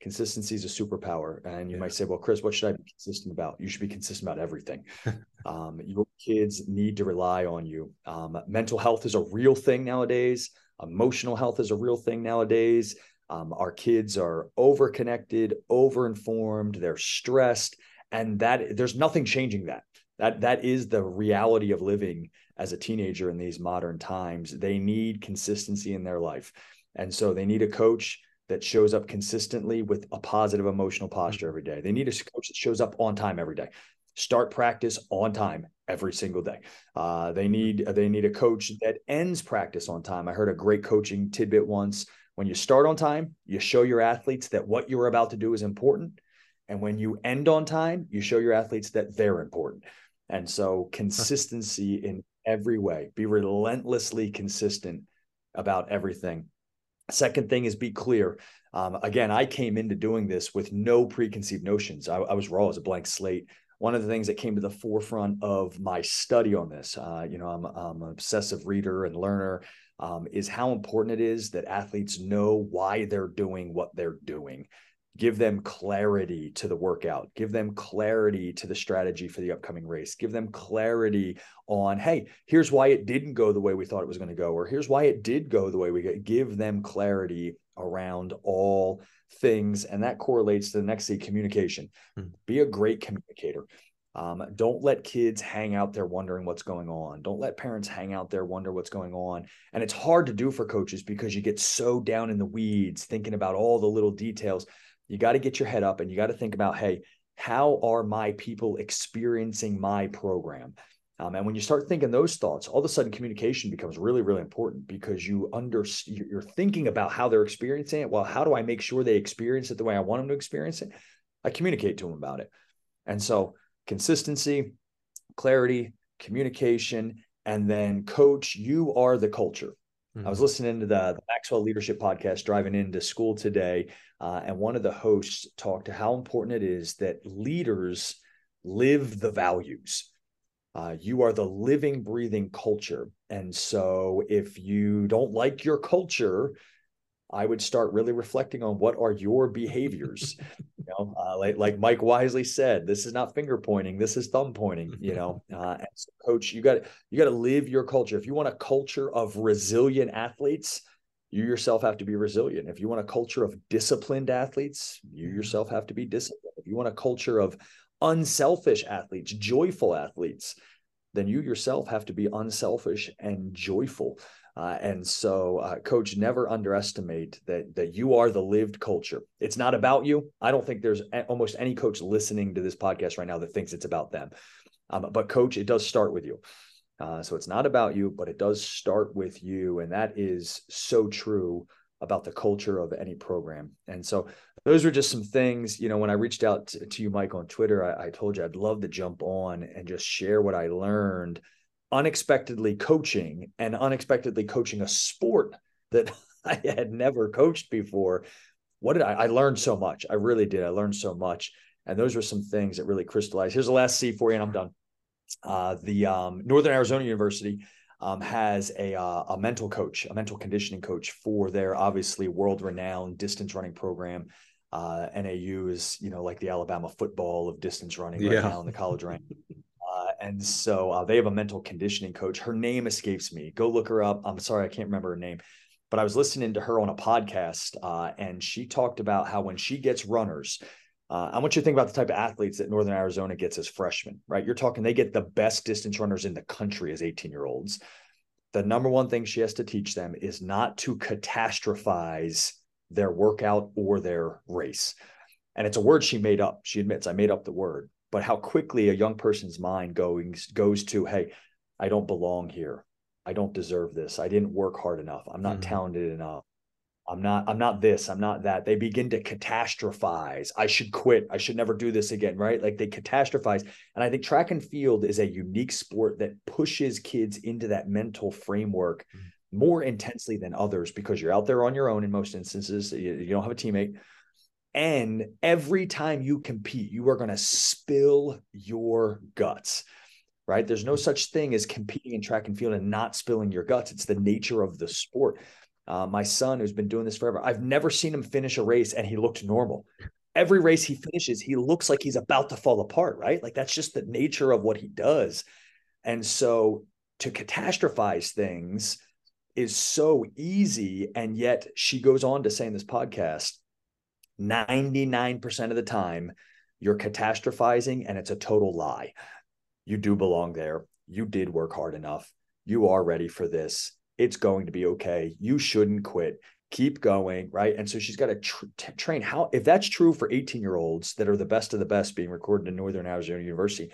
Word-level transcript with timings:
Consistency 0.00 0.54
is 0.54 0.64
a 0.64 0.68
superpower, 0.84 1.44
and 1.46 1.70
you 1.70 1.76
yeah. 1.76 1.80
might 1.80 1.92
say, 1.92 2.04
"Well, 2.04 2.18
Chris, 2.18 2.42
what 2.42 2.54
should 2.54 2.70
I 2.70 2.72
be 2.72 2.84
consistent 2.84 3.32
about?" 3.32 3.56
You 3.58 3.68
should 3.68 3.80
be 3.80 3.88
consistent 3.88 4.28
about 4.28 4.38
everything. 4.42 4.84
um, 5.46 5.80
your 5.84 6.06
kids 6.18 6.68
need 6.68 6.96
to 6.98 7.04
rely 7.04 7.46
on 7.46 7.66
you. 7.66 7.92
Um, 8.06 8.38
mental 8.46 8.78
health 8.78 9.04
is 9.04 9.14
a 9.14 9.24
real 9.32 9.54
thing 9.54 9.84
nowadays. 9.84 10.50
Emotional 10.82 11.36
health 11.36 11.60
is 11.60 11.70
a 11.70 11.76
real 11.76 11.96
thing 11.96 12.22
nowadays. 12.22 12.96
Um, 13.30 13.52
our 13.52 13.72
kids 13.72 14.18
are 14.18 14.48
over 14.56 14.90
connected, 14.90 15.56
over 15.68 16.06
informed. 16.06 16.76
They're 16.76 16.96
stressed, 16.96 17.76
and 18.12 18.38
that 18.40 18.76
there's 18.76 18.96
nothing 18.96 19.24
changing 19.24 19.66
that. 19.66 19.84
That 20.18 20.42
that 20.42 20.64
is 20.64 20.88
the 20.88 21.02
reality 21.02 21.72
of 21.72 21.82
living 21.82 22.30
as 22.56 22.72
a 22.72 22.76
teenager 22.76 23.30
in 23.30 23.36
these 23.36 23.58
modern 23.58 23.98
times. 23.98 24.56
They 24.56 24.78
need 24.78 25.22
consistency 25.22 25.94
in 25.94 26.04
their 26.04 26.20
life 26.20 26.52
and 26.96 27.12
so 27.12 27.34
they 27.34 27.44
need 27.44 27.62
a 27.62 27.68
coach 27.68 28.20
that 28.48 28.62
shows 28.62 28.94
up 28.94 29.08
consistently 29.08 29.82
with 29.82 30.06
a 30.12 30.18
positive 30.18 30.66
emotional 30.66 31.08
posture 31.08 31.48
every 31.48 31.62
day. 31.62 31.80
They 31.80 31.92
need 31.92 32.08
a 32.08 32.12
coach 32.12 32.48
that 32.48 32.56
shows 32.56 32.80
up 32.80 32.94
on 32.98 33.16
time 33.16 33.38
every 33.38 33.54
day. 33.54 33.68
Start 34.16 34.50
practice 34.50 34.98
on 35.10 35.32
time 35.32 35.66
every 35.88 36.12
single 36.12 36.42
day. 36.42 36.60
Uh, 36.94 37.32
they 37.32 37.48
need 37.48 37.84
they 37.86 38.08
need 38.08 38.24
a 38.24 38.30
coach 38.30 38.70
that 38.80 38.98
ends 39.08 39.42
practice 39.42 39.88
on 39.88 40.02
time. 40.02 40.28
I 40.28 40.32
heard 40.32 40.50
a 40.50 40.54
great 40.54 40.84
coaching 40.84 41.30
tidbit 41.30 41.66
once 41.66 42.06
when 42.36 42.46
you 42.46 42.54
start 42.54 42.86
on 42.86 42.96
time 42.96 43.34
you 43.46 43.58
show 43.58 43.82
your 43.82 44.00
athletes 44.00 44.48
that 44.48 44.66
what 44.66 44.88
you're 44.90 45.06
about 45.06 45.30
to 45.30 45.36
do 45.36 45.54
is 45.54 45.62
important 45.62 46.20
and 46.68 46.80
when 46.80 46.98
you 46.98 47.18
end 47.24 47.48
on 47.48 47.64
time 47.64 48.06
you 48.10 48.20
show 48.20 48.38
your 48.38 48.52
athletes 48.52 48.90
that 48.90 49.16
they're 49.16 49.40
important 49.40 49.84
and 50.28 50.48
so 50.48 50.88
consistency 50.92 51.96
in 51.96 52.24
every 52.46 52.78
way, 52.78 53.10
be 53.14 53.26
relentlessly 53.26 54.30
consistent 54.30 55.02
about 55.54 55.90
everything. 55.90 56.46
Second 57.10 57.50
thing 57.50 57.64
is 57.64 57.76
be 57.76 57.90
clear. 57.90 58.38
Um, 58.72 58.98
again, 59.02 59.30
I 59.30 59.46
came 59.46 59.76
into 59.76 59.94
doing 59.94 60.26
this 60.26 60.54
with 60.54 60.72
no 60.72 61.06
preconceived 61.06 61.62
notions. 61.62 62.08
I, 62.08 62.16
I, 62.16 62.34
was 62.34 62.48
raw 62.48 62.68
as 62.68 62.76
a 62.76 62.80
blank 62.80 63.06
slate. 63.06 63.48
One 63.78 63.94
of 63.94 64.02
the 64.02 64.08
things 64.08 64.26
that 64.26 64.36
came 64.36 64.54
to 64.54 64.60
the 64.60 64.70
forefront 64.70 65.38
of 65.42 65.78
my 65.78 66.00
study 66.02 66.54
on 66.54 66.70
this, 66.70 66.96
uh, 66.96 67.26
you 67.28 67.38
know, 67.38 67.48
I'm, 67.48 67.64
I'm, 67.64 68.02
an 68.02 68.10
obsessive 68.10 68.66
reader 68.66 69.04
and 69.04 69.14
learner, 69.14 69.62
um, 69.98 70.26
is 70.32 70.48
how 70.48 70.72
important 70.72 71.20
it 71.20 71.24
is 71.24 71.50
that 71.50 71.64
athletes 71.66 72.20
know 72.20 72.54
why 72.70 73.04
they're 73.04 73.28
doing 73.28 73.72
what 73.72 73.94
they're 73.94 74.18
doing. 74.24 74.66
Give 75.16 75.38
them 75.38 75.60
clarity 75.60 76.50
to 76.56 76.66
the 76.66 76.74
workout. 76.74 77.30
Give 77.36 77.52
them 77.52 77.74
clarity 77.74 78.52
to 78.54 78.66
the 78.66 78.74
strategy 78.74 79.28
for 79.28 79.42
the 79.42 79.52
upcoming 79.52 79.86
race. 79.86 80.16
Give 80.16 80.32
them 80.32 80.48
clarity 80.48 81.38
on 81.66 81.98
hey 81.98 82.26
here's 82.46 82.70
why 82.70 82.88
it 82.88 83.06
didn't 83.06 83.34
go 83.34 83.52
the 83.52 83.60
way 83.60 83.72
we 83.74 83.86
thought 83.86 84.02
it 84.02 84.08
was 84.08 84.18
going 84.18 84.28
to 84.28 84.34
go 84.34 84.52
or 84.52 84.66
here's 84.66 84.88
why 84.88 85.04
it 85.04 85.22
did 85.22 85.48
go 85.48 85.70
the 85.70 85.78
way 85.78 85.90
we 85.90 86.02
give 86.22 86.58
them 86.58 86.82
clarity 86.82 87.54
around 87.78 88.34
all 88.42 89.00
things 89.40 89.84
and 89.84 90.02
that 90.02 90.18
correlates 90.18 90.72
to 90.72 90.78
the 90.78 90.84
next 90.84 91.06
thing 91.06 91.18
communication. 91.18 91.88
Hmm. 92.16 92.28
be 92.46 92.60
a 92.60 92.66
great 92.66 93.00
communicator 93.00 93.66
um, 94.14 94.44
don't 94.54 94.82
let 94.82 95.02
kids 95.02 95.40
hang 95.40 95.74
out 95.74 95.92
there 95.92 96.06
wondering 96.06 96.44
what's 96.44 96.62
going 96.62 96.88
on. 96.88 97.22
Don't 97.22 97.40
let 97.40 97.56
parents 97.56 97.88
hang 97.88 98.12
out 98.12 98.30
there 98.30 98.44
wonder 98.44 98.72
what's 98.72 98.90
going 98.90 99.12
on. 99.12 99.46
And 99.72 99.82
it's 99.82 99.92
hard 99.92 100.26
to 100.26 100.32
do 100.32 100.50
for 100.50 100.66
coaches 100.66 101.02
because 101.02 101.34
you 101.34 101.42
get 101.42 101.58
so 101.58 102.00
down 102.00 102.30
in 102.30 102.38
the 102.38 102.44
weeds 102.44 103.04
thinking 103.04 103.34
about 103.34 103.56
all 103.56 103.80
the 103.80 103.86
little 103.86 104.12
details 104.12 104.66
you 105.08 105.18
got 105.18 105.32
to 105.32 105.38
get 105.38 105.58
your 105.58 105.68
head 105.68 105.82
up 105.82 106.00
and 106.00 106.10
you 106.10 106.16
got 106.16 106.28
to 106.28 106.32
think 106.32 106.54
about, 106.54 106.78
hey, 106.78 107.02
how 107.36 107.80
are 107.82 108.02
my 108.02 108.32
people 108.32 108.76
experiencing 108.76 109.80
my 109.80 110.06
program? 110.08 110.74
Um, 111.18 111.34
and 111.34 111.46
when 111.46 111.54
you 111.54 111.60
start 111.60 111.88
thinking 111.88 112.10
those 112.10 112.36
thoughts, 112.36 112.66
all 112.66 112.80
of 112.80 112.84
a 112.84 112.88
sudden 112.88 113.12
communication 113.12 113.70
becomes 113.70 113.98
really, 113.98 114.22
really 114.22 114.40
important 114.40 114.86
because 114.86 115.26
you 115.26 115.48
under 115.52 115.84
you're 116.06 116.42
thinking 116.42 116.88
about 116.88 117.12
how 117.12 117.28
they're 117.28 117.44
experiencing 117.44 118.00
it. 118.00 118.10
Well, 118.10 118.24
how 118.24 118.44
do 118.44 118.54
I 118.54 118.62
make 118.62 118.80
sure 118.80 119.04
they 119.04 119.16
experience 119.16 119.70
it 119.70 119.78
the 119.78 119.84
way 119.84 119.94
I 119.94 120.00
want 120.00 120.22
them 120.22 120.28
to 120.28 120.34
experience 120.34 120.82
it? 120.82 120.90
I 121.44 121.50
communicate 121.50 121.98
to 121.98 122.06
them 122.06 122.14
about 122.14 122.40
it. 122.40 122.50
And 123.06 123.22
so 123.22 123.54
consistency, 123.86 124.72
clarity, 125.36 125.92
communication, 126.18 127.22
and 127.46 127.68
then 127.68 128.04
coach, 128.04 128.56
you 128.56 128.94
are 128.94 129.16
the 129.16 129.28
culture. 129.28 129.74
Mm-hmm. 130.16 130.26
I 130.26 130.30
was 130.30 130.38
mm-hmm. 130.38 130.44
listening 130.44 130.80
to 130.80 130.86
the, 130.86 131.14
the, 131.14 131.22
Maxwell 131.28 131.62
Leadership 131.62 131.98
Podcast 131.98 132.44
driving 132.44 132.74
into 132.74 133.00
school 133.00 133.34
today, 133.34 133.88
uh, 134.20 134.40
and 134.44 134.58
one 134.58 134.76
of 134.76 134.82
the 134.82 134.92
hosts 134.92 135.46
talked 135.56 135.86
to 135.86 135.92
how 135.92 136.14
important 136.14 136.62
it 136.62 136.62
is 136.62 136.94
that 136.94 137.20
leaders 137.24 138.16
live 138.62 139.20
the 139.20 139.30
values. 139.30 140.10
Uh, 140.74 140.96
you 140.98 141.22
are 141.22 141.32
the 141.32 141.44
living, 141.44 142.02
breathing 142.02 142.50
culture. 142.50 143.08
And 143.30 143.54
so 143.54 144.22
if 144.28 144.58
you 144.58 145.06
don't 145.06 145.32
like 145.32 145.64
your 145.64 145.78
culture, 145.78 146.54
I 147.34 147.46
would 147.46 147.60
start 147.60 147.92
really 147.92 148.12
reflecting 148.12 148.62
on 148.62 148.78
what 148.78 148.96
are 148.96 149.12
your 149.12 149.48
behaviors. 149.48 150.36
you 150.78 150.84
know, 150.88 151.14
uh, 151.16 151.36
like 151.38 151.56
like 151.56 151.78
Mike 151.78 152.02
wisely 152.02 152.44
said, 152.44 152.86
this 152.86 153.06
is 153.06 153.12
not 153.12 153.34
finger 153.34 153.58
pointing, 153.58 153.98
this 153.98 154.16
is 154.16 154.28
thumb 154.28 154.54
pointing. 154.54 154.94
You 155.00 155.14
know, 155.14 155.42
uh, 155.54 155.78
so 155.94 156.10
coach, 156.24 156.52
you 156.52 156.62
got 156.62 156.82
you 157.10 157.18
got 157.18 157.24
to 157.24 157.30
live 157.30 157.68
your 157.68 157.84
culture. 157.84 158.16
If 158.16 158.26
you 158.26 158.34
want 158.34 158.48
a 158.48 158.52
culture 158.52 159.12
of 159.12 159.36
resilient 159.36 160.12
athletes, 160.12 160.82
you 161.30 161.42
yourself 161.42 161.82
have 161.82 161.96
to 161.98 162.04
be 162.04 162.14
resilient. 162.14 162.68
If 162.68 162.78
you 162.78 162.88
want 162.88 163.00
a 163.00 163.04
culture 163.04 163.42
of 163.42 163.56
disciplined 163.68 164.30
athletes, 164.30 165.00
you 165.12 165.26
mm-hmm. 165.26 165.36
yourself 165.36 165.68
have 165.70 165.86
to 165.88 165.94
be 165.94 166.04
disciplined. 166.04 166.54
If 166.56 166.68
you 166.68 166.76
want 166.76 166.88
a 166.88 166.92
culture 166.92 167.40
of 167.40 167.58
unselfish 168.00 168.84
athletes, 168.84 169.32
joyful 169.32 169.96
athletes, 169.96 170.54
then 171.14 171.26
you 171.26 171.40
yourself 171.40 171.88
have 171.88 172.04
to 172.06 172.12
be 172.12 172.28
unselfish 172.32 173.10
and 173.18 173.54
joyful. 173.54 174.18
Uh, 174.56 174.78
and 174.80 175.04
so, 175.04 175.58
uh, 175.58 175.78
coach, 175.80 176.16
never 176.16 176.48
underestimate 176.48 177.40
that 177.46 177.74
that 177.74 177.94
you 177.94 178.14
are 178.14 178.30
the 178.30 178.42
lived 178.42 178.78
culture. 178.78 179.22
It's 179.40 179.56
not 179.56 179.74
about 179.74 180.06
you. 180.06 180.30
I 180.40 180.52
don't 180.52 180.64
think 180.64 180.80
there's 180.80 181.02
a- 181.12 181.24
almost 181.24 181.56
any 181.58 181.74
coach 181.74 182.00
listening 182.00 182.54
to 182.54 182.60
this 182.60 182.76
podcast 182.76 183.18
right 183.18 183.26
now 183.26 183.38
that 183.38 183.52
thinks 183.52 183.72
it's 183.72 183.84
about 183.84 184.12
them. 184.12 184.30
Um, 184.90 185.08
but, 185.10 185.28
coach, 185.28 185.56
it 185.56 185.66
does 185.66 185.84
start 185.84 186.12
with 186.12 186.24
you. 186.24 186.40
Uh, 187.00 187.22
so 187.22 187.34
it's 187.34 187.48
not 187.48 187.66
about 187.66 187.96
you, 187.96 188.10
but 188.10 188.28
it 188.28 188.38
does 188.38 188.64
start 188.64 189.16
with 189.16 189.42
you, 189.42 189.80
and 189.80 189.90
that 189.90 190.12
is 190.16 190.62
so 190.70 191.08
true 191.08 191.66
about 192.00 192.22
the 192.22 192.32
culture 192.32 192.78
of 192.78 192.92
any 192.92 193.14
program. 193.14 193.72
And 193.88 194.04
so 194.04 194.28
those 194.64 194.84
were 194.84 194.90
just 194.90 195.10
some 195.10 195.24
things, 195.24 195.80
you 195.80 195.88
know, 195.88 195.98
when 195.98 196.10
I 196.10 196.14
reached 196.14 196.44
out 196.44 196.68
to, 196.68 196.86
to 196.86 197.02
you, 197.02 197.10
Mike, 197.10 197.34
on 197.34 197.46
Twitter, 197.46 197.82
I, 197.82 198.06
I, 198.06 198.10
told 198.10 198.36
you 198.36 198.44
I'd 198.44 198.56
love 198.56 198.82
to 198.82 198.88
jump 198.88 199.22
on 199.22 199.62
and 199.62 199.88
just 199.88 200.04
share 200.04 200.40
what 200.40 200.54
I 200.54 200.68
learned 200.68 201.40
unexpectedly 201.92 202.76
coaching 202.76 203.52
and 203.58 203.74
unexpectedly 203.74 204.44
coaching 204.44 204.82
a 204.82 204.88
sport 204.88 205.54
that 205.90 206.10
I 206.44 206.60
had 206.64 206.92
never 206.92 207.30
coached 207.30 207.70
before. 207.70 208.24
What 208.80 208.94
did 208.94 209.02
I, 209.02 209.12
I 209.12 209.26
learned 209.26 209.58
so 209.58 209.76
much. 209.76 210.04
I 210.10 210.14
really 210.14 210.46
did. 210.46 210.62
I 210.62 210.68
learned 210.68 210.96
so 210.96 211.14
much. 211.14 211.52
And 211.86 211.98
those 211.98 212.16
were 212.16 212.22
some 212.22 212.42
things 212.42 212.76
that 212.76 212.84
really 212.84 213.04
crystallized. 213.04 213.54
Here's 213.54 213.66
the 213.66 213.72
last 213.72 213.98
C 213.98 214.12
for 214.12 214.30
you, 214.30 214.34
and 214.34 214.42
I'm 214.42 214.52
done. 214.52 214.70
Uh, 215.42 215.76
the 215.82 216.06
um, 216.06 216.42
Northern 216.44 216.72
Arizona 216.72 217.04
University 217.04 217.64
um, 218.00 218.20
has 218.20 218.72
a 218.78 218.94
uh, 218.94 219.24
a 219.28 219.38
mental 219.38 219.68
coach, 219.68 220.06
a 220.08 220.14
mental 220.14 220.36
conditioning 220.38 220.80
coach 220.80 221.10
for 221.10 221.50
their 221.50 221.74
obviously 221.74 222.28
world 222.28 222.62
renowned 222.62 223.18
distance 223.18 223.54
running 223.54 223.74
program. 223.74 224.26
Uh, 224.72 225.08
NAU 225.14 225.68
is 225.68 225.98
you 226.00 226.10
know 226.10 226.22
like 226.22 226.40
the 226.40 226.48
Alabama 226.48 226.88
football 226.88 227.48
of 227.48 227.60
distance 227.60 227.98
running 227.98 228.22
right 228.22 228.32
yeah. 228.32 228.40
now 228.40 228.60
in 228.60 228.66
the 228.66 228.72
college 228.72 229.02
rank. 229.02 229.22
And 230.24 230.42
so 230.42 230.90
uh, 230.90 231.04
they 231.04 231.16
have 231.16 231.26
a 231.26 231.30
mental 231.30 231.60
conditioning 231.60 232.14
coach. 232.14 232.38
Her 232.38 232.54
name 232.54 232.86
escapes 232.86 233.30
me. 233.30 233.52
Go 233.54 233.68
look 233.68 233.88
her 233.88 234.02
up. 234.02 234.22
I'm 234.24 234.38
sorry, 234.38 234.64
I 234.64 234.68
can't 234.68 234.88
remember 234.88 235.10
her 235.10 235.16
name, 235.16 235.38
but 235.90 236.00
I 236.00 236.02
was 236.02 236.16
listening 236.16 236.54
to 236.54 236.62
her 236.62 236.80
on 236.80 236.88
a 236.88 236.94
podcast, 236.94 237.76
uh, 237.82 238.12
and 238.16 238.42
she 238.42 238.66
talked 238.66 239.00
about 239.00 239.28
how 239.28 239.42
when 239.42 239.58
she 239.58 239.76
gets 239.76 240.06
runners, 240.06 240.62
uh, 241.10 241.28
I 241.30 241.40
want 241.40 241.54
you 241.54 241.60
to 241.60 241.64
think 241.64 241.74
about 241.74 241.88
the 241.88 241.92
type 241.92 242.08
of 242.08 242.16
athletes 242.16 242.56
that 242.56 242.70
Northern 242.70 242.94
Arizona 242.94 243.36
gets 243.36 243.58
as 243.58 243.68
freshmen, 243.68 244.22
right? 244.26 244.42
You're 244.42 244.54
talking 244.54 244.82
they 244.82 244.94
get 244.94 245.12
the 245.12 245.20
best 245.20 245.66
distance 245.66 246.00
runners 246.00 246.24
in 246.24 246.32
the 246.32 246.40
country 246.40 246.90
as 246.94 247.02
18 247.02 247.30
year 247.30 247.44
olds. 247.44 247.82
The 248.54 248.62
number 248.62 248.88
one 248.88 249.10
thing 249.10 249.26
she 249.26 249.40
has 249.40 249.52
to 249.54 249.64
teach 249.64 249.94
them 249.94 250.14
is 250.18 250.40
not 250.40 250.78
to 250.78 250.96
catastrophize 250.96 252.54
their 252.90 253.12
workout 253.12 253.72
or 253.76 254.00
their 254.00 254.40
race. 254.48 254.94
And 255.54 255.66
it's 255.66 255.76
a 255.76 255.82
word 255.82 256.02
she 256.02 256.16
made 256.16 256.40
up. 256.40 256.60
She 256.62 256.80
admits, 256.80 257.06
I 257.06 257.12
made 257.12 257.30
up 257.30 257.44
the 257.44 257.52
word. 257.52 257.90
But 258.14 258.22
how 258.22 258.36
quickly 258.36 258.90
a 258.90 258.92
young 258.92 259.16
person's 259.16 259.58
mind 259.58 259.94
goes 259.94 260.46
goes 260.46 260.84
to, 260.84 261.04
hey, 261.04 261.32
I 261.80 261.88
don't 261.88 262.06
belong 262.06 262.48
here. 262.48 262.84
I 263.26 263.32
don't 263.32 263.52
deserve 263.52 263.92
this. 263.92 264.20
I 264.20 264.28
didn't 264.28 264.54
work 264.54 264.76
hard 264.80 265.00
enough. 265.00 265.24
I'm 265.26 265.42
not 265.42 265.54
mm-hmm. 265.54 265.68
talented 265.68 266.12
enough. 266.12 266.44
I'm 267.08 267.22
not, 267.22 267.48
I'm 267.48 267.58
not 267.58 267.80
this, 267.80 268.08
I'm 268.08 268.20
not 268.20 268.44
that. 268.44 268.64
They 268.64 268.76
begin 268.76 269.10
to 269.10 269.20
catastrophize. 269.20 270.52
I 270.56 270.68
should 270.68 270.92
quit. 270.92 271.26
I 271.28 271.38
should 271.38 271.56
never 271.56 271.74
do 271.74 271.90
this 271.90 272.12
again, 272.12 272.36
right? 272.36 272.62
Like 272.62 272.78
they 272.78 272.86
catastrophize. 272.86 273.62
And 273.96 274.04
I 274.04 274.10
think 274.10 274.22
track 274.22 274.52
and 274.52 274.64
field 274.64 275.04
is 275.04 275.18
a 275.18 275.26
unique 275.26 275.72
sport 275.72 276.20
that 276.20 276.36
pushes 276.46 277.00
kids 277.00 277.38
into 277.38 277.66
that 277.66 277.88
mental 277.88 278.30
framework 278.30 279.06
mm-hmm. 279.08 279.58
more 279.58 279.82
intensely 279.82 280.36
than 280.36 280.54
others 280.54 280.92
because 280.92 281.20
you're 281.20 281.34
out 281.34 281.46
there 281.46 281.64
on 281.64 281.74
your 281.74 281.88
own 281.88 282.04
in 282.04 282.12
most 282.12 282.36
instances. 282.36 282.92
You, 282.92 283.14
you 283.14 283.30
don't 283.30 283.42
have 283.42 283.50
a 283.50 283.56
teammate. 283.56 283.96
And 284.74 285.26
every 285.42 285.86
time 285.86 286.20
you 286.20 286.40
compete, 286.40 286.90
you 286.90 287.08
are 287.08 287.16
going 287.16 287.30
to 287.30 287.36
spill 287.36 288.40
your 288.52 289.20
guts 289.34 289.84
right? 290.46 290.66
There's 290.66 290.84
no 290.84 290.96
such 290.96 291.30
thing 291.30 291.54
as 291.54 291.66
competing 291.66 292.12
in 292.12 292.20
track 292.20 292.48
and 292.48 292.58
field 292.58 292.74
and 292.74 292.90
not 292.90 293.16
spilling 293.16 293.52
your 293.52 293.64
guts. 293.64 293.92
It's 293.92 294.04
the 294.04 294.14
nature 294.14 294.62
of 294.62 294.78
the 294.78 294.88
sport. 294.88 295.38
Uh, 295.86 296.06
my 296.06 296.22
son, 296.22 296.60
who's 296.60 296.72
been 296.72 296.88
doing 296.88 297.04
this 297.04 297.16
forever, 297.16 297.40
I've 297.44 297.62
never 297.62 297.90
seen 297.90 298.14
him 298.14 298.22
finish 298.22 298.58
a 298.58 298.62
race 298.62 298.92
and 298.92 299.06
he 299.06 299.16
looked 299.16 299.44
normal. 299.44 299.84
Every 300.34 300.60
race 300.60 300.82
he 300.82 300.96
finishes, 300.96 301.40
he 301.40 301.56
looks 301.56 301.88
like 301.88 302.02
he's 302.02 302.16
about 302.16 302.48
to 302.50 302.56
fall 302.56 302.80
apart, 302.80 303.18
right? 303.18 303.42
Like 303.42 303.54
that's 303.54 303.74
just 303.74 303.94
the 303.94 304.02
nature 304.02 304.50
of 304.50 304.62
what 304.62 304.78
he 304.78 304.88
does. 304.88 305.44
And 306.02 306.24
so 306.24 306.84
to 307.20 307.30
catastrophize 307.30 308.32
things 308.32 308.98
is 309.54 309.76
so 309.76 310.24
easy. 310.36 311.08
And 311.14 311.36
yet 311.36 311.68
she 311.76 312.00
goes 312.00 312.24
on 312.24 312.42
to 312.42 312.50
say 312.50 312.66
in 312.66 312.72
this 312.72 312.84
podcast 312.84 313.58
99% 314.40 315.70
of 315.70 315.76
the 315.76 315.82
time, 315.82 316.32
you're 316.80 316.98
catastrophizing 316.98 318.04
and 318.06 318.18
it's 318.18 318.30
a 318.30 318.36
total 318.36 318.76
lie. 318.76 319.12
You 319.84 319.96
do 319.96 320.16
belong 320.16 320.52
there. 320.52 320.86
You 321.06 321.26
did 321.26 321.48
work 321.50 321.74
hard 321.74 321.94
enough. 321.94 322.30
You 322.64 322.88
are 322.88 323.04
ready 323.04 323.28
for 323.28 323.48
this 323.48 323.92
it's 324.18 324.36
going 324.36 324.66
to 324.66 324.72
be 324.72 324.86
okay. 324.86 325.34
You 325.40 325.58
shouldn't 325.58 326.04
quit. 326.04 326.40
Keep 326.70 327.00
going, 327.00 327.50
right? 327.52 327.74
And 327.76 327.88
so 327.88 327.98
she's 327.98 328.16
got 328.16 328.26
to 328.26 328.36
tr- 328.36 328.66
train 328.96 329.22
how 329.22 329.48
if 329.52 329.64
that's 329.64 329.88
true 329.88 330.12
for 330.12 330.30
18 330.30 330.60
year 330.60 330.76
olds 330.76 331.14
that 331.14 331.28
are 331.28 331.36
the 331.36 331.44
best 331.44 331.72
of 331.72 331.78
the 331.78 331.84
best 331.84 332.16
being 332.16 332.30
recorded 332.30 332.68
in 332.68 332.76
Northern 332.76 333.06
Arizona 333.06 333.42
University, 333.42 333.92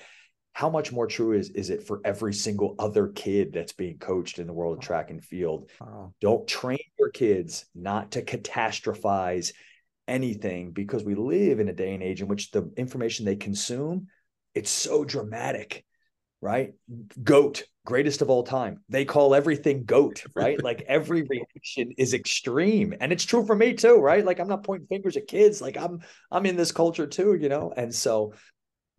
how 0.52 0.70
much 0.70 0.90
more 0.90 1.06
true 1.06 1.32
is 1.32 1.50
is 1.50 1.70
it 1.70 1.86
for 1.86 2.00
every 2.04 2.32
single 2.32 2.74
other 2.78 3.08
kid 3.08 3.52
that's 3.52 3.72
being 3.72 3.98
coached 3.98 4.38
in 4.38 4.46
the 4.46 4.52
world 4.52 4.78
of 4.78 4.82
track 4.82 5.10
and 5.10 5.22
field? 5.22 5.70
Wow. 5.80 6.14
Don't 6.20 6.48
train 6.48 6.78
your 6.98 7.10
kids 7.10 7.66
not 7.74 8.12
to 8.12 8.22
catastrophize 8.22 9.52
anything 10.10 10.72
because 10.72 11.04
we 11.04 11.14
live 11.14 11.60
in 11.60 11.68
a 11.68 11.72
day 11.72 11.94
and 11.94 12.02
age 12.02 12.20
in 12.20 12.28
which 12.28 12.50
the 12.50 12.70
information 12.76 13.24
they 13.24 13.36
consume 13.36 14.08
it's 14.54 14.70
so 14.70 15.04
dramatic 15.04 15.84
right? 16.40 16.72
Goat, 17.22 17.64
greatest 17.84 18.22
of 18.22 18.30
all 18.30 18.42
time. 18.42 18.82
They 18.88 19.04
call 19.04 19.34
everything 19.34 19.84
goat, 19.84 20.24
right? 20.34 20.60
like 20.64 20.82
every 20.88 21.22
reaction 21.22 21.92
is 21.98 22.14
extreme. 22.14 22.94
And 23.00 23.12
it's 23.12 23.24
true 23.24 23.44
for 23.44 23.54
me 23.54 23.74
too, 23.74 23.96
right? 23.96 24.24
Like 24.24 24.40
I'm 24.40 24.48
not 24.48 24.64
pointing 24.64 24.88
fingers 24.88 25.16
at 25.16 25.26
kids. 25.26 25.60
Like 25.60 25.76
I'm 25.76 26.00
I'm 26.30 26.46
in 26.46 26.56
this 26.56 26.72
culture 26.72 27.06
too, 27.06 27.34
you 27.34 27.48
know? 27.48 27.72
And 27.76 27.94
so 27.94 28.34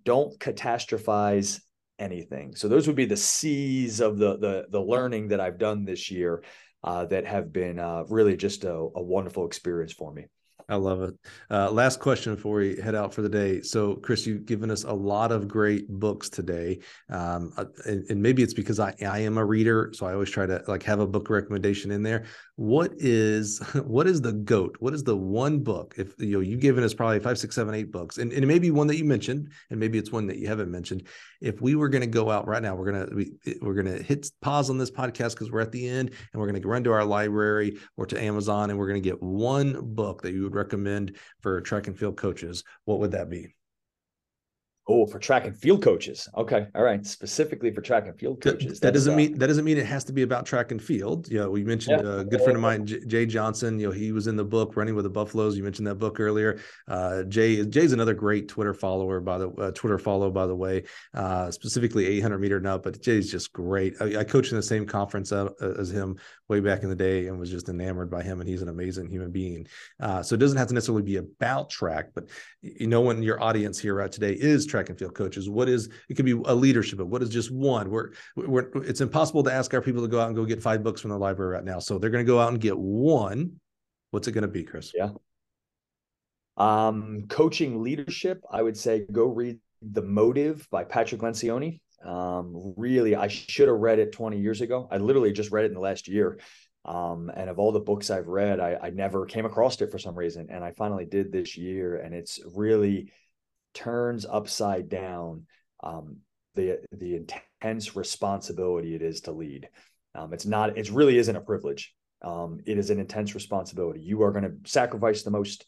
don't 0.03 0.37
catastrophize 0.39 1.61
anything. 1.99 2.55
So 2.55 2.67
those 2.67 2.87
would 2.87 2.95
be 2.95 3.05
the 3.05 3.17
C's 3.17 3.99
of 3.99 4.17
the 4.17 4.37
the 4.37 4.65
the 4.69 4.81
learning 4.81 5.29
that 5.29 5.39
I've 5.39 5.57
done 5.57 5.85
this 5.85 6.11
year 6.11 6.43
uh, 6.83 7.05
that 7.05 7.25
have 7.25 7.51
been 7.51 7.79
uh, 7.79 8.03
really 8.09 8.35
just 8.35 8.63
a, 8.63 8.73
a 8.73 9.01
wonderful 9.01 9.45
experience 9.45 9.93
for 9.93 10.11
me. 10.11 10.25
I 10.71 10.75
love 10.75 11.01
it. 11.03 11.13
Uh, 11.49 11.69
last 11.69 11.99
question 11.99 12.33
before 12.33 12.55
we 12.55 12.77
head 12.77 12.95
out 12.95 13.13
for 13.13 13.21
the 13.21 13.27
day. 13.27 13.61
So, 13.61 13.95
Chris, 13.95 14.25
you've 14.25 14.45
given 14.45 14.71
us 14.71 14.85
a 14.85 14.93
lot 14.93 15.33
of 15.33 15.49
great 15.49 15.89
books 15.89 16.29
today, 16.29 16.79
um, 17.09 17.51
uh, 17.57 17.65
and, 17.85 18.09
and, 18.09 18.21
maybe 18.21 18.41
it's 18.41 18.53
because 18.53 18.79
I, 18.79 18.95
I 19.05 19.19
am 19.19 19.37
a 19.37 19.43
reader, 19.43 19.91
so 19.93 20.05
I 20.05 20.13
always 20.13 20.29
try 20.29 20.45
to 20.45 20.63
like 20.67 20.83
have 20.83 21.01
a 21.01 21.07
book 21.07 21.29
recommendation 21.29 21.91
in 21.91 22.03
there 22.03 22.23
what 22.61 22.93
is 22.97 23.57
what 23.85 24.05
is 24.05 24.21
the 24.21 24.33
goat? 24.33 24.77
What 24.79 24.93
is 24.93 25.03
the 25.03 25.17
one 25.17 25.59
book? 25.59 25.95
If 25.97 26.13
you 26.19 26.33
know 26.33 26.41
you've 26.41 26.59
given 26.59 26.83
us 26.83 26.93
probably 26.93 27.19
five 27.19 27.39
six 27.39 27.55
seven 27.55 27.73
eight 27.73 27.91
books 27.91 28.19
and, 28.19 28.31
and 28.31 28.43
it 28.43 28.47
may 28.47 28.59
be 28.59 28.69
one 28.69 28.85
that 28.87 28.97
you 28.97 29.03
mentioned 29.03 29.49
and 29.71 29.79
maybe 29.79 29.97
it's 29.97 30.11
one 30.11 30.27
that 30.27 30.37
you 30.37 30.47
haven't 30.47 30.69
mentioned. 30.69 31.07
If 31.41 31.59
we 31.59 31.73
were 31.73 31.89
going 31.89 32.03
to 32.03 32.07
go 32.07 32.29
out 32.29 32.47
right 32.47 32.61
now 32.61 32.75
we're 32.75 32.91
going 32.91 33.07
to 33.07 33.15
we, 33.15 33.31
we're 33.61 33.73
going 33.73 33.97
to 33.97 34.03
hit 34.03 34.29
pause 34.41 34.69
on 34.69 34.77
this 34.77 34.91
podcast 34.91 35.31
because 35.31 35.49
we're 35.49 35.61
at 35.61 35.71
the 35.71 35.87
end 35.87 36.09
and 36.09 36.39
we're 36.39 36.47
going 36.47 36.61
to 36.61 36.67
run 36.67 36.83
to 36.83 36.91
our 36.91 37.03
library 37.03 37.79
or 37.97 38.05
to 38.05 38.21
amazon 38.21 38.69
and 38.69 38.77
we're 38.77 38.87
going 38.87 39.01
to 39.01 39.09
get 39.09 39.21
one 39.23 39.79
book 39.95 40.21
that 40.21 40.33
you 40.33 40.43
would 40.43 40.53
recommend 40.53 41.17
for 41.41 41.61
track 41.61 41.87
and 41.87 41.97
field 41.97 42.15
coaches 42.15 42.63
what 42.85 42.99
would 42.99 43.11
that 43.11 43.29
be 43.29 43.55
Oh, 44.87 45.05
for 45.05 45.19
track 45.19 45.45
and 45.45 45.55
field 45.55 45.83
coaches. 45.83 46.27
Okay. 46.35 46.65
All 46.73 46.83
right. 46.83 47.05
Specifically 47.05 47.71
for 47.71 47.81
track 47.81 48.07
and 48.07 48.17
field 48.17 48.41
coaches. 48.41 48.79
That, 48.79 48.87
that 48.87 48.93
doesn't 48.93 49.13
uh, 49.13 49.17
mean 49.17 49.37
that 49.37 49.47
doesn't 49.47 49.63
mean 49.63 49.77
it 49.77 49.85
has 49.85 50.03
to 50.05 50.13
be 50.13 50.23
about 50.23 50.45
track 50.45 50.71
and 50.71 50.81
field. 50.81 51.29
You 51.29 51.39
know, 51.39 51.51
we 51.51 51.63
mentioned 51.63 52.01
yeah. 52.03 52.21
a 52.21 52.23
good 52.23 52.41
friend 52.41 52.55
of 52.55 52.61
mine, 52.61 52.87
Jay 52.87 53.27
Johnson. 53.27 53.79
You 53.79 53.87
know, 53.87 53.93
he 53.93 54.11
was 54.11 54.25
in 54.25 54.35
the 54.35 54.43
book 54.43 54.75
Running 54.75 54.95
with 54.95 55.03
the 55.03 55.09
Buffaloes. 55.09 55.55
You 55.55 55.63
mentioned 55.63 55.85
that 55.85 55.95
book 55.95 56.19
earlier. 56.19 56.59
Uh, 56.87 57.23
Jay 57.23 57.63
Jay's 57.63 57.93
another 57.93 58.15
great 58.15 58.47
Twitter 58.47 58.73
follower 58.73 59.21
by 59.21 59.37
the 59.37 59.49
uh, 59.51 59.71
Twitter 59.71 59.99
follow 59.99 60.31
by 60.31 60.47
the 60.47 60.55
way, 60.55 60.83
uh, 61.13 61.51
specifically 61.51 62.07
800 62.07 62.39
meter 62.39 62.57
and 62.57 62.67
up. 62.67 62.83
But 62.83 63.01
Jay's 63.01 63.29
just 63.29 63.53
great. 63.53 63.93
I, 64.01 64.19
I 64.19 64.23
coached 64.23 64.51
in 64.51 64.57
the 64.57 64.63
same 64.63 64.87
conference 64.87 65.31
uh, 65.31 65.49
as 65.77 65.91
him 65.91 66.17
way 66.47 66.59
back 66.59 66.81
in 66.81 66.89
the 66.89 66.95
day 66.95 67.27
and 67.27 67.39
was 67.39 67.51
just 67.51 67.69
enamored 67.69 68.09
by 68.09 68.23
him. 68.23 68.41
And 68.41 68.49
he's 68.49 68.63
an 68.63 68.69
amazing 68.69 69.09
human 69.09 69.31
being. 69.31 69.67
Uh, 69.99 70.23
so 70.23 70.33
it 70.33 70.39
doesn't 70.39 70.57
have 70.57 70.67
to 70.69 70.73
necessarily 70.73 71.03
be 71.03 71.17
about 71.17 71.69
track, 71.69 72.09
but 72.15 72.29
you 72.61 72.87
know, 72.87 73.01
when 73.01 73.23
your 73.23 73.41
audience 73.41 73.79
here 73.79 73.95
right 73.95 74.11
today 74.11 74.33
is 74.33 74.65
track 74.71 74.89
and 74.89 74.97
field 74.97 75.13
coaches, 75.13 75.49
what 75.49 75.69
is 75.69 75.89
it 76.09 76.15
could 76.15 76.25
be 76.25 76.31
a 76.31 76.55
leadership, 76.55 76.97
but 76.97 77.07
what 77.07 77.21
is 77.21 77.29
just 77.29 77.51
one? 77.51 77.89
We're, 77.89 78.11
we're 78.35 78.69
it's 78.83 79.01
impossible 79.01 79.43
to 79.43 79.53
ask 79.53 79.73
our 79.73 79.81
people 79.81 80.01
to 80.01 80.07
go 80.07 80.19
out 80.19 80.27
and 80.27 80.35
go 80.35 80.45
get 80.45 80.61
five 80.61 80.83
books 80.83 81.01
from 81.01 81.11
the 81.11 81.17
library 81.17 81.53
right 81.53 81.63
now. 81.63 81.79
So 81.79 81.99
they're 81.99 82.09
going 82.09 82.25
to 82.25 82.31
go 82.31 82.39
out 82.39 82.49
and 82.49 82.59
get 82.59 82.77
one. 82.77 83.59
What's 84.09 84.27
it 84.27 84.31
going 84.31 84.43
to 84.43 84.47
be, 84.47 84.63
Chris? 84.63 84.91
Yeah. 84.95 85.09
Um, 86.57 87.25
coaching 87.29 87.81
leadership, 87.83 88.43
I 88.51 88.61
would 88.61 88.77
say 88.77 89.05
go 89.11 89.25
read 89.25 89.59
The 89.81 90.01
Motive 90.01 90.67
by 90.71 90.83
Patrick 90.83 91.21
Lencioni. 91.21 91.79
Um, 92.03 92.73
really, 92.77 93.15
I 93.15 93.27
should 93.27 93.67
have 93.67 93.77
read 93.77 93.99
it 93.99 94.11
20 94.11 94.39
years 94.39 94.61
ago. 94.61 94.87
I 94.91 94.97
literally 94.97 95.31
just 95.31 95.51
read 95.51 95.65
it 95.65 95.69
in 95.69 95.73
the 95.75 95.79
last 95.79 96.07
year. 96.07 96.39
Um, 96.83 97.31
and 97.35 97.49
of 97.49 97.59
all 97.59 97.71
the 97.71 97.79
books 97.79 98.09
I've 98.09 98.27
read, 98.27 98.59
I, 98.59 98.77
I 98.81 98.89
never 98.89 99.25
came 99.25 99.45
across 99.45 99.79
it 99.81 99.91
for 99.91 99.99
some 99.99 100.15
reason. 100.15 100.47
And 100.49 100.63
I 100.63 100.71
finally 100.71 101.05
did 101.05 101.31
this 101.31 101.55
year, 101.55 101.97
and 101.97 102.13
it's 102.13 102.39
really 102.55 103.11
turns 103.73 104.25
upside 104.25 104.89
down 104.89 105.45
um, 105.83 106.17
the 106.55 106.79
the 106.91 107.15
intense 107.15 107.95
responsibility 107.95 108.95
it 108.95 109.01
is 109.01 109.21
to 109.21 109.31
lead. 109.31 109.69
Um, 110.15 110.33
it's 110.33 110.45
not. 110.45 110.77
It 110.77 110.89
really 110.89 111.17
isn't 111.17 111.35
a 111.35 111.41
privilege. 111.41 111.93
Um, 112.21 112.59
it 112.65 112.77
is 112.77 112.89
an 112.89 112.99
intense 112.99 113.33
responsibility. 113.33 114.01
You 114.01 114.21
are 114.23 114.31
going 114.31 114.43
to 114.43 114.69
sacrifice 114.69 115.23
the 115.23 115.31
most. 115.31 115.65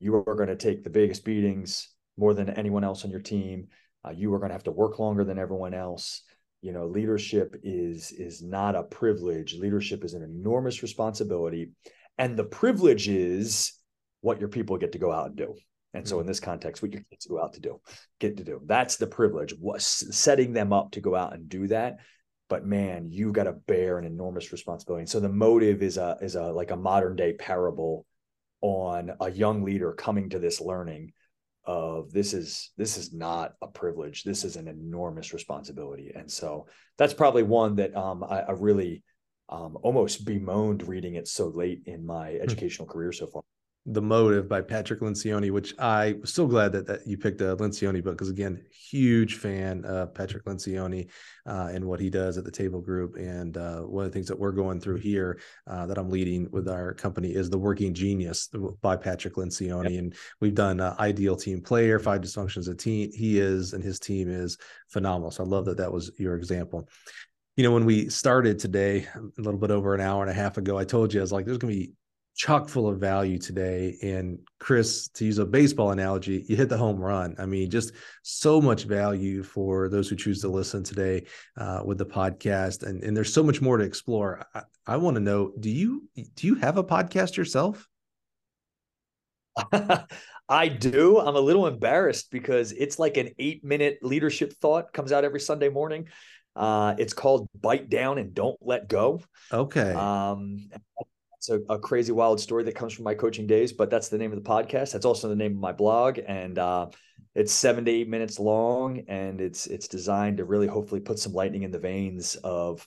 You 0.00 0.16
are 0.16 0.34
going 0.34 0.48
to 0.48 0.56
take 0.56 0.82
the 0.82 0.90
biggest 0.90 1.24
beatings 1.24 1.88
more 2.16 2.34
than 2.34 2.50
anyone 2.50 2.84
else 2.84 3.04
on 3.04 3.10
your 3.10 3.20
team. 3.20 3.68
Uh, 4.04 4.10
you 4.10 4.32
are 4.34 4.38
going 4.38 4.50
to 4.50 4.54
have 4.54 4.64
to 4.64 4.70
work 4.70 4.98
longer 4.98 5.24
than 5.24 5.38
everyone 5.38 5.74
else. 5.74 6.22
You 6.62 6.72
know, 6.72 6.86
leadership 6.86 7.56
is 7.62 8.10
is 8.12 8.42
not 8.42 8.74
a 8.74 8.82
privilege. 8.82 9.54
Leadership 9.54 10.04
is 10.04 10.14
an 10.14 10.22
enormous 10.22 10.82
responsibility, 10.82 11.72
and 12.16 12.36
the 12.36 12.44
privilege 12.44 13.08
is 13.08 13.74
what 14.22 14.40
your 14.40 14.48
people 14.48 14.78
get 14.78 14.92
to 14.92 14.98
go 14.98 15.12
out 15.12 15.26
and 15.26 15.36
do. 15.36 15.54
And 15.94 16.06
so, 16.06 16.16
in 16.16 16.22
mm-hmm. 16.22 16.28
this 16.28 16.40
context, 16.40 16.82
what 16.82 16.92
your 16.92 17.02
kids 17.10 17.26
go 17.26 17.40
out 17.40 17.54
to 17.54 17.60
do, 17.60 17.80
get 18.18 18.36
to 18.36 18.44
do. 18.44 18.60
That's 18.66 18.96
the 18.96 19.06
privilege. 19.06 19.54
Was 19.58 19.84
setting 19.86 20.52
them 20.52 20.72
up 20.72 20.92
to 20.92 21.00
go 21.00 21.14
out 21.14 21.34
and 21.34 21.48
do 21.48 21.68
that. 21.68 21.98
But 22.48 22.66
man, 22.66 23.08
you've 23.10 23.32
got 23.32 23.44
to 23.44 23.52
bear 23.52 23.98
an 23.98 24.04
enormous 24.04 24.52
responsibility. 24.52 25.02
And 25.02 25.08
so 25.08 25.20
the 25.20 25.28
motive 25.28 25.82
is 25.82 25.96
a 25.96 26.18
is 26.20 26.34
a 26.34 26.52
like 26.52 26.70
a 26.72 26.76
modern 26.76 27.16
day 27.16 27.32
parable 27.32 28.04
on 28.60 29.12
a 29.20 29.30
young 29.30 29.62
leader 29.62 29.92
coming 29.92 30.30
to 30.30 30.38
this 30.38 30.60
learning 30.60 31.12
of 31.66 32.12
this 32.12 32.34
is 32.34 32.72
this 32.76 32.96
is 32.96 33.12
not 33.12 33.52
a 33.62 33.66
privilege 33.66 34.22
this 34.22 34.44
is 34.44 34.56
an 34.56 34.68
enormous 34.68 35.32
responsibility 35.32 36.12
and 36.14 36.30
so 36.30 36.66
that's 36.98 37.14
probably 37.14 37.42
one 37.42 37.76
that 37.76 37.96
um, 37.96 38.22
I, 38.22 38.40
I, 38.40 38.50
really 38.52 39.02
um, 39.48 39.78
almost 39.82 40.26
bemoaned 40.26 40.86
reading 40.86 41.14
it 41.14 41.26
so 41.26 41.48
late 41.48 41.82
in 41.86 42.04
my 42.04 42.32
hmm. 42.32 42.42
educational 42.42 42.86
career 42.86 43.12
so 43.12 43.26
far 43.26 43.42
the 43.86 44.00
Motive 44.00 44.48
by 44.48 44.62
Patrick 44.62 45.00
Lencioni, 45.00 45.50
which 45.50 45.74
I 45.78 46.14
was 46.20 46.32
so 46.32 46.46
glad 46.46 46.72
that, 46.72 46.86
that 46.86 47.06
you 47.06 47.18
picked 47.18 47.42
a 47.42 47.54
Lencioni 47.56 48.02
book 48.02 48.14
because 48.14 48.30
again, 48.30 48.64
huge 48.70 49.36
fan 49.36 49.84
of 49.84 50.14
Patrick 50.14 50.44
Lencioni 50.46 51.10
uh, 51.46 51.68
and 51.70 51.84
what 51.84 52.00
he 52.00 52.08
does 52.08 52.38
at 52.38 52.44
the 52.44 52.50
Table 52.50 52.80
Group. 52.80 53.16
And 53.16 53.58
uh, 53.58 53.80
one 53.80 54.06
of 54.06 54.10
the 54.10 54.14
things 54.14 54.28
that 54.28 54.38
we're 54.38 54.52
going 54.52 54.80
through 54.80 54.96
here 54.96 55.38
uh, 55.66 55.84
that 55.86 55.98
I'm 55.98 56.08
leading 56.08 56.50
with 56.50 56.66
our 56.66 56.94
company 56.94 57.34
is 57.34 57.50
the 57.50 57.58
Working 57.58 57.92
Genius 57.92 58.48
by 58.80 58.96
Patrick 58.96 59.34
Lencioni, 59.34 59.90
yep. 59.90 59.98
and 59.98 60.14
we've 60.40 60.54
done 60.54 60.80
uh, 60.80 60.96
Ideal 60.98 61.36
Team 61.36 61.60
Player, 61.60 61.98
Five 61.98 62.22
Dysfunctions 62.22 62.68
of 62.68 62.78
Team. 62.78 63.10
He 63.12 63.38
is 63.38 63.74
and 63.74 63.84
his 63.84 64.00
team 64.00 64.30
is 64.30 64.56
phenomenal. 64.88 65.30
So 65.30 65.44
I 65.44 65.46
love 65.46 65.66
that 65.66 65.76
that 65.76 65.92
was 65.92 66.10
your 66.18 66.36
example 66.36 66.88
you 67.56 67.62
know, 67.62 67.70
when 67.70 67.84
we 67.84 68.08
started 68.08 68.58
today, 68.58 69.06
a 69.14 69.40
little 69.40 69.60
bit 69.60 69.70
over 69.70 69.94
an 69.94 70.00
hour 70.00 70.22
and 70.22 70.30
a 70.30 70.34
half 70.34 70.56
ago, 70.56 70.76
I 70.76 70.82
told 70.82 71.14
you 71.14 71.20
I 71.20 71.22
was 71.22 71.30
like, 71.30 71.46
there's 71.46 71.58
going 71.58 71.72
to 71.72 71.78
be 71.78 71.92
chock 72.34 72.68
full 72.68 72.88
of 72.88 72.98
value 72.98 73.38
today. 73.38 73.96
And 74.02 74.38
Chris, 74.58 75.08
to 75.14 75.24
use 75.24 75.38
a 75.38 75.46
baseball 75.46 75.92
analogy, 75.92 76.44
you 76.48 76.56
hit 76.56 76.68
the 76.68 76.76
home 76.76 76.98
run. 76.98 77.36
I 77.38 77.46
mean, 77.46 77.70
just 77.70 77.92
so 78.22 78.60
much 78.60 78.84
value 78.84 79.42
for 79.42 79.88
those 79.88 80.08
who 80.08 80.16
choose 80.16 80.40
to 80.40 80.48
listen 80.48 80.82
today 80.82 81.26
uh, 81.56 81.82
with 81.84 81.98
the 81.98 82.06
podcast. 82.06 82.82
And, 82.82 83.02
and 83.02 83.16
there's 83.16 83.32
so 83.32 83.42
much 83.42 83.60
more 83.60 83.76
to 83.76 83.84
explore. 83.84 84.44
I, 84.54 84.62
I 84.86 84.96
want 84.96 85.14
to 85.14 85.20
know, 85.20 85.52
do 85.58 85.70
you 85.70 86.08
do 86.34 86.46
you 86.46 86.56
have 86.56 86.76
a 86.76 86.84
podcast 86.84 87.36
yourself? 87.36 87.88
I 90.48 90.68
do. 90.68 91.18
I'm 91.20 91.36
a 91.36 91.40
little 91.40 91.66
embarrassed 91.66 92.30
because 92.30 92.72
it's 92.72 92.98
like 92.98 93.16
an 93.16 93.30
eight 93.38 93.64
minute 93.64 93.98
leadership 94.02 94.52
thought 94.54 94.92
comes 94.92 95.12
out 95.12 95.24
every 95.24 95.40
Sunday 95.40 95.68
morning. 95.68 96.08
Uh, 96.56 96.94
it's 96.98 97.12
called 97.12 97.48
Bite 97.58 97.88
Down 97.88 98.18
and 98.18 98.34
Don't 98.34 98.58
Let 98.60 98.88
Go. 98.88 99.22
Okay. 99.52 99.92
Um, 99.92 100.68
it's 101.48 101.68
a, 101.68 101.74
a, 101.74 101.78
crazy 101.78 102.12
wild 102.12 102.40
story 102.40 102.64
that 102.64 102.74
comes 102.74 102.94
from 102.94 103.04
my 103.04 103.14
coaching 103.14 103.46
days, 103.46 103.72
but 103.72 103.90
that's 103.90 104.08
the 104.08 104.16
name 104.16 104.32
of 104.32 104.42
the 104.42 104.48
podcast. 104.48 104.92
That's 104.92 105.04
also 105.04 105.28
the 105.28 105.36
name 105.36 105.52
of 105.52 105.58
my 105.58 105.72
blog, 105.72 106.18
and 106.26 106.58
uh, 106.58 106.86
it's 107.34 107.52
seven 107.52 107.84
to 107.84 107.90
eight 107.90 108.08
minutes 108.08 108.38
long, 108.38 109.02
and 109.08 109.40
it's 109.40 109.66
it's 109.66 109.88
designed 109.88 110.38
to 110.38 110.44
really 110.44 110.66
hopefully 110.66 111.00
put 111.00 111.18
some 111.18 111.32
lightning 111.32 111.62
in 111.62 111.70
the 111.70 111.78
veins 111.78 112.36
of 112.36 112.86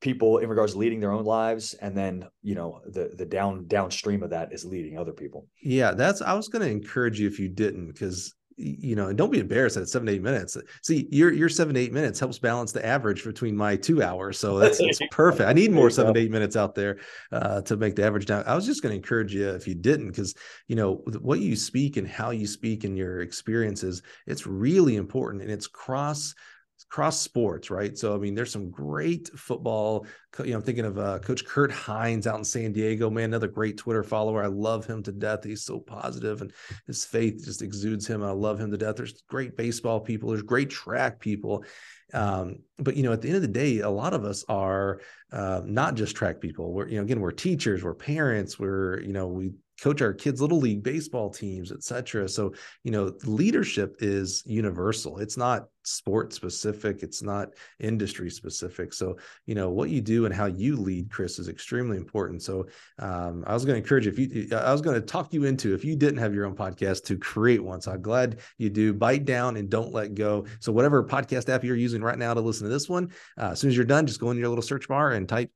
people 0.00 0.38
in 0.38 0.48
regards 0.48 0.72
to 0.72 0.78
leading 0.78 1.00
their 1.00 1.10
own 1.10 1.24
lives. 1.24 1.74
And 1.74 1.96
then 1.96 2.28
you 2.42 2.54
know 2.54 2.80
the 2.86 3.10
the 3.16 3.26
down 3.26 3.66
downstream 3.66 4.22
of 4.22 4.30
that 4.30 4.52
is 4.52 4.64
leading 4.64 4.98
other 4.98 5.12
people. 5.12 5.48
Yeah 5.60 5.92
that's 5.92 6.22
i 6.22 6.34
was 6.34 6.48
going 6.48 6.62
to 6.62 6.70
encourage 6.70 7.18
you 7.18 7.26
if 7.26 7.40
you 7.40 7.48
didn't 7.48 7.88
because 7.88 8.35
you 8.56 8.96
know, 8.96 9.08
and 9.08 9.18
don't 9.18 9.30
be 9.30 9.38
embarrassed 9.38 9.76
at 9.76 9.88
seven 9.88 10.08
eight 10.08 10.22
minutes. 10.22 10.56
See, 10.82 11.08
your 11.10 11.32
your 11.32 11.48
seven 11.48 11.76
eight 11.76 11.92
minutes 11.92 12.18
helps 12.18 12.38
balance 12.38 12.72
the 12.72 12.84
average 12.84 13.24
between 13.24 13.56
my 13.56 13.76
two 13.76 14.02
hours, 14.02 14.38
so 14.38 14.58
that's 14.58 14.80
it's 14.80 15.00
perfect. 15.10 15.48
I 15.48 15.52
need 15.52 15.72
more 15.72 15.90
seven 15.90 16.16
eight 16.16 16.30
minutes 16.30 16.56
out 16.56 16.74
there 16.74 16.98
uh, 17.32 17.60
to 17.62 17.76
make 17.76 17.96
the 17.96 18.04
average 18.04 18.26
down. 18.26 18.44
I 18.46 18.54
was 18.54 18.64
just 18.64 18.82
going 18.82 18.92
to 18.92 18.96
encourage 18.96 19.34
you 19.34 19.48
if 19.50 19.68
you 19.68 19.74
didn't, 19.74 20.08
because 20.08 20.34
you 20.68 20.76
know 20.76 21.02
what 21.20 21.40
you 21.40 21.54
speak 21.54 21.98
and 21.98 22.08
how 22.08 22.30
you 22.30 22.46
speak 22.46 22.84
and 22.84 22.96
your 22.96 23.20
experiences, 23.20 24.02
it's 24.26 24.46
really 24.46 24.96
important, 24.96 25.42
and 25.42 25.50
it's 25.50 25.66
cross 25.66 26.34
cross 26.88 27.20
sports, 27.20 27.70
right? 27.70 27.96
So 27.96 28.14
I 28.14 28.18
mean, 28.18 28.34
there's 28.34 28.52
some 28.52 28.70
great 28.70 29.28
football. 29.36 30.06
You 30.38 30.50
know, 30.50 30.56
I'm 30.56 30.62
thinking 30.62 30.84
of 30.84 30.98
uh, 30.98 31.18
Coach 31.20 31.44
Kurt 31.44 31.72
Hines 31.72 32.26
out 32.26 32.38
in 32.38 32.44
San 32.44 32.72
Diego. 32.72 33.10
Man, 33.10 33.24
another 33.24 33.48
great 33.48 33.76
Twitter 33.76 34.02
follower. 34.02 34.42
I 34.42 34.48
love 34.48 34.86
him 34.86 35.02
to 35.04 35.12
death. 35.12 35.44
He's 35.44 35.64
so 35.64 35.80
positive, 35.80 36.42
and 36.42 36.52
his 36.86 37.04
faith 37.04 37.44
just 37.44 37.62
exudes 37.62 38.06
him. 38.06 38.22
I 38.22 38.30
love 38.30 38.60
him 38.60 38.70
to 38.70 38.76
death. 38.76 38.96
There's 38.96 39.22
great 39.28 39.56
baseball 39.56 40.00
people. 40.00 40.30
There's 40.30 40.42
great 40.42 40.70
track 40.70 41.20
people. 41.20 41.64
Um, 42.12 42.60
but 42.78 42.96
you 42.96 43.02
know, 43.02 43.12
at 43.12 43.22
the 43.22 43.28
end 43.28 43.36
of 43.36 43.42
the 43.42 43.48
day, 43.48 43.80
a 43.80 43.90
lot 43.90 44.14
of 44.14 44.24
us 44.24 44.44
are 44.48 45.00
uh, 45.32 45.62
not 45.64 45.94
just 45.94 46.14
track 46.14 46.40
people. 46.40 46.72
We're 46.72 46.88
you 46.88 46.96
know, 46.96 47.02
again, 47.02 47.20
we're 47.20 47.32
teachers, 47.32 47.82
we're 47.82 47.94
parents, 47.94 48.58
we're 48.58 49.00
you 49.00 49.12
know, 49.12 49.26
we 49.26 49.52
coach 49.80 50.02
our 50.02 50.12
kids 50.12 50.40
little 50.40 50.58
league 50.58 50.82
baseball 50.82 51.30
teams 51.30 51.72
etc 51.72 52.28
so 52.28 52.52
you 52.82 52.90
know 52.90 53.12
leadership 53.24 53.96
is 54.00 54.42
universal. 54.46 55.18
It's 55.18 55.36
not 55.36 55.68
sport 55.84 56.32
specific. 56.32 57.02
It's 57.02 57.22
not 57.22 57.50
industry 57.78 58.30
specific. 58.30 58.92
So 58.92 59.16
you 59.46 59.54
know 59.54 59.70
what 59.70 59.90
you 59.90 60.00
do 60.00 60.26
and 60.26 60.34
how 60.34 60.46
you 60.46 60.76
lead 60.76 61.10
chris 61.10 61.38
is 61.38 61.48
extremely 61.48 61.96
important. 61.96 62.42
So 62.42 62.66
um, 62.98 63.44
i 63.46 63.54
was 63.54 63.64
going 63.64 63.74
to 63.74 63.82
encourage 63.82 64.06
you 64.06 64.12
if 64.12 64.18
you 64.18 64.56
i 64.56 64.72
was 64.72 64.80
going 64.80 65.00
to 65.00 65.06
talk 65.06 65.32
you 65.32 65.44
into 65.44 65.74
if 65.74 65.84
you 65.84 65.96
didn't 65.96 66.18
have 66.18 66.34
your 66.34 66.46
own 66.46 66.56
podcast 66.56 67.04
to 67.04 67.18
create 67.18 67.62
one. 67.62 67.80
So 67.80 67.92
i'm 67.92 68.02
glad 68.02 68.40
you 68.58 68.70
do. 68.70 68.92
Bite 68.92 69.24
down 69.24 69.56
and 69.56 69.68
don't 69.68 69.92
let 69.92 70.14
go. 70.14 70.46
So 70.60 70.72
whatever 70.72 71.04
podcast 71.04 71.48
app 71.48 71.64
you're 71.64 71.76
using 71.76 72.02
right 72.02 72.18
now 72.18 72.34
to 72.34 72.40
listen 72.40 72.64
to 72.64 72.72
this 72.72 72.88
one 72.88 73.10
uh, 73.38 73.50
as 73.52 73.60
soon 73.60 73.70
as 73.70 73.76
you're 73.76 73.86
done 73.86 74.06
just 74.06 74.20
go 74.20 74.30
in 74.30 74.38
your 74.38 74.48
little 74.48 74.62
search 74.62 74.88
bar 74.88 75.12
and 75.12 75.28
type 75.28 75.50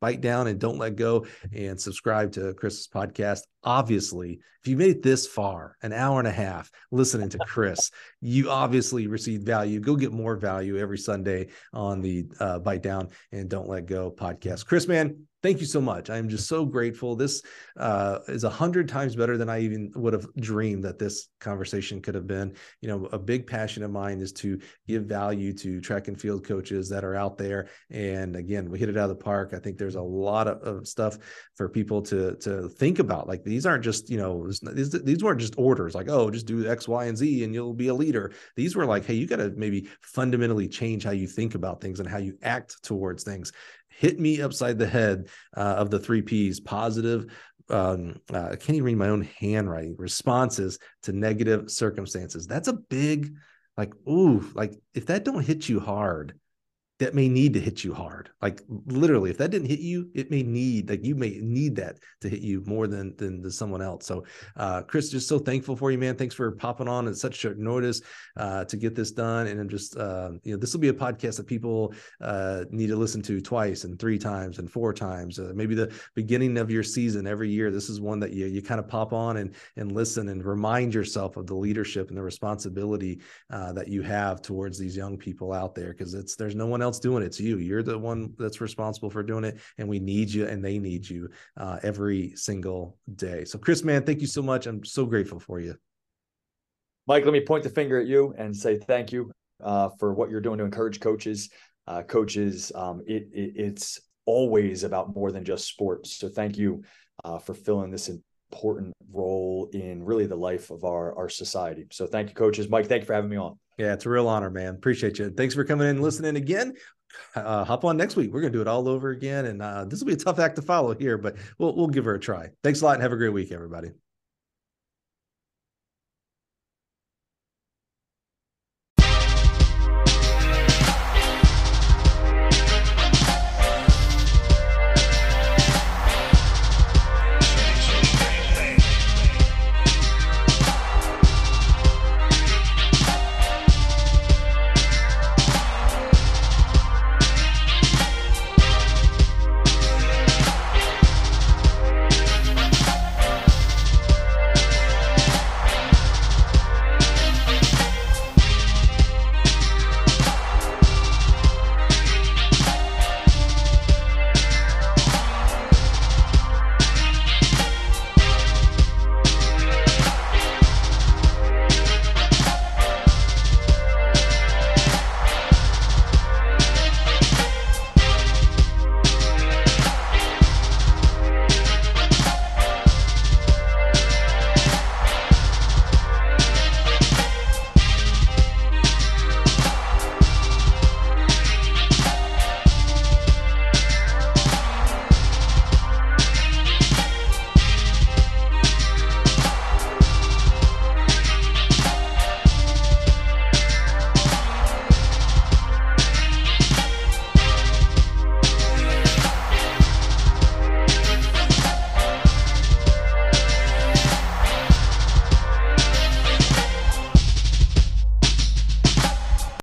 bite 0.00 0.20
down 0.20 0.46
and 0.46 0.58
don't 0.58 0.78
let 0.78 0.96
go 0.96 1.26
and 1.52 1.80
subscribe 1.80 2.32
to 2.32 2.54
Chris's 2.54 2.88
podcast. 2.88 3.40
Obviously, 3.64 4.40
if 4.62 4.68
you 4.68 4.76
made 4.76 4.96
it 4.96 5.02
this 5.02 5.26
far, 5.26 5.76
an 5.82 5.92
hour 5.92 6.18
and 6.18 6.28
a 6.28 6.32
half 6.32 6.70
listening 6.90 7.28
to 7.30 7.38
Chris, 7.38 7.90
you 8.20 8.50
obviously 8.50 9.06
received 9.06 9.46
value. 9.46 9.80
Go 9.80 9.96
get 9.96 10.12
more 10.12 10.36
value 10.36 10.78
every 10.78 10.98
Sunday 10.98 11.48
on 11.72 12.00
the 12.00 12.26
uh, 12.40 12.58
Bite 12.58 12.82
Down 12.82 13.08
and 13.32 13.48
Don't 13.48 13.68
Let 13.68 13.86
Go 13.86 14.10
podcast. 14.10 14.66
Chris, 14.66 14.88
man, 14.88 15.26
thank 15.46 15.60
you 15.60 15.66
so 15.66 15.80
much. 15.80 16.10
I'm 16.10 16.28
just 16.28 16.48
so 16.48 16.64
grateful. 16.64 17.14
This 17.14 17.40
uh, 17.76 18.18
is 18.26 18.42
a 18.42 18.50
hundred 18.50 18.88
times 18.88 19.14
better 19.14 19.38
than 19.38 19.48
I 19.48 19.60
even 19.60 19.92
would 19.94 20.12
have 20.12 20.26
dreamed 20.34 20.82
that 20.82 20.98
this 20.98 21.28
conversation 21.38 22.02
could 22.02 22.16
have 22.16 22.26
been. 22.26 22.56
You 22.80 22.88
know, 22.88 23.04
a 23.12 23.18
big 23.18 23.46
passion 23.46 23.84
of 23.84 23.92
mine 23.92 24.20
is 24.20 24.32
to 24.32 24.58
give 24.88 25.04
value 25.04 25.52
to 25.52 25.80
track 25.80 26.08
and 26.08 26.20
field 26.20 26.44
coaches 26.44 26.88
that 26.88 27.04
are 27.04 27.14
out 27.14 27.38
there. 27.38 27.68
And 27.90 28.34
again, 28.34 28.68
we 28.68 28.80
hit 28.80 28.88
it 28.88 28.96
out 28.96 29.08
of 29.08 29.16
the 29.16 29.24
park. 29.24 29.52
I 29.54 29.60
think 29.60 29.78
there's 29.78 29.94
a 29.94 30.02
lot 30.02 30.48
of, 30.48 30.62
of 30.62 30.88
stuff 30.88 31.16
for 31.54 31.68
people 31.68 32.02
to 32.02 32.34
to 32.38 32.68
think 32.68 32.98
about. 32.98 33.28
Like 33.28 33.44
these 33.44 33.66
aren't 33.66 33.84
just 33.84 34.10
you 34.10 34.18
know 34.18 34.48
these 34.48 34.90
these 34.90 35.22
weren't 35.22 35.40
just 35.40 35.54
orders 35.56 35.94
like 35.94 36.08
oh 36.10 36.28
just 36.28 36.46
do 36.46 36.68
X, 36.68 36.88
Y, 36.88 37.04
and 37.04 37.16
Z 37.16 37.44
and 37.44 37.54
you'll 37.54 37.72
be 37.72 37.88
a 37.88 37.94
leader. 37.94 38.32
These 38.56 38.74
were 38.74 38.84
like 38.84 39.04
hey 39.04 39.14
you 39.14 39.28
got 39.28 39.36
to 39.36 39.50
maybe 39.50 39.88
fundamentally 40.00 40.66
change 40.66 41.04
how 41.04 41.12
you 41.12 41.28
think 41.28 41.54
about 41.54 41.80
things 41.80 42.00
and 42.00 42.08
how 42.08 42.18
you 42.18 42.36
act 42.42 42.82
towards 42.82 43.22
things 43.22 43.52
hit 43.96 44.18
me 44.20 44.40
upside 44.40 44.78
the 44.78 44.86
head 44.86 45.28
uh, 45.56 45.60
of 45.78 45.90
the 45.90 45.98
three 45.98 46.22
P's 46.22 46.60
positive. 46.60 47.26
Um, 47.68 48.20
uh, 48.32 48.50
I 48.52 48.56
can't 48.56 48.76
even 48.76 48.84
read 48.84 48.96
my 48.96 49.08
own 49.08 49.28
handwriting 49.40 49.96
responses 49.98 50.78
to 51.02 51.12
negative 51.12 51.70
circumstances. 51.70 52.46
That's 52.46 52.68
a 52.68 52.74
big, 52.74 53.34
like, 53.76 53.92
ooh, 54.08 54.48
like 54.54 54.74
if 54.94 55.06
that 55.06 55.24
don't 55.24 55.44
hit 55.44 55.68
you 55.68 55.80
hard, 55.80 56.38
that 56.98 57.14
may 57.14 57.28
need 57.28 57.52
to 57.52 57.60
hit 57.60 57.84
you 57.84 57.92
hard. 57.92 58.30
Like 58.40 58.62
literally, 58.86 59.30
if 59.30 59.36
that 59.38 59.50
didn't 59.50 59.68
hit 59.68 59.80
you, 59.80 60.08
it 60.14 60.30
may 60.30 60.42
need 60.42 60.88
like 60.88 61.04
you 61.04 61.14
may 61.14 61.38
need 61.42 61.76
that 61.76 61.98
to 62.22 62.28
hit 62.28 62.40
you 62.40 62.62
more 62.66 62.86
than 62.86 63.14
than, 63.16 63.42
than 63.42 63.50
someone 63.50 63.82
else. 63.82 64.06
So, 64.06 64.24
uh, 64.56 64.82
Chris, 64.82 65.10
just 65.10 65.28
so 65.28 65.38
thankful 65.38 65.76
for 65.76 65.90
you, 65.90 65.98
man. 65.98 66.16
Thanks 66.16 66.34
for 66.34 66.52
popping 66.52 66.88
on 66.88 67.06
at 67.06 67.16
such 67.16 67.34
short 67.34 67.58
notice 67.58 68.00
uh, 68.38 68.64
to 68.64 68.76
get 68.78 68.94
this 68.94 69.10
done. 69.10 69.46
And 69.46 69.60
I'm 69.60 69.68
just 69.68 69.96
uh, 69.96 70.30
you 70.42 70.52
know 70.52 70.58
this 70.58 70.72
will 70.72 70.80
be 70.80 70.88
a 70.88 70.94
podcast 70.94 71.36
that 71.36 71.46
people 71.46 71.92
uh, 72.22 72.64
need 72.70 72.86
to 72.86 72.96
listen 72.96 73.20
to 73.22 73.42
twice 73.42 73.84
and 73.84 73.98
three 73.98 74.18
times 74.18 74.58
and 74.58 74.70
four 74.70 74.94
times. 74.94 75.38
Uh, 75.38 75.52
maybe 75.54 75.74
the 75.74 75.92
beginning 76.14 76.56
of 76.56 76.70
your 76.70 76.82
season 76.82 77.26
every 77.26 77.50
year. 77.50 77.70
This 77.70 77.90
is 77.90 78.00
one 78.00 78.20
that 78.20 78.32
you 78.32 78.46
you 78.46 78.62
kind 78.62 78.80
of 78.80 78.88
pop 78.88 79.12
on 79.12 79.36
and 79.36 79.54
and 79.76 79.92
listen 79.92 80.30
and 80.30 80.42
remind 80.42 80.94
yourself 80.94 81.36
of 81.36 81.46
the 81.46 81.54
leadership 81.54 82.08
and 82.08 82.16
the 82.16 82.22
responsibility 82.22 83.20
uh, 83.50 83.74
that 83.74 83.88
you 83.88 84.00
have 84.00 84.40
towards 84.40 84.78
these 84.78 84.96
young 84.96 85.18
people 85.18 85.52
out 85.52 85.74
there 85.74 85.88
because 85.88 86.14
it's 86.14 86.36
there's 86.36 86.54
no 86.54 86.66
one 86.66 86.80
else 86.80 86.85
else 86.86 86.98
doing 86.98 87.22
it. 87.22 87.26
It's 87.26 87.40
you. 87.40 87.58
You're 87.58 87.82
the 87.82 87.98
one 87.98 88.32
that's 88.38 88.60
responsible 88.60 89.10
for 89.10 89.22
doing 89.22 89.44
it, 89.44 89.58
and 89.78 89.88
we 89.88 89.98
need 89.98 90.30
you, 90.30 90.46
and 90.46 90.64
they 90.64 90.78
need 90.78 91.08
you 91.08 91.28
uh, 91.56 91.78
every 91.82 92.34
single 92.36 92.98
day. 93.16 93.44
So, 93.44 93.58
Chris, 93.58 93.82
man, 93.82 94.04
thank 94.04 94.20
you 94.20 94.26
so 94.26 94.42
much. 94.42 94.66
I'm 94.66 94.84
so 94.84 95.04
grateful 95.04 95.40
for 95.40 95.60
you. 95.60 95.76
Mike, 97.06 97.24
let 97.24 97.32
me 97.32 97.40
point 97.40 97.64
the 97.64 97.70
finger 97.70 98.00
at 98.00 98.06
you 98.06 98.34
and 98.38 98.56
say 98.56 98.78
thank 98.78 99.12
you 99.12 99.30
uh, 99.62 99.90
for 99.98 100.14
what 100.14 100.30
you're 100.30 100.40
doing 100.40 100.58
to 100.58 100.64
encourage 100.64 101.00
coaches. 101.00 101.50
Uh, 101.86 102.02
coaches, 102.02 102.72
um, 102.74 103.02
it, 103.06 103.28
it, 103.32 103.52
it's 103.56 104.00
always 104.24 104.82
about 104.82 105.14
more 105.14 105.30
than 105.30 105.44
just 105.44 105.66
sports. 105.66 106.16
So, 106.16 106.28
thank 106.28 106.56
you 106.56 106.82
uh, 107.24 107.38
for 107.38 107.54
filling 107.54 107.90
this 107.90 108.10
important 108.52 108.92
role 109.12 109.68
in 109.72 110.04
really 110.04 110.26
the 110.26 110.36
life 110.36 110.70
of 110.70 110.84
our 110.84 111.16
our 111.16 111.28
society. 111.28 111.86
So, 111.90 112.06
thank 112.06 112.28
you, 112.28 112.34
coaches. 112.34 112.68
Mike, 112.68 112.86
thank 112.86 113.02
you 113.02 113.06
for 113.06 113.14
having 113.14 113.30
me 113.30 113.36
on. 113.36 113.58
Yeah, 113.78 113.92
it's 113.92 114.06
a 114.06 114.10
real 114.10 114.28
honor, 114.28 114.50
man. 114.50 114.74
Appreciate 114.74 115.18
you. 115.18 115.30
Thanks 115.30 115.54
for 115.54 115.64
coming 115.64 115.86
in 115.86 115.96
and 115.96 116.02
listening 116.02 116.36
again. 116.36 116.74
Uh, 117.34 117.64
hop 117.64 117.84
on 117.84 117.96
next 117.96 118.16
week. 118.16 118.32
We're 118.32 118.40
gonna 118.40 118.52
do 118.52 118.60
it 118.60 118.68
all 118.68 118.88
over 118.88 119.10
again, 119.10 119.46
and 119.46 119.62
uh, 119.62 119.84
this 119.84 120.00
will 120.00 120.06
be 120.06 120.14
a 120.14 120.16
tough 120.16 120.38
act 120.38 120.56
to 120.56 120.62
follow 120.62 120.94
here, 120.94 121.18
but 121.18 121.36
we'll 121.58 121.74
we'll 121.74 121.88
give 121.88 122.04
her 122.04 122.14
a 122.14 122.20
try. 122.20 122.48
Thanks 122.62 122.80
a 122.80 122.84
lot, 122.84 122.94
and 122.94 123.02
have 123.02 123.12
a 123.12 123.16
great 123.16 123.32
week, 123.32 123.52
everybody. 123.52 123.90